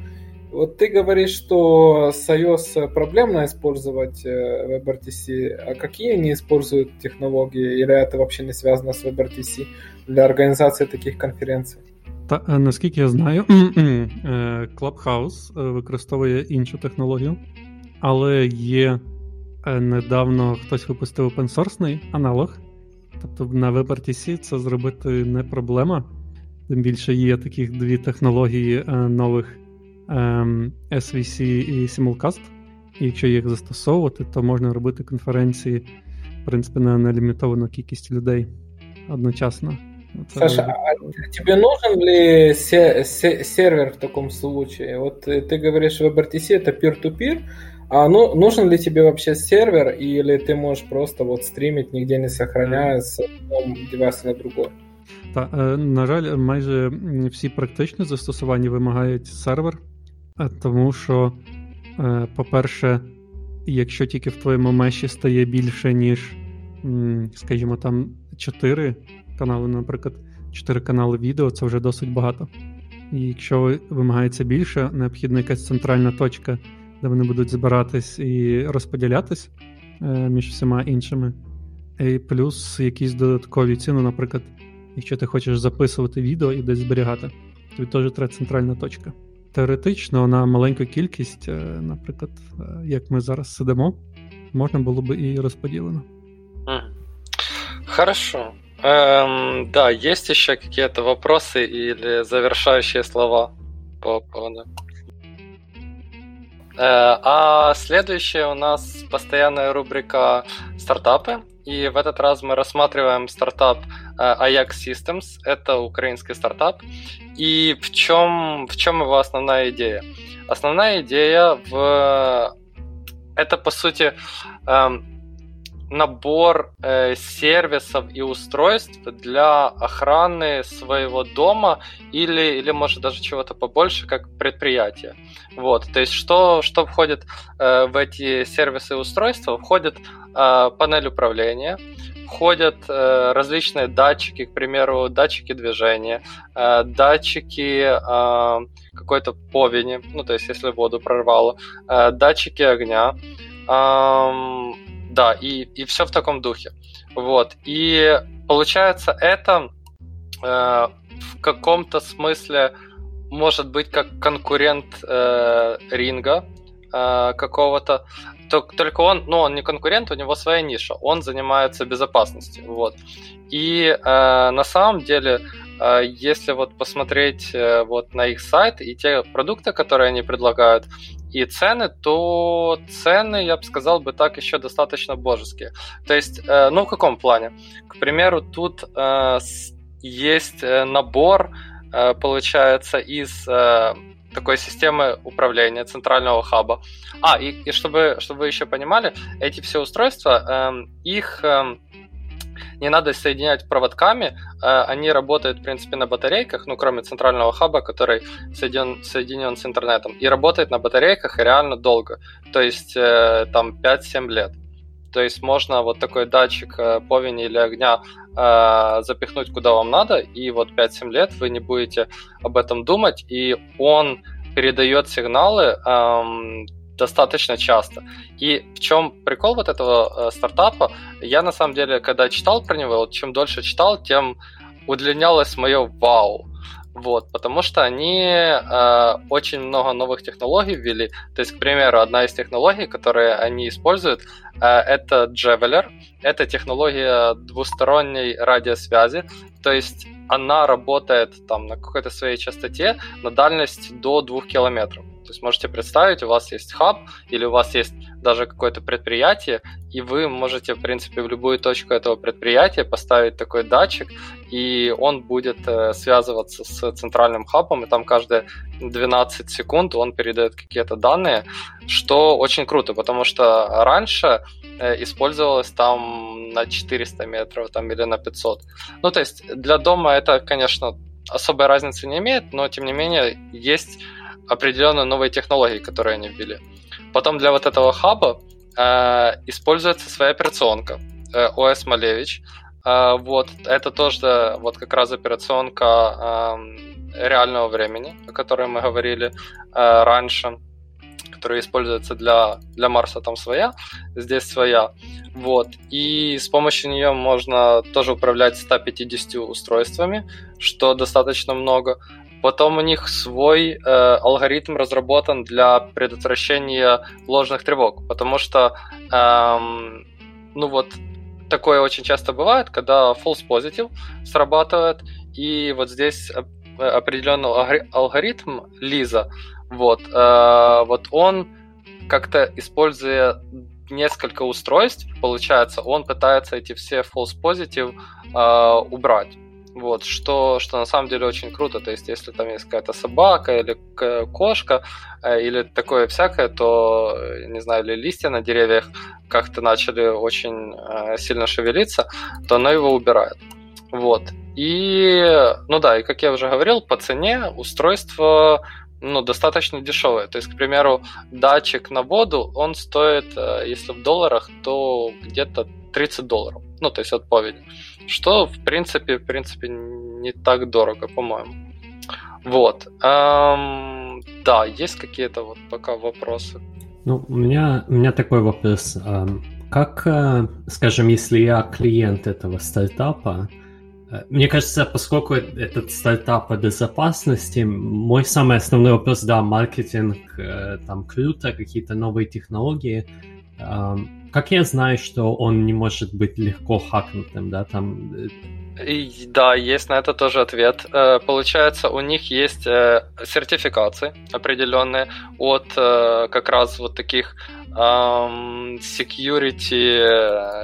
Вот 0.49 0.77
ты 0.77 0.87
говоришь, 0.87 1.31
что 1.31 2.13
с 2.13 2.29
iOS 2.29 2.93
проблемно 2.93 3.43
использовать 3.43 4.25
э, 4.25 4.79
WebRTC, 4.79 5.55
а 5.55 5.75
какие 5.75 6.13
они 6.13 6.31
используют 6.31 6.97
технологии, 6.99 7.81
или 7.81 7.93
это 7.93 8.17
вообще 8.17 8.45
не 8.45 8.53
связано 8.53 8.93
с 8.93 9.03
WebRTC 9.03 9.65
для 10.07 10.23
организации 10.23 10.85
таких 10.85 11.17
конференций? 11.17 11.81
Та 12.29 12.41
наскільки 12.47 13.01
я 13.01 13.07
знаю, 13.07 13.43
Clubhouse 14.81 15.73
використовує 15.73 16.41
іншу 16.41 16.77
технологію, 16.77 17.35
але 17.99 18.45
є 18.53 18.99
Е, 18.99 19.10
недавно 19.65 20.55
хтось 20.55 20.89
випустив 20.89 21.25
open 21.25 21.99
аналог. 22.11 22.57
Тобто 23.21 23.45
на 23.45 23.71
WebRTC 23.71 24.37
це 24.37 24.59
зробити 24.59 25.09
не 25.09 25.43
проблема. 25.43 26.03
Тим 26.67 26.81
більше 26.81 27.13
є 27.13 27.37
таких 27.37 27.71
дві 27.71 27.97
технології 27.97 28.83
е, 28.87 28.91
нових 28.91 29.57
ем, 30.09 30.71
SVC 30.91 31.43
і 31.43 31.87
Simulcast. 31.87 32.39
І 32.99 33.05
якщо 33.05 33.27
їх 33.27 33.49
застосовувати, 33.49 34.25
то 34.33 34.43
можна 34.43 34.73
робити 34.73 35.03
конференції, 35.03 35.85
в 36.41 36.45
принципі, 36.45 36.79
на 36.79 36.97
нелімітовану 36.97 37.67
кількість 37.67 38.11
людей 38.11 38.47
одночасно. 39.09 39.77
Это... 40.15 40.39
Саша, 40.39 40.63
а 40.63 40.95
тебе 41.37 41.55
нужен 41.55 41.99
ли 41.99 42.53
сервер 42.53 43.93
в 43.93 43.97
таком 43.97 44.29
случае? 44.29 44.97
Вот 44.99 45.21
ты 45.21 45.57
говоришь, 45.57 46.01
WebRTC 46.01 46.55
это 46.55 46.71
peer-to-peer, 46.71 47.41
а 47.94 48.08
ну, 48.08 48.34
нужен 48.34 48.70
ли 48.70 48.78
тебе 48.78 49.02
вообще 49.02 49.34
сервер, 49.34 49.88
или 50.00 50.38
ты 50.38 50.54
можешь 50.54 50.84
просто 50.88 51.24
вот 51.24 51.44
стримить, 51.44 51.92
нигде 51.92 52.18
не 52.18 52.28
сохраняя 52.28 53.00
с 53.00 53.20
одного 53.20 53.76
девайса 53.90 54.28
на 54.28 54.34
другой? 54.34 54.68
Так, 55.34 55.52
на 55.78 56.06
жаль, 56.06 56.36
майже 56.36 56.92
всі 57.32 57.48
практичні 57.48 58.04
застосування 58.04 58.70
вимагають 58.70 59.26
сервер, 59.26 59.78
тому 60.62 60.92
що, 60.92 61.32
по-перше, 62.36 63.00
якщо 63.66 64.06
тільки 64.06 64.30
в 64.30 64.36
твоєму 64.36 64.72
меші 64.72 65.08
стає 65.08 65.44
більше, 65.44 65.92
ніж 65.94 66.32
скажімо, 67.34 67.76
там 67.76 68.10
4 68.36 68.94
канали, 69.38 69.68
наприклад, 69.68 70.14
4 70.52 70.80
канали 70.80 71.18
відео 71.18 71.50
це 71.50 71.66
вже 71.66 71.80
досить 71.80 72.12
багато. 72.12 72.48
І 73.12 73.20
якщо 73.20 73.78
вимагається 73.90 74.44
більше, 74.44 74.90
необхідна 74.92 75.38
якась 75.38 75.66
центральна 75.66 76.12
точка, 76.12 76.58
де 77.02 77.08
вони 77.08 77.24
будуть 77.24 77.50
збиратись 77.50 78.18
і 78.18 78.66
розподілятись 78.66 79.50
е, 80.02 80.04
між 80.06 80.48
всіма 80.48 80.82
іншими. 80.82 81.32
І 82.00 82.18
плюс 82.18 82.80
якісь 82.80 83.14
додаткові 83.14 83.76
ціни, 83.76 84.02
наприклад, 84.02 84.42
якщо 84.96 85.16
ти 85.16 85.26
хочеш 85.26 85.58
записувати 85.58 86.22
відео 86.22 86.52
і 86.52 86.62
десь 86.62 86.78
зберігати, 86.78 87.30
тобі 87.76 87.88
теж 87.88 88.12
треба 88.12 88.32
центральна 88.32 88.74
точка. 88.74 89.12
Теоретично 89.52 90.28
на 90.28 90.46
маленьку 90.46 90.84
кількість, 90.84 91.48
е, 91.48 91.54
наприклад, 91.80 92.30
е, 92.60 92.64
як 92.84 93.10
ми 93.10 93.20
зараз 93.20 93.54
сидимо, 93.54 93.94
можна 94.52 94.80
було 94.80 95.02
би 95.02 95.20
і 95.20 95.36
розподілено. 95.36 96.02
Хорошо. 97.86 98.52
Эм, 98.82 99.70
да, 99.70 99.90
есть 99.90 100.30
еще 100.30 100.56
какие-то 100.56 101.02
вопросы 101.02 101.64
или 101.64 102.24
завершающие 102.24 103.04
слова 103.04 103.52
по 104.00 104.20
поводу? 104.20 104.64
Э, 106.76 107.18
а 107.22 107.74
следующая 107.74 108.46
у 108.46 108.54
нас 108.54 109.04
постоянная 109.10 109.72
рубрика 109.72 110.44
стартапы. 110.78 111.42
И 111.64 111.88
в 111.88 111.96
этот 111.96 112.18
раз 112.18 112.42
мы 112.42 112.54
рассматриваем 112.56 113.28
стартап 113.28 113.78
э, 114.18 114.22
Ajax 114.22 114.70
Systems. 114.86 115.38
Это 115.44 115.78
украинский 115.78 116.34
стартап. 116.34 116.82
И 117.36 117.76
в 117.80 117.90
чем, 117.92 118.66
в 118.68 118.76
чем 118.76 119.00
его 119.00 119.18
основная 119.18 119.70
идея? 119.70 120.02
Основная 120.48 121.02
идея 121.02 121.58
в... 121.70 122.56
Это, 123.36 123.56
по 123.56 123.70
сути, 123.70 124.12
эм, 124.66 125.21
набор 125.92 126.72
э, 126.82 127.14
сервисов 127.14 128.06
и 128.14 128.22
устройств 128.22 129.02
для 129.04 129.66
охраны 129.66 130.64
своего 130.64 131.22
дома 131.22 131.80
или, 132.12 132.58
или 132.58 132.70
может 132.70 133.00
даже 133.00 133.20
чего-то 133.20 133.54
побольше, 133.54 134.06
как 134.06 134.28
предприятие. 134.38 135.14
Вот, 135.56 135.86
то 135.92 136.00
есть 136.00 136.12
что, 136.12 136.62
что 136.62 136.86
входит 136.86 137.26
э, 137.58 137.86
в 137.86 137.96
эти 137.96 138.44
сервисы 138.44 138.94
и 138.94 138.96
устройства? 138.96 139.58
Входит 139.58 139.98
э, 140.34 140.70
панель 140.78 141.08
управления, 141.08 141.76
входят 142.26 142.76
э, 142.88 143.32
различные 143.32 143.86
датчики, 143.86 144.46
к 144.46 144.54
примеру, 144.54 145.10
датчики 145.10 145.52
движения, 145.52 146.22
э, 146.54 146.84
датчики 146.84 147.82
э, 147.84 148.66
какой-то 148.96 149.34
повени, 149.52 150.00
ну 150.14 150.24
то 150.24 150.32
есть 150.32 150.48
если 150.48 150.70
воду 150.70 151.00
прорвало, 151.00 151.56
э, 151.86 152.10
датчики 152.12 152.62
огня, 152.62 153.14
э, 153.68 154.91
да, 155.12 155.32
и, 155.32 155.62
и 155.62 155.84
все 155.84 156.04
в 156.04 156.10
таком 156.10 156.40
духе. 156.40 156.72
Вот. 157.14 157.56
И 157.64 158.20
получается, 158.48 159.16
это 159.20 159.70
э, 160.42 160.46
в 160.46 161.40
каком-то 161.40 162.00
смысле 162.00 162.72
может 163.30 163.70
быть 163.70 163.90
как 163.90 164.18
конкурент 164.20 164.86
э, 165.06 165.76
ринга 165.90 166.44
э, 166.92 167.32
какого-то. 167.36 168.04
Только 168.50 169.00
он, 169.00 169.24
ну, 169.26 169.38
он 169.38 169.54
не 169.54 169.62
конкурент, 169.62 170.10
у 170.10 170.14
него 170.14 170.34
своя 170.34 170.60
ниша. 170.60 170.94
Он 170.94 171.22
занимается 171.22 171.86
безопасностью. 171.86 172.64
Вот. 172.66 172.94
И 173.50 173.84
э, 173.84 174.50
на 174.50 174.64
самом 174.64 175.00
деле, 175.00 175.40
если 176.02 176.52
вот 176.52 176.76
посмотреть 176.76 177.54
э, 177.54 177.84
вот 177.84 178.14
на 178.14 178.26
их 178.26 178.40
сайт 178.40 178.80
и 178.80 178.94
те 178.94 179.22
продукты, 179.22 179.72
которые 179.72 180.08
они 180.08 180.22
предлагают, 180.22 180.86
и 181.32 181.44
цены, 181.44 181.88
то 181.88 182.78
цены, 182.88 183.44
я 183.44 183.56
бы 183.56 183.62
сказал 183.62 184.00
бы 184.00 184.12
так, 184.12 184.36
еще 184.36 184.58
достаточно 184.58 185.16
божеские. 185.16 185.72
То 186.06 186.14
есть, 186.14 186.46
э, 186.46 186.70
ну, 186.70 186.84
в 186.84 186.88
каком 186.88 187.16
плане? 187.16 187.52
К 187.88 187.98
примеру, 187.98 188.42
тут 188.42 188.84
э, 188.94 189.38
есть 190.00 190.62
набор, 190.62 191.50
получается, 192.20 192.98
из 192.98 193.46
такой 194.34 194.56
системы 194.56 195.18
управления 195.24 195.84
центрального 195.84 196.42
хаба. 196.42 196.82
А, 197.20 197.38
и, 197.38 197.50
и 197.50 197.72
чтобы, 197.72 198.16
чтобы 198.18 198.40
вы 198.40 198.46
еще 198.48 198.66
понимали, 198.66 199.12
эти 199.40 199.60
все 199.60 199.80
устройства, 199.80 200.72
э, 200.74 200.86
их... 201.04 201.44
Э, 202.62 202.76
не 202.80 202.90
надо 202.90 203.12
соединять 203.12 203.68
проводками, 203.68 204.36
э, 204.62 204.66
они 204.92 205.12
работают, 205.12 205.58
в 205.58 205.62
принципе, 205.62 205.96
на 205.96 206.06
батарейках, 206.06 206.66
ну, 206.66 206.76
кроме 206.76 207.02
центрального 207.02 207.52
хаба, 207.52 207.80
который 207.80 208.22
соединен, 208.54 209.02
соединен 209.04 209.56
с 209.56 209.66
интернетом, 209.66 210.12
и 210.12 210.28
работает 210.28 210.70
на 210.70 210.78
батарейках 210.78 211.38
реально 211.38 211.76
долго, 211.76 212.18
то 212.52 212.60
есть 212.60 212.96
э, 212.96 213.46
там 213.52 213.78
5-7 213.82 214.28
лет. 214.28 214.52
То 215.12 215.20
есть 215.20 215.42
можно 215.42 215.82
вот 215.82 215.98
такой 215.98 216.26
датчик 216.26 216.78
э, 216.78 217.00
повени 217.00 217.44
или 217.44 217.58
огня 217.58 218.00
запихнуть 218.34 219.52
куда 219.52 219.72
вам 219.72 219.90
надо, 219.90 220.16
и 220.16 220.50
вот 220.50 220.70
5-7 220.70 221.10
лет 221.10 221.34
вы 221.34 221.50
не 221.50 221.60
будете 221.60 222.08
об 222.42 222.56
этом 222.56 222.82
думать, 222.82 223.26
и 223.28 223.56
он 223.78 224.22
передает 224.54 225.08
сигналы 225.08 225.76
эм, 225.84 226.66
достаточно 226.96 227.56
часто. 227.56 228.02
И 228.38 228.64
в 228.74 228.80
чем 228.80 229.12
прикол 229.24 229.54
вот 229.54 229.68
этого 229.68 230.28
э, 230.28 230.30
стартапа? 230.30 230.92
Я 231.20 231.42
на 231.42 231.52
самом 231.52 231.74
деле, 231.74 232.00
когда 232.00 232.28
читал 232.28 232.62
про 232.62 232.76
него, 232.76 232.98
вот 232.98 233.10
чем 233.12 233.32
дольше 233.32 233.62
читал, 233.62 234.02
тем 234.02 234.36
удлинялось 234.86 235.56
мое 235.56 235.86
вау. 235.86 236.48
Вот, 236.94 237.32
потому 237.32 237.62
что 237.62 237.82
они 237.82 238.22
э, 238.22 239.14
очень 239.30 239.60
много 239.60 239.94
новых 239.94 240.22
технологий 240.22 240.74
ввели. 240.74 241.08
То 241.34 241.40
есть, 241.40 241.52
к 241.52 241.58
примеру, 241.58 242.00
одна 242.00 242.24
из 242.24 242.34
технологий, 242.34 242.86
которые 242.86 243.34
они 243.34 243.68
используют, 243.68 244.20
э, 244.60 244.66
это 244.66 245.32
Javeler. 245.32 245.86
Это 246.20 246.44
технология 246.46 247.34
двусторонней 247.34 248.36
радиосвязи. 248.36 249.24
То 249.62 249.72
есть 249.72 250.06
она 250.28 250.66
работает 250.66 251.46
там 251.46 251.66
на 251.66 251.76
какой-то 251.76 252.10
своей 252.10 252.36
частоте 252.36 252.98
на 253.22 253.30
дальность 253.30 253.98
до 254.00 254.20
2 254.20 254.42
километров. 254.42 255.04
То 255.22 255.30
есть 255.30 255.42
можете 255.42 255.68
представить, 255.68 256.22
у 256.22 256.28
вас 256.28 256.52
есть 256.52 256.72
хаб 256.72 256.98
или 257.28 257.44
у 257.44 257.50
вас 257.50 257.74
есть 257.74 257.94
даже 258.22 258.46
какое-то 258.46 258.80
предприятие, 258.80 259.60
и 259.90 260.00
вы 260.00 260.28
можете, 260.28 260.74
в 260.74 260.80
принципе, 260.80 261.22
в 261.22 261.28
любую 261.28 261.58
точку 261.58 261.94
этого 261.94 262.16
предприятия 262.16 262.84
поставить 262.84 263.36
такой 263.36 263.64
датчик, 263.64 264.08
и 264.50 264.94
он 264.96 265.22
будет 265.22 265.66
э, 265.66 265.92
связываться 265.92 266.64
с 266.64 266.92
центральным 266.92 267.44
хабом, 267.44 267.84
и 267.84 267.88
там 267.88 268.04
каждые 268.04 268.46
12 268.80 269.50
секунд 269.50 269.94
он 269.94 270.12
передает 270.12 270.54
какие-то 270.54 270.96
данные, 270.96 271.44
что 271.86 272.36
очень 272.38 272.66
круто, 272.66 272.94
потому 272.94 273.24
что 273.24 273.66
раньше 273.84 274.42
э, 274.78 275.02
использовалось 275.02 275.70
там 275.70 276.50
на 276.50 276.66
400 276.66 277.26
метров 277.26 277.70
там, 277.70 277.90
или 277.90 278.04
на 278.04 278.18
500. 278.18 278.60
Ну, 279.02 279.10
то 279.10 279.20
есть 279.20 279.42
для 279.54 279.78
дома 279.78 280.12
это, 280.12 280.40
конечно, 280.40 280.96
особой 281.28 281.66
разницы 281.66 282.06
не 282.06 282.18
имеет, 282.18 282.52
но 282.52 282.68
тем 282.68 282.84
не 282.84 282.92
менее 282.92 283.38
есть 283.52 283.98
определенные 284.52 285.04
новые 285.04 285.30
технологии, 285.30 285.78
которые 285.78 286.14
они 286.14 286.28
ввели. 286.28 286.58
Потом 287.12 287.38
для 287.38 287.50
вот 287.50 287.66
этого 287.66 287.92
хаба 287.92 288.40
э, 288.76 289.32
используется 289.46 290.08
своя 290.08 290.30
операционка 290.32 291.00
э, 291.34 291.48
OS 291.56 291.86
Malevich. 291.86 292.42
Э, 292.84 293.16
вот, 293.18 293.48
это 293.64 293.90
тоже 293.90 294.56
вот 294.58 294.78
как 294.78 294.92
раз 294.94 295.12
операционка 295.12 296.56
э, 297.14 297.28
реального 297.28 297.68
времени, 297.68 298.16
о 298.28 298.32
которой 298.32 298.66
мы 298.68 298.80
говорили 298.80 299.26
э, 299.26 299.32
раньше, 300.04 300.58
которая 301.30 301.60
используется 301.60 302.14
для, 302.14 302.58
для 302.76 302.88
Марса 302.88 303.20
там 303.20 303.36
своя, 303.36 303.72
здесь 304.14 304.44
своя. 304.44 304.92
Вот. 305.34 305.68
И 305.90 306.38
с 306.38 306.48
помощью 306.48 306.90
нее 306.92 307.12
можно 307.12 307.82
тоже 307.82 308.12
управлять 308.12 308.56
150 308.56 309.34
устройствами, 309.36 310.28
что 310.58 310.94
достаточно 310.94 311.54
много. 311.54 311.98
Потом 312.42 312.78
у 312.78 312.80
них 312.80 313.08
свой 313.08 313.70
э, 313.70 313.78
алгоритм 313.84 314.76
разработан 314.76 315.44
для 315.44 315.78
предотвращения 315.78 317.06
ложных 317.28 317.62
тревог, 317.62 318.06
потому 318.08 318.38
что, 318.38 318.76
эм, 319.12 320.06
ну 320.54 320.66
вот, 320.66 320.88
такое 321.48 321.80
очень 321.80 322.02
часто 322.02 322.32
бывает, 322.32 322.70
когда 322.70 323.12
false 323.12 323.46
positive 323.48 323.90
срабатывает, 324.24 325.02
и 325.34 325.72
вот 325.76 325.88
здесь 325.88 326.32
определенный 326.78 327.80
алгоритм 327.92 328.62
Лиза, 328.80 329.30
вот, 329.70 330.00
э, 330.12 330.84
вот 330.84 331.06
он 331.12 331.48
как-то 332.08 332.50
используя 332.56 333.40
несколько 333.88 334.42
устройств, 334.42 335.06
получается, 335.20 335.80
он 335.80 336.04
пытается 336.04 336.56
эти 336.56 336.72
все 336.74 337.00
false 337.02 337.36
positive 337.40 337.94
э, 338.34 338.88
убрать. 338.90 339.36
Вот, 339.74 340.04
что, 340.04 340.58
что 340.58 340.78
на 340.78 340.84
самом 340.84 341.08
деле 341.08 341.26
очень 341.26 341.50
круто. 341.50 341.80
То 341.80 341.90
есть, 341.90 342.08
если 342.08 342.30
там 342.30 342.48
есть 342.48 342.64
какая-то 342.64 342.92
собака 342.92 343.56
или 343.58 343.76
кошка, 344.26 344.84
э, 345.22 345.40
или 345.42 345.62
такое 345.62 346.06
всякое, 346.08 346.48
то, 346.48 347.16
не 347.48 347.60
знаю, 347.60 347.84
или 347.84 347.94
листья 347.94 348.28
на 348.28 348.42
деревьях 348.42 348.88
как-то 349.28 349.62
начали 349.62 350.06
очень 350.08 350.74
э, 350.74 351.16
сильно 351.16 351.46
шевелиться, 351.46 352.08
то 352.48 352.56
оно 352.56 352.70
его 352.70 352.92
убирает. 352.92 353.38
Вот. 353.92 354.22
И, 354.56 355.24
ну 355.68 355.78
да, 355.78 355.98
и 355.98 356.02
как 356.02 356.22
я 356.22 356.32
уже 356.32 356.50
говорил, 356.50 356.82
по 356.82 356.96
цене 356.98 357.46
устройство 357.56 358.60
ну, 359.00 359.22
достаточно 359.22 359.80
дешевое. 359.80 360.26
То 360.26 360.36
есть, 360.36 360.52
к 360.52 360.56
примеру, 360.56 361.02
датчик 361.30 361.90
на 361.90 362.02
воду, 362.02 362.52
он 362.54 362.74
стоит, 362.74 363.36
э, 363.36 363.64
если 363.66 363.92
в 363.92 364.02
долларах, 364.02 364.50
то 364.62 365.12
где-то 365.22 365.66
30 365.94 366.26
долларов 366.26 366.62
ну, 366.82 366.90
то 366.90 367.00
есть 367.00 367.12
отповеди, 367.12 367.64
что, 368.06 368.46
в 368.46 368.58
принципе, 368.64 369.18
в 369.18 369.24
принципе, 369.24 369.68
не 369.68 370.32
так 370.32 370.70
дорого, 370.70 371.08
по-моему. 371.08 371.54
Вот. 372.44 372.86
Эм, 373.02 374.20
да, 374.44 374.64
есть 374.64 374.96
какие-то 374.96 375.42
вот 375.42 375.58
пока 375.70 375.96
вопросы? 375.96 376.60
Ну, 377.04 377.24
у 377.28 377.36
меня, 377.36 377.84
у 377.88 377.92
меня 377.92 378.12
такой 378.12 378.40
вопрос. 378.40 378.98
Как, 379.72 380.06
э, 380.06 380.48
скажем, 380.66 381.08
если 381.08 381.38
я 381.38 381.62
клиент 381.62 382.26
этого 382.26 382.58
стартапа, 382.58 383.48
э, 384.10 384.22
мне 384.28 384.46
кажется, 384.46 384.84
поскольку 384.84 385.34
этот 385.34 385.90
стартап 385.90 386.48
по 386.48 386.56
безопасности, 386.56 387.64
мой 387.64 388.24
самый 388.24 388.58
основной 388.58 388.92
вопрос, 388.92 389.22
да, 389.24 389.40
маркетинг, 389.40 390.18
э, 390.38 390.78
там 390.86 391.04
круто, 391.04 391.52
какие-то 391.52 391.94
новые 391.94 392.26
технологии. 392.26 393.06
Как 394.32 394.50
я 394.50 394.64
знаю, 394.64 394.98
что 394.98 395.34
он 395.34 395.66
не 395.66 395.72
может 395.72 396.14
быть 396.14 396.38
легко 396.38 396.78
хакнутым, 396.78 397.50
да, 397.50 397.64
там 397.64 398.12
и, 398.80 399.26
да, 399.26 399.54
есть 399.54 399.90
на 399.90 399.98
это 399.98 400.14
тоже 400.14 400.40
ответ. 400.40 400.86
Э, 400.92 401.18
получается, 401.20 401.90
у 401.90 402.00
них 402.00 402.30
есть 402.30 402.66
э, 402.66 403.04
сертификации 403.24 404.14
определенные 404.32 405.08
от 405.38 405.66
э, 405.76 406.28
как 406.30 406.48
раз 406.48 406.78
вот 406.78 406.94
таких 406.94 407.36
security, 407.70 408.78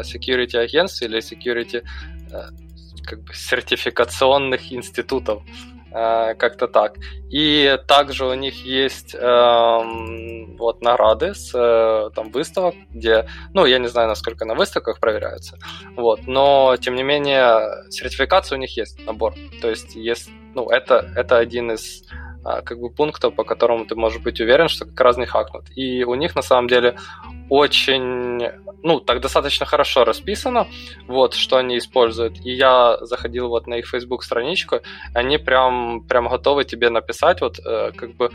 security 0.02 0.56
агентств 0.58 1.02
или 1.02 1.18
security 1.20 1.82
как 3.02 3.22
бы 3.22 3.32
сертификационных 3.32 4.70
институтов. 4.70 5.42
Э, 5.90 6.34
как-то 6.34 6.68
так. 6.68 6.96
И 7.30 7.78
также 7.86 8.26
у 8.26 8.34
них 8.34 8.64
есть 8.64 9.14
э, 9.14 9.78
вот 10.58 10.82
награды 10.82 11.34
с 11.34 11.52
э, 11.54 12.10
там 12.14 12.30
выставок, 12.30 12.74
где, 12.90 13.28
ну, 13.54 13.64
я 13.64 13.78
не 13.78 13.88
знаю, 13.88 14.08
насколько 14.08 14.44
на 14.44 14.54
выставках 14.54 15.00
проверяются, 15.00 15.58
вот, 15.96 16.26
но 16.26 16.76
тем 16.78 16.94
не 16.94 17.02
менее 17.02 17.90
сертификация 17.90 18.56
у 18.56 18.60
них 18.60 18.76
есть, 18.76 19.04
набор. 19.06 19.34
То 19.62 19.70
есть 19.70 19.94
есть, 19.94 20.28
ну, 20.54 20.68
это, 20.68 21.10
это 21.16 21.38
один 21.38 21.72
из 21.72 22.04
как 22.64 22.80
бы 22.80 22.90
пунктов, 22.90 23.34
по 23.34 23.44
которому 23.44 23.84
ты 23.84 23.94
можешь 23.94 24.22
быть 24.22 24.40
уверен, 24.40 24.68
что 24.68 24.84
как 24.84 25.00
раз 25.00 25.16
не 25.16 25.26
хакнут. 25.26 25.64
И 25.76 26.04
у 26.04 26.14
них 26.14 26.36
на 26.36 26.42
самом 26.42 26.68
деле 26.68 26.96
очень, 27.48 28.48
ну, 28.82 29.00
так 29.00 29.20
достаточно 29.20 29.66
хорошо 29.66 30.04
расписано, 30.04 30.66
вот, 31.06 31.34
что 31.34 31.56
они 31.56 31.78
используют. 31.78 32.38
И 32.44 32.52
я 32.52 32.98
заходил 33.00 33.48
вот 33.48 33.66
на 33.66 33.74
их 33.74 33.86
Facebook 33.86 34.24
страничку, 34.24 34.80
они 35.14 35.38
прям, 35.38 36.02
прям 36.08 36.28
готовы 36.28 36.64
тебе 36.64 36.90
написать, 36.90 37.40
вот, 37.40 37.58
э, 37.64 37.92
как 37.96 38.16
бы, 38.16 38.30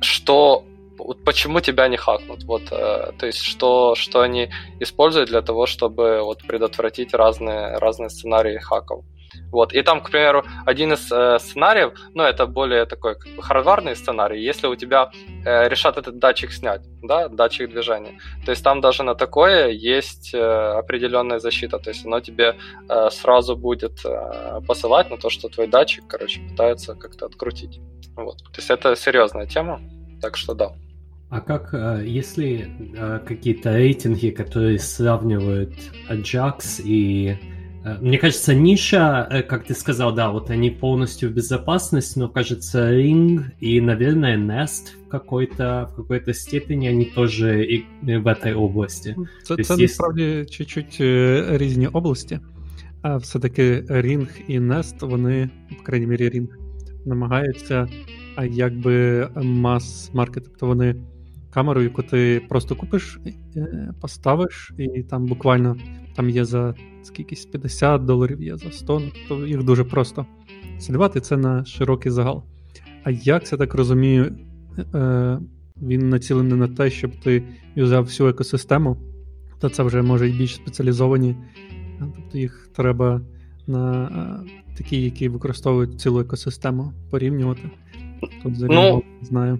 что 0.00 0.64
вот 0.98 1.24
почему 1.24 1.60
тебя 1.60 1.88
не 1.88 1.96
хакнут, 1.96 2.44
вот, 2.44 2.62
э, 2.70 3.12
то 3.18 3.26
есть 3.26 3.42
что, 3.42 3.94
что 3.94 4.20
они 4.20 4.50
используют 4.80 5.28
для 5.28 5.42
того, 5.42 5.66
чтобы 5.66 6.22
вот 6.22 6.42
предотвратить 6.46 7.14
разные, 7.14 7.78
разные 7.78 8.10
сценарии 8.10 8.58
хаков. 8.58 9.04
Вот. 9.50 9.72
И 9.72 9.82
там, 9.82 10.00
к 10.00 10.10
примеру, 10.10 10.44
один 10.66 10.92
из 10.92 11.10
э, 11.12 11.38
сценариев, 11.38 11.92
ну, 12.14 12.22
это 12.22 12.46
более 12.46 12.86
такой 12.86 13.14
как 13.14 13.32
бы, 13.34 13.42
хардварный 13.42 13.96
сценарий, 13.96 14.42
если 14.42 14.66
у 14.66 14.76
тебя 14.76 15.10
э, 15.44 15.68
решат 15.68 15.96
этот 15.96 16.18
датчик 16.18 16.52
снять, 16.52 16.82
да, 17.02 17.28
датчик 17.28 17.70
движения, 17.70 18.18
то 18.44 18.50
есть 18.50 18.64
там 18.64 18.80
даже 18.80 19.02
на 19.02 19.14
такое 19.14 19.68
есть 19.68 20.34
э, 20.34 20.38
определенная 20.38 21.38
защита, 21.38 21.78
то 21.78 21.90
есть 21.90 22.06
оно 22.06 22.20
тебе 22.20 22.56
э, 22.88 23.10
сразу 23.10 23.56
будет 23.56 24.04
э, 24.04 24.60
посылать 24.66 25.10
на 25.10 25.16
то, 25.16 25.30
что 25.30 25.48
твой 25.48 25.66
датчик, 25.66 26.04
короче, 26.08 26.40
пытается 26.40 26.94
как-то 26.94 27.26
открутить. 27.26 27.80
Вот. 28.16 28.38
То 28.38 28.58
есть 28.58 28.70
это 28.70 28.96
серьезная 28.96 29.46
тема, 29.46 29.80
так 30.20 30.36
что 30.36 30.54
да. 30.54 30.72
А 31.30 31.40
как, 31.40 31.74
э, 31.74 32.04
если 32.06 32.70
э, 32.96 33.18
какие-то 33.26 33.72
рейтинги, 33.72 34.30
которые 34.30 34.78
сравнивают 34.78 35.74
Ajax 36.08 36.80
и 36.84 37.36
мне 38.01 38.17
кажется, 38.17 38.53
ниша, 38.53 39.27
э, 39.31 39.41
как 39.41 39.65
ты 39.65 39.73
сказал, 39.73 40.13
да, 40.13 40.31
вот 40.31 40.49
они 40.49 40.69
полностью 40.69 41.29
в 41.29 41.33
безопасности, 41.33 42.19
но, 42.19 42.27
кажется, 42.29 42.91
Ring 42.93 43.41
и, 43.59 43.81
наверное, 43.81 44.37
Nest 44.37 44.95
в 45.05 45.09
какой-то 45.09 45.89
в 45.93 45.95
какой-то 45.95 46.33
степени 46.33 46.89
они 46.89 47.05
тоже 47.05 47.63
і 47.63 47.85
в 48.01 48.27
этой 48.27 48.53
області. 48.53 49.15
Це, 49.43 49.55
це 49.55 49.77
насправді 49.77 50.45
чуть-чуть 50.49 50.97
різні 51.59 51.87
області. 51.87 52.39
А 53.01 53.17
все-таки 53.17 53.81
Ring 53.81 54.27
і 54.47 54.59
Nest, 54.59 55.07
вони, 55.07 55.49
по 55.77 55.83
крайній 55.83 56.07
мірі, 56.07 56.29
Ring, 56.29 56.47
намагаються 57.05 57.87
якби 58.49 59.27
мас-маркет. 59.35 60.43
Тобто 60.43 60.67
вони 60.67 60.95
камеру, 61.49 61.81
яку 61.81 62.03
ти 62.03 62.41
просто 62.49 62.75
купиш, 62.75 63.19
поставиш, 64.01 64.73
і 64.77 65.03
там 65.03 65.25
буквально 65.25 65.77
там 66.16 66.30
є 66.30 66.44
за 66.44 66.74
скількись 67.02 67.46
50 67.46 68.04
доларів, 68.04 68.42
є 68.42 68.56
за 68.56 68.70
100, 68.70 69.02
то 69.28 69.46
їх 69.46 69.62
дуже 69.62 69.84
просто 69.84 70.26
слідувати 70.78 71.20
це 71.20 71.36
на 71.36 71.64
широкий 71.64 72.12
загал. 72.12 72.44
А 73.04 73.10
як 73.10 73.46
це 73.46 73.56
так 73.56 73.74
розумію, 73.74 74.36
е, 74.94 75.38
він 75.82 76.08
націлений 76.08 76.58
на 76.58 76.68
те, 76.68 76.90
щоб 76.90 77.16
ти 77.16 77.42
взяв 77.76 78.04
всю 78.04 78.28
екосистему, 78.28 78.96
то 79.60 79.68
це 79.68 79.82
вже 79.82 80.02
може 80.02 80.28
й 80.28 80.32
більш 80.32 80.54
спеціалізовані, 80.54 81.36
тобто 81.98 82.38
їх 82.38 82.68
треба 82.76 83.20
на 83.66 84.04
е, 84.04 84.74
такі, 84.76 85.02
які 85.02 85.28
використовують 85.28 86.00
цілу 86.00 86.20
екосистему, 86.20 86.92
порівнювати. 87.10 87.70
Тут 88.42 88.52
ну, 88.58 89.02
знаю. 89.22 89.58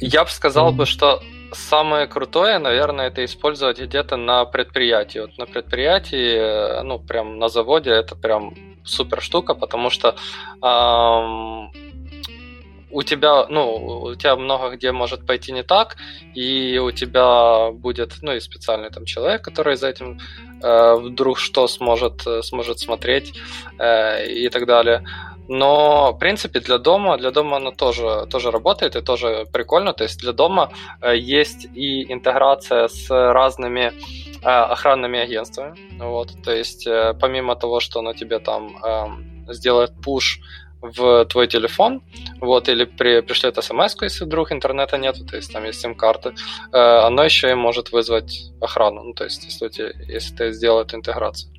Я 0.00 0.24
бы 0.24 0.30
сказал 0.30 0.72
бы, 0.72 0.86
что 0.86 1.20
самое 1.52 2.06
крутое, 2.06 2.58
наверное, 2.58 3.08
это 3.08 3.24
использовать 3.24 3.80
где-то 3.80 4.16
на 4.16 4.44
предприятии. 4.44 5.20
Вот 5.20 5.38
на 5.38 5.46
предприятии, 5.46 6.36
э, 6.36 6.82
ну, 6.82 6.98
прям 6.98 7.38
на 7.38 7.48
заводе, 7.48 7.90
это 7.90 8.14
прям 8.16 8.54
супер 8.84 9.20
штука, 9.20 9.54
потому 9.54 9.90
что 9.90 10.14
эм, 10.62 11.72
у 12.90 13.02
тебя, 13.02 13.46
ну, 13.48 13.74
у 14.02 14.14
тебя 14.14 14.36
много 14.36 14.70
где 14.76 14.92
может 14.92 15.26
пойти 15.26 15.52
не 15.52 15.62
так, 15.62 15.96
и 16.34 16.78
у 16.78 16.90
тебя 16.92 17.70
будет, 17.72 18.14
ну, 18.22 18.32
и 18.32 18.40
специальный 18.40 18.90
там 18.90 19.04
человек, 19.04 19.42
который 19.42 19.76
за 19.76 19.88
этим 19.88 20.18
э, 20.62 20.94
вдруг 20.94 21.38
что 21.38 21.68
сможет, 21.68 22.26
э, 22.26 22.42
сможет 22.42 22.78
смотреть 22.78 23.34
э, 23.78 24.26
и 24.28 24.48
так 24.48 24.66
далее. 24.66 25.04
Но, 25.48 26.12
в 26.12 26.18
принципе, 26.18 26.60
для 26.60 26.78
дома, 26.78 27.16
для 27.18 27.30
дома 27.30 27.56
оно 27.56 27.70
тоже, 27.70 28.26
тоже 28.30 28.50
работает 28.50 28.96
и 28.96 29.02
тоже 29.02 29.46
прикольно. 29.52 29.92
То 29.92 30.04
есть 30.04 30.20
для 30.20 30.32
дома 30.32 30.70
э, 31.00 31.16
есть 31.16 31.66
и 31.74 32.12
интеграция 32.12 32.88
с 32.88 33.10
разными 33.10 33.92
э, 34.42 34.48
охранными 34.48 35.18
агентствами. 35.18 35.74
Вот. 35.98 36.30
То 36.44 36.52
есть 36.52 36.86
э, 36.86 37.14
помимо 37.20 37.56
того, 37.56 37.80
что 37.80 38.00
оно 38.00 38.12
тебе 38.12 38.38
там 38.38 38.76
э, 38.84 39.52
сделает 39.52 39.92
пуш 40.02 40.40
в 40.82 41.24
твой 41.24 41.48
телефон, 41.48 42.02
вот, 42.40 42.68
или 42.68 42.84
при, 42.84 43.20
пришлет 43.20 43.62
смс 43.62 43.96
если 44.02 44.24
вдруг 44.24 44.52
интернета 44.52 44.98
нету, 44.98 45.24
то 45.24 45.36
есть 45.36 45.52
там 45.52 45.64
есть 45.64 45.80
сим-карты, 45.80 46.34
э, 46.72 46.78
оно 46.78 47.24
еще 47.24 47.50
и 47.50 47.54
может 47.54 47.92
вызвать 47.92 48.52
охрану, 48.60 49.02
ну, 49.02 49.14
то 49.14 49.24
есть 49.24 49.44
если, 49.44 49.94
если 50.12 50.36
ты 50.36 50.52
сделал 50.52 50.80
эту 50.80 50.96
интеграцию. 50.96 51.55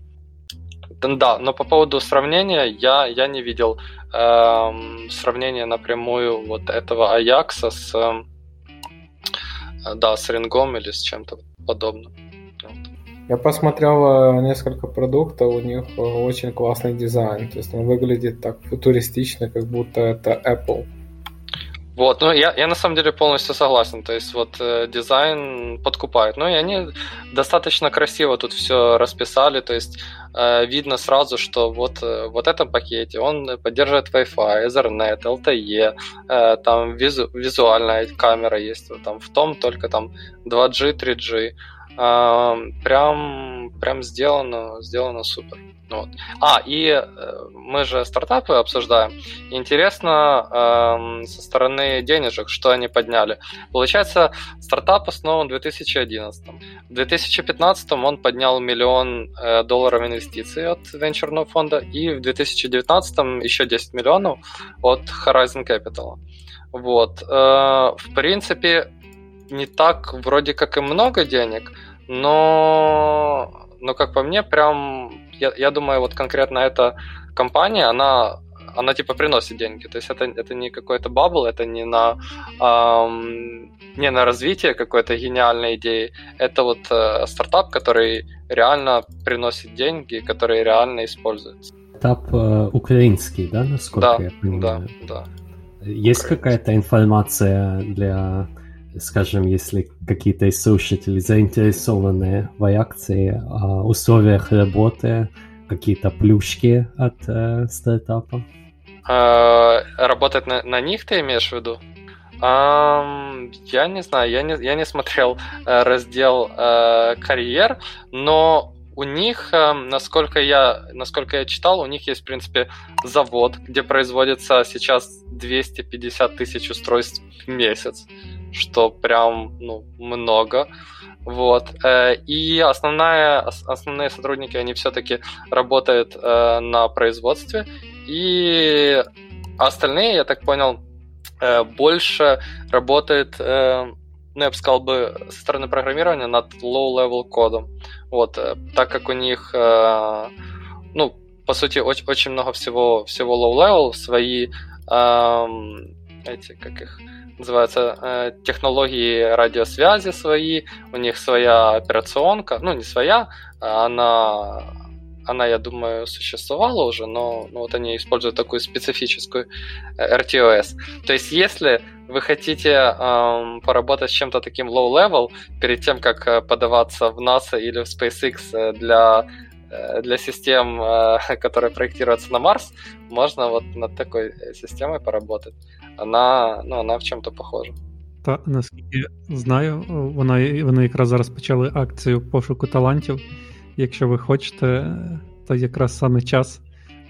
Да, 1.02 1.38
но 1.38 1.54
по 1.54 1.64
поводу 1.64 2.00
сравнения 2.00 2.66
я, 2.66 3.06
я 3.06 3.28
не 3.28 3.42
видел 3.42 3.78
эм, 4.14 5.10
сравнения 5.10 5.66
напрямую 5.66 6.46
вот 6.48 6.70
этого 6.70 7.14
Аякса 7.16 7.70
с, 7.70 7.94
э, 7.96 8.24
да, 9.96 10.18
с 10.18 10.30
Рингом 10.30 10.76
или 10.76 10.92
с 10.92 11.02
чем-то 11.02 11.38
подобным. 11.66 12.14
Я 13.30 13.38
посмотрел 13.38 14.40
э, 14.40 14.42
несколько 14.42 14.88
продуктов, 14.88 15.54
у 15.54 15.60
них 15.60 15.86
э, 15.98 16.02
очень 16.02 16.52
классный 16.54 16.94
дизайн, 16.94 17.50
то 17.50 17.58
есть 17.58 17.74
он 17.74 17.86
выглядит 17.86 18.42
так 18.42 18.62
футуристично, 18.64 19.50
как 19.50 19.66
будто 19.66 20.02
это 20.02 20.42
Apple. 20.46 20.88
Вот, 21.98 22.22
ну 22.22 22.32
я, 22.32 22.54
я 22.56 22.68
на 22.68 22.76
самом 22.76 22.96
деле 22.96 23.12
полностью 23.12 23.56
согласен. 23.56 24.04
То 24.04 24.14
есть 24.14 24.36
вот 24.36 24.58
э, 24.60 24.88
дизайн 24.88 25.82
подкупает. 25.84 26.38
Ну 26.38 26.48
и 26.48 26.54
они 26.54 26.90
достаточно 27.34 27.90
красиво 27.90 28.38
тут 28.38 28.54
все 28.54 29.00
расписали. 29.00 29.62
То 29.62 29.74
есть 29.74 30.00
э, 30.36 30.68
видно 30.68 30.98
сразу, 30.98 31.38
что 31.38 31.72
вот, 31.72 32.04
э, 32.04 32.28
вот 32.28 32.48
этом 32.48 32.72
пакете 32.72 33.20
он 33.20 33.58
поддерживает 33.58 34.14
Wi-Fi, 34.14 34.68
Ethernet, 34.68 35.24
LTE, 35.24 35.96
э, 36.30 36.58
там 36.58 36.96
визу, 36.98 37.32
визуальная 37.34 38.06
камера 38.06 38.60
есть, 38.60 38.92
там 39.04 39.20
в 39.20 39.30
том 39.30 39.56
только 39.56 39.90
там 39.90 40.14
2G, 40.46 40.94
3G. 40.94 41.54
Прям, 41.98 43.72
прям 43.82 44.04
сделано, 44.04 44.82
сделано 44.82 45.24
супер. 45.24 45.58
Вот. 45.90 46.10
А, 46.42 46.62
и 46.66 46.88
э, 46.88 47.04
мы 47.54 47.86
же 47.86 48.04
стартапы 48.04 48.54
обсуждаем. 48.54 49.14
Интересно 49.52 51.24
со 51.26 51.42
стороны 51.42 52.02
денежек, 52.02 52.50
что 52.50 52.72
они 52.72 52.88
подняли. 52.88 53.40
Получается, 53.72 54.32
стартап 54.60 55.08
основан 55.08 55.48
в 55.48 55.50
2011. 55.50 56.46
В 56.90 56.94
2015 56.94 57.92
он 57.94 58.18
поднял 58.18 58.60
миллион 58.60 59.34
э, 59.36 59.64
долларов 59.64 60.06
инвестиций 60.06 60.68
от 60.68 60.92
венчурного 60.94 61.46
фонда, 61.46 61.78
и 61.78 62.10
в 62.10 62.22
2019 62.22 63.44
еще 63.44 63.66
10 63.66 63.94
миллионов 63.94 64.40
от 64.82 65.02
Horizon 65.26 65.66
Capital. 65.66 66.18
Вот. 66.72 67.22
Э, 67.24 67.96
в 67.98 68.14
принципе, 68.14 68.92
не 69.50 69.66
так 69.66 70.14
вроде 70.14 70.54
как 70.54 70.78
и 70.78 70.82
много 70.82 71.26
денег, 71.26 71.72
но, 72.08 73.68
но 73.80 73.94
как 73.94 74.14
по 74.14 74.24
мне, 74.24 74.44
прям 74.44 75.12
я, 75.34 75.52
я 75.58 75.72
думаю, 75.72 76.00
вот 76.00 76.14
конкретно 76.14 76.60
эта 76.60 76.96
компания, 77.36 77.86
она 77.86 78.40
она 78.78 78.94
типа 78.94 79.14
приносит 79.14 79.58
деньги. 79.58 79.88
То 79.88 79.98
есть 79.98 80.10
это, 80.10 80.26
это 80.26 80.54
не 80.54 80.70
какой-то 80.70 81.10
бабл, 81.10 81.46
это 81.46 81.66
не 81.66 81.86
на, 81.86 82.18
эм, 82.62 83.72
не 83.98 84.12
на 84.12 84.26
развитие 84.26 84.74
какой-то 84.74 85.18
гениальной 85.18 85.76
идеи. 85.76 86.12
Это 86.38 86.64
вот 86.64 86.80
э, 86.92 87.26
стартап, 87.28 87.72
который 87.72 88.26
реально 88.50 89.04
приносит 89.26 89.74
деньги, 89.74 90.20
который 90.20 90.64
реально 90.64 91.06
используется. 91.06 91.74
Стартап 91.90 92.34
э, 92.34 92.70
украинский, 92.74 93.50
да, 93.52 93.64
насколько 93.64 94.18
да, 94.18 94.24
я 94.24 94.32
понимаю? 94.42 94.88
Да, 95.08 95.26
да. 95.82 95.90
Есть 95.90 96.24
какая-то 96.24 96.76
информация 96.76 97.80
для, 97.82 98.48
скажем, 99.00 99.44
если 99.44 99.90
какие-то 100.06 100.50
слушатели 100.52 101.20
заинтересованы 101.20 102.50
в 102.58 102.66
акции, 102.78 103.42
о 103.50 103.84
условиях 103.84 104.52
работы, 104.52 105.30
какие-то 105.68 106.10
плюшки 106.10 106.88
от 106.98 107.16
э, 107.28 107.68
стартапа? 107.70 108.44
Э, 109.08 109.84
работать 109.98 110.48
на, 110.48 110.64
на 110.64 110.82
них 110.82 111.06
ты 111.06 111.20
имеешь 111.20 111.50
в 111.50 111.56
виду? 111.56 111.78
Um, 112.40 113.52
я 113.66 113.88
не 113.88 114.04
знаю, 114.04 114.30
я 114.30 114.44
не, 114.44 114.56
я 114.64 114.76
не 114.76 114.86
смотрел 114.86 115.40
э, 115.66 115.82
раздел 115.82 116.52
э, 116.56 117.16
карьер, 117.16 117.80
но 118.12 118.76
у 118.96 119.04
них, 119.04 119.54
э, 119.54 119.74
насколько 119.74 120.40
я, 120.40 120.88
насколько 120.92 121.38
я 121.38 121.46
читал, 121.46 121.80
у 121.80 121.86
них 121.86 122.08
есть, 122.08 122.22
в 122.22 122.26
принципе, 122.26 122.70
завод, 123.04 123.58
где 123.58 123.84
производится 123.84 124.64
сейчас 124.66 125.24
250 125.32 126.36
тысяч 126.36 126.70
устройств 126.70 127.22
в 127.46 127.48
месяц, 127.48 128.06
что 128.58 128.90
прям 128.90 129.58
ну, 129.60 129.86
много. 129.98 130.68
Вот. 131.26 131.66
Э, 131.84 132.16
и 132.16 132.60
основная, 132.60 133.42
основные 133.42 134.10
сотрудники, 134.10 134.58
они 134.58 134.74
все-таки 134.74 135.20
работают 135.52 136.16
э, 136.16 136.60
на 136.60 136.88
производстве, 136.88 137.66
и 138.08 139.04
остальные, 139.58 140.16
я 140.16 140.24
так 140.24 140.42
понял, 140.42 140.80
э, 141.42 141.64
больше 141.64 142.40
работает, 142.72 143.36
э, 143.40 143.92
ну, 144.36 144.44
я 144.44 144.50
бы 144.50 144.56
сказал 144.56 144.80
бы, 144.80 145.18
со 145.30 145.42
стороны 145.42 145.68
программирования 145.68 146.28
над 146.28 146.54
low-level 146.64 147.24
кодом. 147.26 147.68
Вот, 148.10 148.40
так 148.76 148.90
как 148.90 149.10
у 149.10 149.14
них, 149.14 149.50
ну, 149.54 151.16
по 151.46 151.54
сути, 151.54 151.80
очень, 151.80 152.06
очень 152.08 152.32
много 152.32 152.54
всего, 152.54 153.04
всего 153.06 153.36
low-level, 153.36 153.94
свои 153.94 154.48
эм, 154.90 155.96
эти, 156.26 156.54
как 156.54 156.82
их 156.82 157.00
называются, 157.38 158.34
технологии 158.44 159.22
радиосвязи 159.22 160.12
свои, 160.12 160.64
у 160.94 160.98
них 160.98 161.18
своя 161.18 161.72
операционка, 161.72 162.60
ну, 162.62 162.74
не 162.74 162.84
своя, 162.84 163.30
а 163.60 163.86
она 163.86 164.64
она, 165.28 165.46
я 165.46 165.58
думаю, 165.58 166.08
существовала 166.08 166.84
уже, 166.86 167.06
но 167.06 167.48
ну, 167.52 167.60
вот 167.60 167.76
они 167.76 167.98
используют 167.98 168.36
такую 168.36 168.60
специфическую 168.60 169.48
RTOS. 169.98 170.76
То 171.06 171.14
есть, 171.14 171.32
если 171.32 171.82
вы 172.08 172.22
хотите 172.22 172.70
эм, 172.70 173.62
поработать 173.62 174.10
с 174.10 174.14
чем-то 174.14 174.40
таким 174.40 174.70
low-level, 174.70 175.30
перед 175.60 175.82
тем, 175.82 176.00
как 176.00 176.26
э, 176.28 176.42
подаваться 176.42 177.10
в 177.10 177.20
NASA 177.20 177.60
или 177.60 177.84
в 177.84 177.88
SpaceX 177.88 178.38
э, 178.54 178.74
для, 178.74 179.28
э, 179.70 180.02
для 180.02 180.18
систем, 180.18 180.80
которые 181.42 181.72
проектируются 181.72 182.32
на 182.32 182.40
Марс, 182.40 182.72
можно 183.10 183.50
вот 183.50 183.64
над 183.76 183.96
такой 183.98 184.32
системой 184.54 185.02
поработать. 185.02 185.56
Она, 185.97 186.63
ну, 186.67 186.77
она 186.77 186.97
в 186.97 187.03
чем-то 187.03 187.31
похожа. 187.31 187.73
Та 188.25 188.39
наскільки 188.47 189.05
знаю, 189.29 189.85
вона 189.89 190.63
вони 190.65 190.83
якраз 190.83 191.09
зараз 191.09 191.29
почали 191.29 191.71
акцію 191.75 192.21
пошуку 192.21 192.67
талантів. 192.67 193.21
Якщо 193.77 194.09
ви 194.09 194.19
хочете, 194.19 194.97
то 195.49 195.55
якраз 195.55 195.99
саме 195.99 196.21
час, 196.21 196.61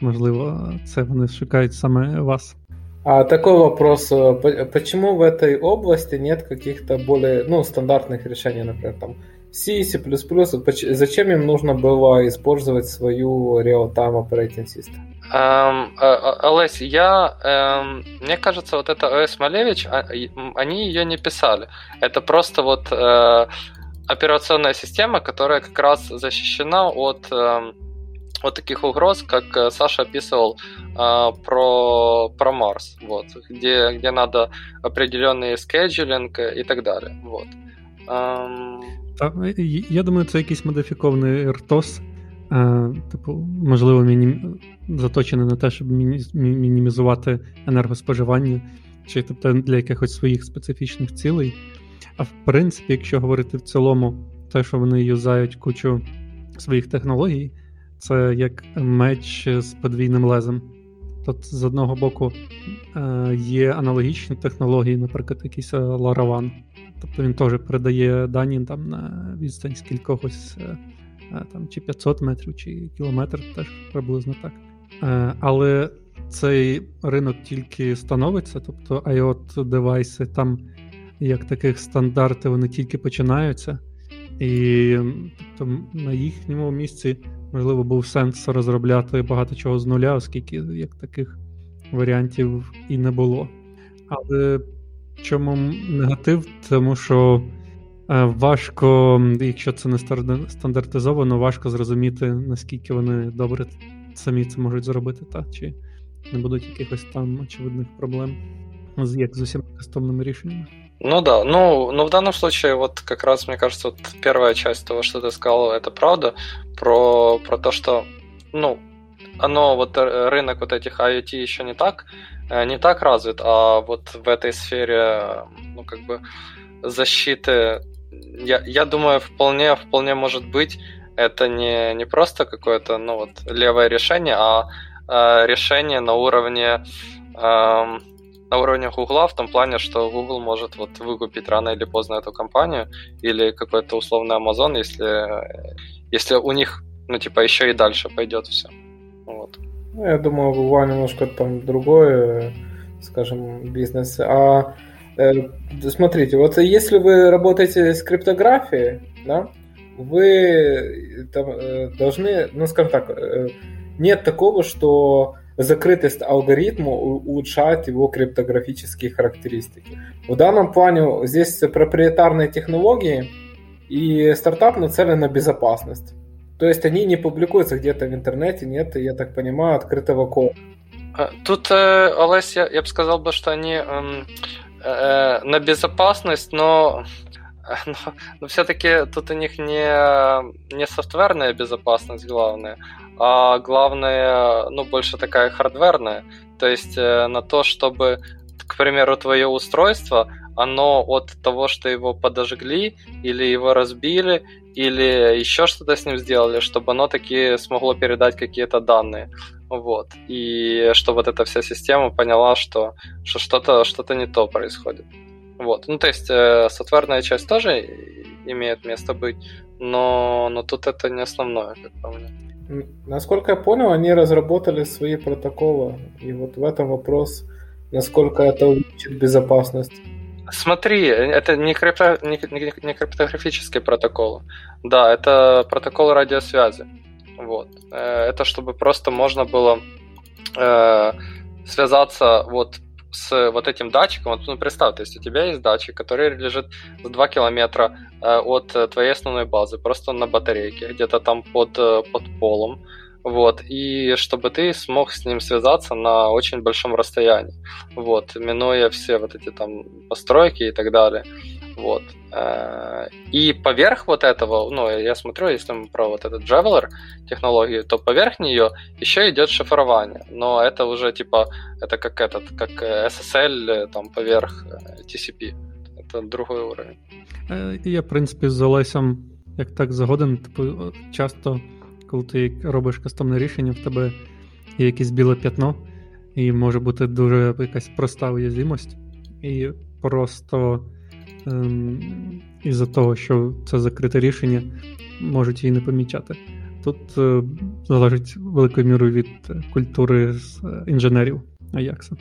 можливо, 0.01 0.73
це 0.85 1.03
вони 1.03 1.29
шукають 1.29 1.75
саме 1.75 2.21
вас. 2.21 2.57
А 3.05 3.25
такой 3.25 3.53
вопрос, 3.53 4.09
почему 4.73 5.17
в 5.17 5.23
этой 5.23 5.57
области 5.57 6.19
нет 6.19 6.43
каких-то 6.43 6.99
более, 6.99 7.45
ну, 7.49 7.65
стандартных 7.65 8.29
решений, 8.29 8.63
например, 8.63 8.95
там 9.01 9.17
C, 9.51 9.83
C++, 9.83 9.99
зачем 10.95 11.31
им 11.31 11.47
нужно 11.47 11.75
было 11.75 12.27
использовать 12.29 12.87
свою 12.87 13.61
real-time 13.61 14.29
operating 14.29 14.67
system? 14.67 15.01
Um, 15.34 15.92
Олесь, 16.00 16.82
я, 16.82 17.36
um, 17.44 18.04
мне 18.22 18.38
кажется, 18.38 18.78
вот 18.78 18.90
это 18.90 19.08
OS 19.08 19.36
Малевич, 19.40 19.88
они 20.56 20.88
ее 20.88 21.06
не 21.06 21.18
писали. 21.18 21.68
Это 22.00 22.22
просто 22.22 22.62
вот 22.62 22.92
uh, 22.92 23.50
операционная 24.08 24.74
система, 24.74 25.20
которая 25.20 25.60
как 25.60 25.78
раз 25.80 26.08
защищена 26.08 26.90
от, 26.90 27.28
э, 27.32 27.74
от 28.42 28.56
таких 28.56 28.84
угроз, 28.84 29.24
как 29.24 29.56
э, 29.58 29.70
Саша 29.70 30.04
описывал 30.04 30.58
э, 30.74 30.96
про, 31.46 32.30
про 32.30 32.52
Марс, 32.52 32.98
вот, 33.02 33.26
где, 33.50 33.92
где 33.98 34.12
надо 34.12 34.50
определенный 34.82 35.58
скеджулінг 35.58 36.40
и 36.40 36.64
так 36.64 36.84
далее. 36.84 37.16
Вот. 37.24 37.48
Та, 39.18 39.34
я 39.90 40.04
думаю, 40.04 40.26
це 40.26 40.38
якийсь 40.38 40.66
модифікований 40.66 41.48
RTOS, 41.48 42.02
е, 42.52 42.90
типу, 43.12 43.34
можливо, 43.64 44.04
мінім... 44.04 44.60
заточений 44.90 45.46
на 45.46 45.56
те, 45.56 45.70
щоб 45.72 45.92
міні... 45.92 46.20
мінімізувати 46.34 47.40
енергоспоживання, 47.68 48.62
чи 49.06 49.22
тобто 49.22 49.54
для 49.54 49.76
якихось 49.76 50.16
своїх 50.16 50.44
специфічних 50.44 51.14
цілей. 51.14 51.54
А 52.18 52.24
в 52.24 52.34
принципі, 52.46 52.94
якщо 52.94 53.20
говорити 53.20 53.58
в 53.58 53.62
цілому, 53.62 54.14
те, 54.52 54.64
що 54.64 54.80
вони 54.80 55.04
юзають 55.04 55.56
кучу 55.56 56.02
своїх 56.58 56.88
технологій, 56.88 57.52
це 57.98 58.36
як 58.38 58.64
меч 58.76 59.48
з 59.60 59.74
подвійним 59.74 60.26
лезом. 60.26 60.62
Тобто, 61.26 61.44
з 61.44 61.64
одного 61.64 61.96
боку, 61.96 62.32
е, 62.96 63.36
є 63.36 63.74
аналогічні 63.74 64.36
технології, 64.36 64.98
наприклад, 64.98 65.42
якийсь 65.44 65.74
Laravan. 65.74 66.52
Тобто 67.02 67.24
він 67.24 67.34
теж 67.34 67.60
передає 67.68 68.28
дані 68.28 68.66
там 68.66 68.90
на 68.90 69.34
відстань 69.42 69.76
з 69.76 69.82
кількох 69.82 70.24
ось 70.24 70.58
е, 70.58 70.64
е, 70.64 70.78
там, 71.52 71.68
чи 71.68 71.82
500 71.82 72.22
метрів, 72.22 72.56
чи 72.56 72.90
кілометр, 72.98 73.42
теж 73.56 73.68
приблизно 73.94 74.36
так. 74.42 74.52
Але 75.40 75.90
цей 76.30 76.82
ринок 77.04 77.36
тільки 77.44 77.96
становиться, 77.96 78.60
тобто 78.60 79.00
IoT 79.00 79.66
девайси 79.66 80.26
там 80.26 80.60
як 81.20 81.46
таких 81.46 81.80
стандартів 81.80 82.52
вони 82.52 82.68
тільки 82.68 82.98
починаються, 82.98 83.80
і 84.40 84.98
тобто, 85.58 85.80
на 85.94 86.14
їхньому 86.14 86.72
місці, 86.72 87.18
можливо, 87.54 87.84
був 87.84 88.06
сенс 88.06 88.48
розробляти 88.48 89.22
багато 89.22 89.56
чого 89.56 89.80
з 89.80 89.86
нуля, 89.86 90.16
оскільки 90.16 90.56
як 90.56 90.96
таких 90.96 91.40
варіантів 91.92 92.72
і 92.90 92.98
не 92.98 93.12
було. 93.12 93.50
Але 94.08 94.60
чому 95.22 95.74
негатив? 95.90 96.48
Тому 96.70 96.96
що 96.96 97.42
е, 97.42 97.67
важко, 98.09 99.21
якщо 99.41 99.73
це 99.73 99.89
не 99.89 99.99
стандартизовано, 100.49 101.39
важко 101.39 101.71
зрозуміти, 101.71 102.27
наскільки 102.27 102.95
вони 102.95 103.31
добре 103.31 103.67
самі 104.15 104.45
це 104.45 104.61
можуть 104.61 104.85
зробити, 104.85 105.25
та 105.33 105.45
чи 105.53 105.75
не 106.33 106.39
будуть 106.39 106.69
якихось 106.69 107.07
там 107.13 107.41
очевидних 107.41 107.87
проблем, 107.99 108.37
як 108.97 109.37
з 109.37 109.41
усіма 109.41 109.65
кастомними 109.79 110.25
рішеннями. 110.25 110.67
Ну 111.05 111.21
да, 111.21 111.45
ну, 111.45 111.91
ну 111.93 112.05
в 112.05 112.11
данном 112.11 112.33
случае 112.33 112.75
вот 112.75 113.01
как 113.01 113.25
раз, 113.25 113.49
мне 113.49 113.57
кажется, 113.57 113.89
вот 113.89 113.99
первая 114.23 114.55
часть 114.55 114.87
того, 114.87 115.03
что 115.03 115.21
ты 115.21 115.31
сказал, 115.33 115.73
это 115.73 115.91
правда, 115.91 116.35
про, 116.77 117.39
про 117.39 117.59
то, 117.59 117.73
что, 117.73 118.05
ну, 118.53 118.79
оно, 119.39 119.77
вот 119.77 119.99
рынок 119.99 120.61
вот 120.61 120.73
этих 120.73 121.01
IoT 121.01 121.43
еще 121.43 121.65
не 121.65 121.75
так, 121.75 122.05
э, 122.51 122.65
не 122.67 122.79
так 122.79 123.03
развит, 123.03 123.41
а 123.41 123.81
вот 123.81 124.15
в 124.15 124.29
этой 124.29 124.53
сфере, 124.53 125.45
ну, 125.75 125.85
как 125.85 126.07
бы, 126.07 126.21
защиты, 126.83 127.81
я, 128.40 128.62
я 128.66 128.86
думаю, 128.86 129.20
вполне, 129.20 129.76
вполне 129.76 130.16
может 130.16 130.46
быть, 130.46 130.80
это 131.16 131.48
не, 131.48 131.94
не 131.94 132.06
просто 132.06 132.46
какое-то, 132.46 132.98
ну, 132.98 133.16
вот, 133.18 133.30
левое 133.46 133.88
решение, 133.88 134.36
а, 134.36 134.70
а 135.08 135.46
решение 135.46 136.00
на 136.00 136.14
уровне 136.14 136.84
э, 137.36 138.00
на 138.50 138.58
уровне 138.58 138.90
Гугла 138.90 139.28
в 139.28 139.34
том 139.34 139.48
плане, 139.48 139.78
что 139.78 140.10
Google 140.10 140.40
может 140.40 140.78
вот 140.78 141.00
выкупить 141.00 141.50
рано 141.50 141.70
или 141.70 141.86
поздно 141.86 142.16
эту 142.16 142.32
компанию 142.32 142.88
или 143.22 143.52
какой-то 143.52 143.98
условный 143.98 144.38
Amazon, 144.38 144.78
если, 144.78 145.06
если 146.12 146.36
у 146.36 146.52
них, 146.52 146.84
ну, 147.08 147.18
типа, 147.18 147.42
еще 147.42 147.70
и 147.70 147.74
дальше 147.74 148.10
пойдет 148.10 148.48
все. 148.48 148.70
Вот. 149.26 149.58
Ну, 149.94 150.06
я 150.06 150.18
думаю, 150.18 150.54
Google 150.54 150.86
немножко 150.86 151.28
там 151.28 151.66
другой, 151.66 152.54
скажем, 153.02 153.74
бизнес. 153.74 154.20
А 154.20 154.62
э, 154.62 154.74
смотрите, 155.90 156.38
вот 156.38 156.58
если 156.58 156.98
вы 156.98 157.30
работаете 157.30 157.94
с 157.94 158.04
криптографией, 158.04 159.02
да, 159.26 159.50
вы 159.98 161.28
там, 161.34 161.50
э, 161.52 161.90
должны, 161.98 162.50
ну, 162.54 162.68
скажем 162.68 162.92
так, 162.92 163.10
э, 163.10 163.48
нет 163.98 164.24
такого, 164.24 164.64
что 164.64 165.36
закрытость 165.58 166.22
алгоритма 166.22 166.92
улучшает 166.92 167.88
его 167.88 168.08
криптографические 168.08 169.12
характеристики. 169.12 169.98
В 170.28 170.36
данном 170.36 170.72
плане 170.72 171.26
здесь 171.26 171.58
проприетарные 171.60 172.48
технологии, 172.48 173.28
и 173.90 174.34
стартап 174.36 174.78
нацелен 174.78 175.20
на 175.20 175.30
безопасность. 175.30 176.14
То 176.60 176.66
есть 176.66 176.86
они 176.86 177.06
не 177.06 177.16
публикуются 177.16 177.78
где-то 177.78 178.06
в 178.06 178.14
интернете, 178.14 178.66
нет, 178.66 178.96
я 178.96 179.14
так 179.14 179.34
понимаю, 179.36 179.78
открытого 179.78 180.26
кода. 180.28 180.56
Э, 181.18 181.30
тут, 181.46 181.72
э, 181.72 182.14
Олесь, 182.18 182.56
я, 182.56 182.68
я 182.68 182.82
бы 182.82 182.88
сказал, 182.88 183.20
бы, 183.20 183.32
что 183.32 183.52
они 183.52 183.80
э, 184.88 185.44
на 185.44 185.60
безопасность, 185.60 186.54
но, 186.54 187.04
но, 187.86 187.96
но 188.40 188.48
все-таки 188.48 189.06
тут 189.06 189.30
у 189.32 189.34
них 189.34 189.60
не, 189.60 190.76
не 190.76 190.88
софтверная 190.88 191.54
безопасность 191.54 192.26
главная, 192.26 192.78
а 193.20 193.60
главное, 193.60 194.70
ну, 194.70 194.84
больше 194.84 195.18
такая 195.18 195.50
хардверная. 195.50 196.24
То 196.60 196.68
есть 196.68 196.98
э, 196.98 197.28
на 197.28 197.42
то, 197.42 197.64
чтобы, 197.64 198.20
к 198.68 198.78
примеру, 198.78 199.18
твое 199.18 199.48
устройство, 199.48 200.28
оно 200.56 201.04
от 201.08 201.32
того, 201.44 201.68
что 201.68 201.90
его 201.90 202.14
подожгли, 202.14 202.96
или 203.24 203.44
его 203.44 203.74
разбили, 203.74 204.44
или 204.76 205.38
еще 205.40 205.68
что-то 205.68 205.96
с 205.96 206.06
ним 206.06 206.18
сделали, 206.18 206.60
чтобы 206.60 206.92
оно 206.92 207.08
таки 207.08 207.58
смогло 207.58 207.94
передать 207.94 208.36
какие-то 208.36 208.80
данные. 208.80 209.30
Вот. 209.70 210.14
И 210.28 210.92
чтобы 210.94 211.18
вот 211.18 211.28
эта 211.28 211.44
вся 211.46 211.62
система 211.62 212.10
поняла, 212.10 212.56
что, 212.56 212.96
что 213.24 213.40
что-то 213.40 213.84
что 213.84 214.14
не 214.14 214.28
то 214.28 214.48
происходит. 214.48 215.06
Вот. 215.58 215.88
Ну, 215.88 215.98
то 215.98 216.08
есть, 216.08 216.30
э, 216.30 216.70
софтверная 216.70 217.22
часть 217.22 217.48
тоже 217.48 217.82
имеет 218.46 218.86
место 218.86 219.14
быть, 219.14 219.38
но, 219.80 220.50
но 220.50 220.64
тут 220.64 220.88
это 220.88 221.10
не 221.10 221.22
основное, 221.22 221.76
как 221.76 221.92
по 222.02 222.10
мне. 222.10 222.32
Насколько 223.06 223.52
я 223.52 223.56
понял, 223.56 223.92
они 223.92 224.14
разработали 224.14 224.84
свои 224.84 225.16
протоколы, 225.16 225.96
и 226.22 226.34
вот 226.34 226.58
в 226.58 226.64
этом 226.64 226.90
вопрос, 226.90 227.46
насколько 227.92 228.44
это 228.44 228.68
увеличит 228.68 229.18
безопасность. 229.18 229.94
Смотри, 230.52 231.06
это 231.08 231.58
не, 231.58 231.74
крипто, 231.74 232.18
не, 232.22 232.40
не, 232.52 232.74
не 232.84 232.94
криптографические 232.94 233.82
протоколы. 233.82 234.44
Да, 234.84 235.14
это 235.14 235.66
протокол 235.70 236.14
радиосвязи. 236.14 236.86
Вот. 237.38 237.70
Э, 237.92 238.30
это 238.30 238.44
чтобы 238.44 238.74
просто 238.74 239.12
можно 239.12 239.46
было 239.46 239.80
э, 240.58 241.14
связаться 241.66 242.44
вот 242.48 242.76
с 243.12 243.52
вот 243.52 243.68
этим 243.68 243.90
датчиком. 243.90 244.34
Вот, 244.34 244.48
ну, 244.48 244.58
представь, 244.58 244.96
то 244.96 245.02
есть 245.02 245.18
у 245.18 245.22
тебя 245.22 245.46
есть 245.46 245.62
датчик, 245.62 245.96
который 245.96 246.36
лежит 246.36 246.68
за 247.04 247.10
2 247.10 247.28
километра 247.28 247.98
э, 248.22 248.38
от 248.38 248.92
твоей 248.92 249.12
основной 249.12 249.46
базы, 249.46 249.78
просто 249.78 250.14
на 250.14 250.28
батарейке, 250.28 250.94
где-то 250.94 251.20
там 251.20 251.44
под, 251.44 251.78
э, 251.78 252.04
под 252.12 252.24
полом. 252.40 252.84
Вот, 253.24 253.62
и 253.62 254.16
чтобы 254.16 254.50
ты 254.50 254.74
смог 254.74 255.12
с 255.12 255.26
ним 255.26 255.42
связаться 255.42 255.96
на 255.96 256.30
очень 256.30 256.62
большом 256.62 256.96
расстоянии, 256.96 257.54
вот, 257.94 258.36
минуя 258.36 258.90
все 258.90 259.18
вот 259.18 259.36
эти 259.36 259.52
там 259.52 259.84
постройки 260.08 260.64
и 260.64 260.72
так 260.72 260.92
далее. 260.92 261.24
Вот. 261.77 262.03
Э, 262.33 263.09
и 263.33 263.53
поверх 263.53 264.07
вот 264.07 264.25
этого, 264.25 264.71
ну, 264.71 264.91
я 264.91 265.15
смотрю, 265.15 265.49
если 265.49 265.73
мы 265.73 265.89
про 265.89 266.09
вот 266.09 266.25
этот 266.25 266.43
Javeler 266.45 266.89
технологию, 267.29 267.85
то 267.85 267.99
поверх 267.99 268.41
нее 268.41 268.71
еще 269.01 269.31
идет 269.31 269.51
шифрование. 269.51 270.25
Но 270.31 270.63
это 270.63 270.85
уже 270.85 271.13
типа, 271.13 271.47
это 271.81 271.99
как 271.99 272.21
этот, 272.21 272.43
как 272.57 272.71
SSL 272.83 273.71
э, 273.71 273.87
там 273.93 274.09
поверх 274.09 274.67
э, 274.67 275.03
TCP. 275.07 275.55
Это 275.97 276.23
другой 276.23 276.63
уровень. 276.63 276.99
Я, 277.85 278.01
в 278.01 278.09
принципі, 278.09 278.49
з 278.49 278.61
Олесем 278.61 279.33
як 279.59 279.71
так 279.71 279.93
згоден, 279.93 280.37
типу, 280.37 280.93
часто, 281.13 281.61
коли 282.11 282.25
ти 282.25 282.53
робиш 282.63 282.99
кастомне 282.99 283.39
рішення, 283.39 283.73
в 283.73 283.85
тебе 283.85 284.13
є 284.79 284.87
якесь 284.87 285.11
біле 285.11 285.35
п'ятно, 285.35 285.75
і 286.35 286.53
може 286.53 286.81
бути 286.81 287.07
дуже 287.07 287.55
якась 287.59 287.91
проста 287.97 288.31
уязвимость. 288.31 288.97
І 289.43 289.69
просто 290.03 290.85
ем, 291.48 292.42
із-за 292.64 292.86
того, 292.86 293.16
що 293.16 293.54
це 293.66 293.80
закрите 293.80 294.20
рішення, 294.20 294.62
можуть 295.22 295.64
її 295.64 295.72
не 295.72 295.82
помічати. 295.82 296.36
Тут 296.84 297.18
е, 297.18 297.44
залежить 297.86 298.36
великою 298.38 298.88
мірою 298.88 299.12
від 299.12 299.28
культури 299.74 300.34
з 300.34 300.62
інженерів 300.88 301.42
Аякса. 301.74 302.16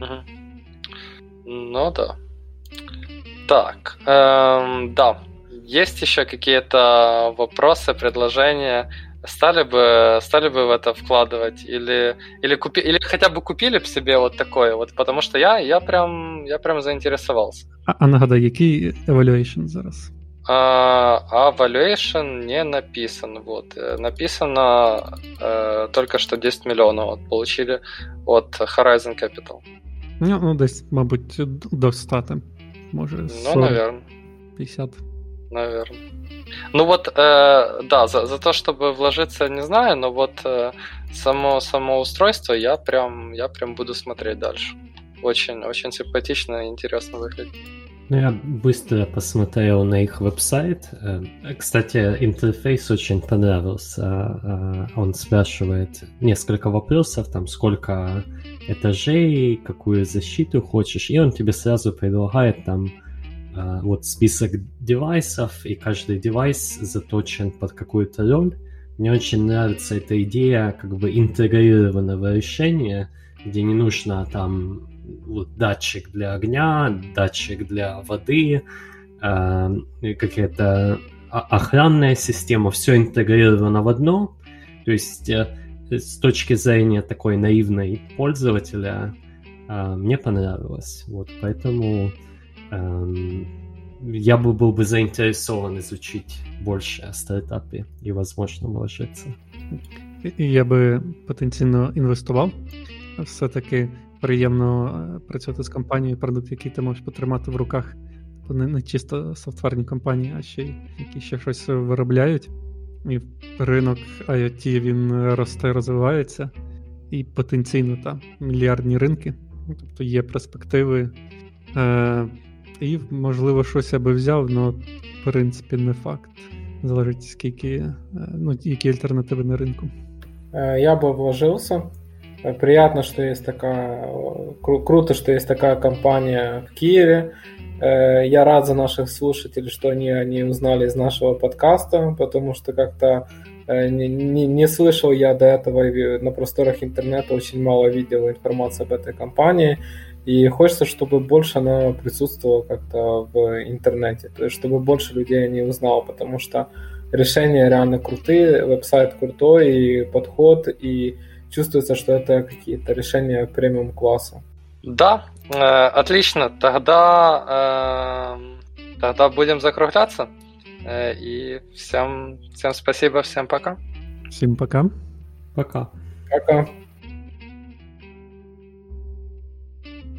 Угу. 0.00 0.14
Ну 1.46 1.92
да. 1.96 2.16
Так, 3.46 3.98
эм, 4.06 4.94
да. 4.94 5.20
Есть 5.64 6.02
еще 6.02 6.24
какие-то 6.24 7.34
вопросы, 7.38 7.94
предложения? 7.94 8.90
Стали 9.26 9.62
бы, 9.62 10.18
стали 10.22 10.48
бы 10.48 10.66
в 10.66 10.70
это 10.70 10.94
вкладывать 10.94 11.64
или, 11.64 12.16
или, 12.42 12.56
купи, 12.56 12.80
или 12.80 12.98
хотя 13.00 13.28
бы 13.28 13.40
купили 13.40 13.78
бы 13.78 13.86
себе 13.86 14.18
вот 14.18 14.36
такое, 14.36 14.74
вот, 14.76 14.94
потому 14.94 15.20
что 15.20 15.38
я, 15.38 15.58
я, 15.58 15.80
прям, 15.80 16.44
я 16.44 16.58
прям 16.58 16.80
заинтересовался. 16.82 17.66
А, 17.86 17.94
а 17.98 18.06
нагадай, 18.06 18.42
який 18.42 18.94
evaluation 19.06 19.66
зараз? 19.66 20.12
А, 20.48 21.52
evaluation 21.58 22.46
не 22.46 22.64
написан. 22.64 23.42
Вот. 23.44 23.76
Э, 23.76 23.96
написано 23.98 25.02
э, 25.40 25.88
только 25.92 26.18
что 26.18 26.36
10 26.36 26.66
миллионов 26.66 27.06
вот, 27.06 27.28
получили 27.28 27.80
от 28.26 28.60
Horizon 28.60 29.16
Capital. 29.20 29.60
Ну, 30.20 30.38
ну 30.40 30.54
десь, 30.54 30.84
мабуть, 30.90 31.34
до 31.72 31.92
100, 31.92 32.24
може, 32.92 33.28
40, 33.28 33.54
Ну, 33.54 33.60
наверное. 33.60 34.02
50. 34.56 34.90
Наверное. 35.50 35.98
Ну 36.72 36.84
вот, 36.84 37.08
э, 37.08 37.82
да, 37.88 38.06
за, 38.06 38.26
за 38.26 38.38
то, 38.38 38.52
чтобы 38.52 38.92
вложиться, 38.92 39.48
не 39.48 39.62
знаю, 39.62 39.96
но 39.96 40.12
вот 40.12 40.32
э, 40.44 40.72
само, 41.12 41.60
само 41.60 42.00
устройство 42.00 42.52
я 42.52 42.76
прям, 42.76 43.32
я 43.32 43.48
прям 43.48 43.74
буду 43.74 43.94
смотреть 43.94 44.38
дальше. 44.38 44.74
Очень, 45.22 45.64
очень 45.64 45.92
симпатично 45.92 46.64
и 46.64 46.68
интересно 46.68 47.18
выглядит. 47.18 47.54
Ну, 48.08 48.18
я 48.18 48.30
быстро 48.30 49.04
посмотрел 49.06 49.82
на 49.82 50.04
их 50.04 50.20
веб-сайт. 50.20 50.88
Э, 50.92 51.22
кстати, 51.58 52.16
интерфейс 52.20 52.90
очень 52.90 53.20
понравился. 53.20 54.88
Он 54.96 55.14
спрашивает 55.14 56.04
несколько 56.20 56.70
вопросов, 56.70 57.28
там, 57.32 57.46
сколько 57.46 58.24
этажей, 58.68 59.56
какую 59.56 60.04
защиту 60.04 60.60
хочешь, 60.60 61.10
и 61.10 61.18
он 61.18 61.32
тебе 61.32 61.52
сразу 61.52 61.92
предлагает 61.92 62.64
там 62.64 62.86
вот 63.82 64.04
список 64.04 64.52
девайсов, 64.80 65.64
и 65.64 65.74
каждый 65.74 66.18
девайс 66.18 66.78
заточен 66.80 67.50
под 67.50 67.72
какую-то 67.72 68.30
роль. 68.30 68.56
Мне 68.98 69.12
очень 69.12 69.46
нравится 69.46 69.96
эта 69.96 70.22
идея 70.22 70.76
как 70.80 70.96
бы 70.96 71.10
интегрированного 71.10 72.34
решения, 72.34 73.10
где 73.44 73.62
не 73.62 73.74
нужно 73.74 74.26
там 74.26 74.88
вот, 75.26 75.56
датчик 75.56 76.10
для 76.10 76.34
огня, 76.34 77.00
датчик 77.14 77.66
для 77.66 78.00
воды, 78.02 78.62
э, 79.22 79.76
какая-то 80.18 80.98
охранная 81.30 82.14
система, 82.14 82.70
все 82.70 82.96
интегрировано 82.96 83.82
в 83.82 83.88
одно. 83.88 84.36
То 84.84 84.92
есть 84.92 85.28
э, 85.28 85.56
с 85.90 86.18
точки 86.18 86.54
зрения 86.54 87.02
такой 87.02 87.36
наивной 87.36 88.00
пользователя 88.16 89.14
э, 89.68 89.94
мне 89.96 90.16
понравилось. 90.16 91.04
Вот 91.08 91.28
поэтому 91.40 92.12
я 94.03 94.37
бы 94.37 94.53
был 94.53 94.71
бы 94.71 94.83
заинтересован 94.83 95.77
изучить 95.77 96.39
больше 96.61 97.07
о 97.09 97.13
стартапі 97.13 97.85
і, 98.01 98.11
возможно, 98.11 98.67
вложитися. 98.67 99.33
Я 100.37 100.65
би 100.65 101.01
потенційно 101.27 101.91
інвестував. 101.95 102.51
Все-таки 103.19 103.89
приємно 104.21 104.87
е, 105.15 105.19
працювати 105.27 105.63
з 105.63 105.69
компанією, 105.69 106.17
продукт, 106.17 106.51
який 106.51 106.71
ти 106.71 106.81
можеш 106.81 107.03
потримати 107.03 107.51
в 107.51 107.55
руках. 107.55 107.95
Не, 108.49 108.67
не 108.67 108.81
чисто 108.81 109.35
софтварні 109.35 109.83
компанії, 109.83 110.33
а 110.37 110.41
ще 110.41 110.61
й 110.61 110.75
які 110.99 111.21
ще 111.21 111.39
щось 111.39 111.67
виробляють. 111.67 112.49
І 113.09 113.19
ринок 113.59 113.97
IoT 114.27 114.79
він 114.79 115.33
росте, 115.33 115.73
розвивається, 115.73 116.49
і 117.11 117.23
потенційно 117.23 117.97
там 118.03 118.21
мільярдні 118.39 118.97
ринки. 118.97 119.33
Тобто 119.79 120.03
є 120.03 120.23
перспективи. 120.23 121.09
Е, 121.77 122.27
і, 122.79 122.99
можливо, 123.11 123.63
щось 123.63 123.93
я 123.93 123.99
би 123.99 124.13
взяв, 124.13 124.47
але 124.49 124.69
в 124.69 125.31
принципі 125.31 125.75
не 125.75 125.93
факт. 125.93 126.29
Залежить, 126.83 127.23
скільки, 127.23 127.85
ну, 128.33 128.57
які 128.63 128.89
альтернативи 128.89 129.43
на 129.43 129.57
ринку. 129.57 129.87
Я 130.77 130.95
бы 130.95 131.13
вложился. 131.13 131.83
Приятно, 132.59 133.03
что 133.03 133.21
есть 133.21 133.45
такая... 133.45 134.07
Кру- 134.63 134.83
круто, 134.83 135.13
что 135.13 135.31
есть 135.31 135.47
такая 135.47 135.75
компания 135.75 136.63
в 136.67 136.73
Киеве. 136.73 137.31
Я 137.81 138.43
рад 138.43 138.65
за 138.65 138.73
наших 138.73 139.09
слушателей, 139.09 139.69
что 139.69 139.89
они, 139.89 140.09
они 140.09 140.43
узнали 140.43 140.85
из 140.85 140.95
нашего 140.95 141.33
подкаста, 141.35 142.15
потому 142.17 142.53
что 142.53 142.73
как-то 142.73 143.27
не, 143.67 144.07
не, 144.07 144.47
не 144.47 144.67
слышал 144.67 145.11
я 145.11 145.33
до 145.33 145.45
этого 145.45 145.83
на 146.19 146.31
просторах 146.31 146.83
интернета, 146.83 147.35
очень 147.35 147.63
мало 147.63 147.87
видел 147.89 148.27
информации 148.27 148.83
об 148.83 148.93
этой 148.93 149.13
компании. 149.13 149.77
И 150.26 150.48
хочется, 150.48 150.84
чтобы 150.84 151.20
больше 151.20 151.58
она 151.58 151.92
присутствовала 151.92 152.62
как-то 152.62 153.28
в 153.32 153.62
интернете, 153.62 154.28
то 154.28 154.44
есть 154.44 154.56
чтобы 154.56 154.80
больше 154.80 155.14
людей 155.14 155.48
не 155.48 155.62
узнало, 155.62 156.00
потому 156.00 156.40
что 156.40 156.68
решения 157.12 157.68
реально 157.68 158.00
крутые, 158.00 158.64
веб-сайт 158.64 159.14
крутой, 159.14 159.76
и 159.76 160.04
подход, 160.04 160.66
и 160.68 161.16
чувствуется, 161.50 161.94
что 161.94 162.12
это 162.12 162.42
какие-то 162.42 162.92
решения 162.92 163.46
премиум 163.46 163.92
класса. 163.92 164.42
Да, 164.82 165.26
э, 165.48 165.58
отлично. 165.58 166.50
Тогда, 166.50 168.36
э, 168.36 169.00
тогда 169.00 169.28
будем 169.28 169.60
закругляться. 169.60 170.28
Э, 170.84 171.14
и 171.14 171.60
всем, 171.74 172.38
всем 172.54 172.74
спасибо, 172.74 173.22
всем 173.22 173.46
пока. 173.46 173.76
Всем 174.30 174.56
пока. 174.56 174.84
Пока. 175.54 175.90
Пока. 176.30 176.66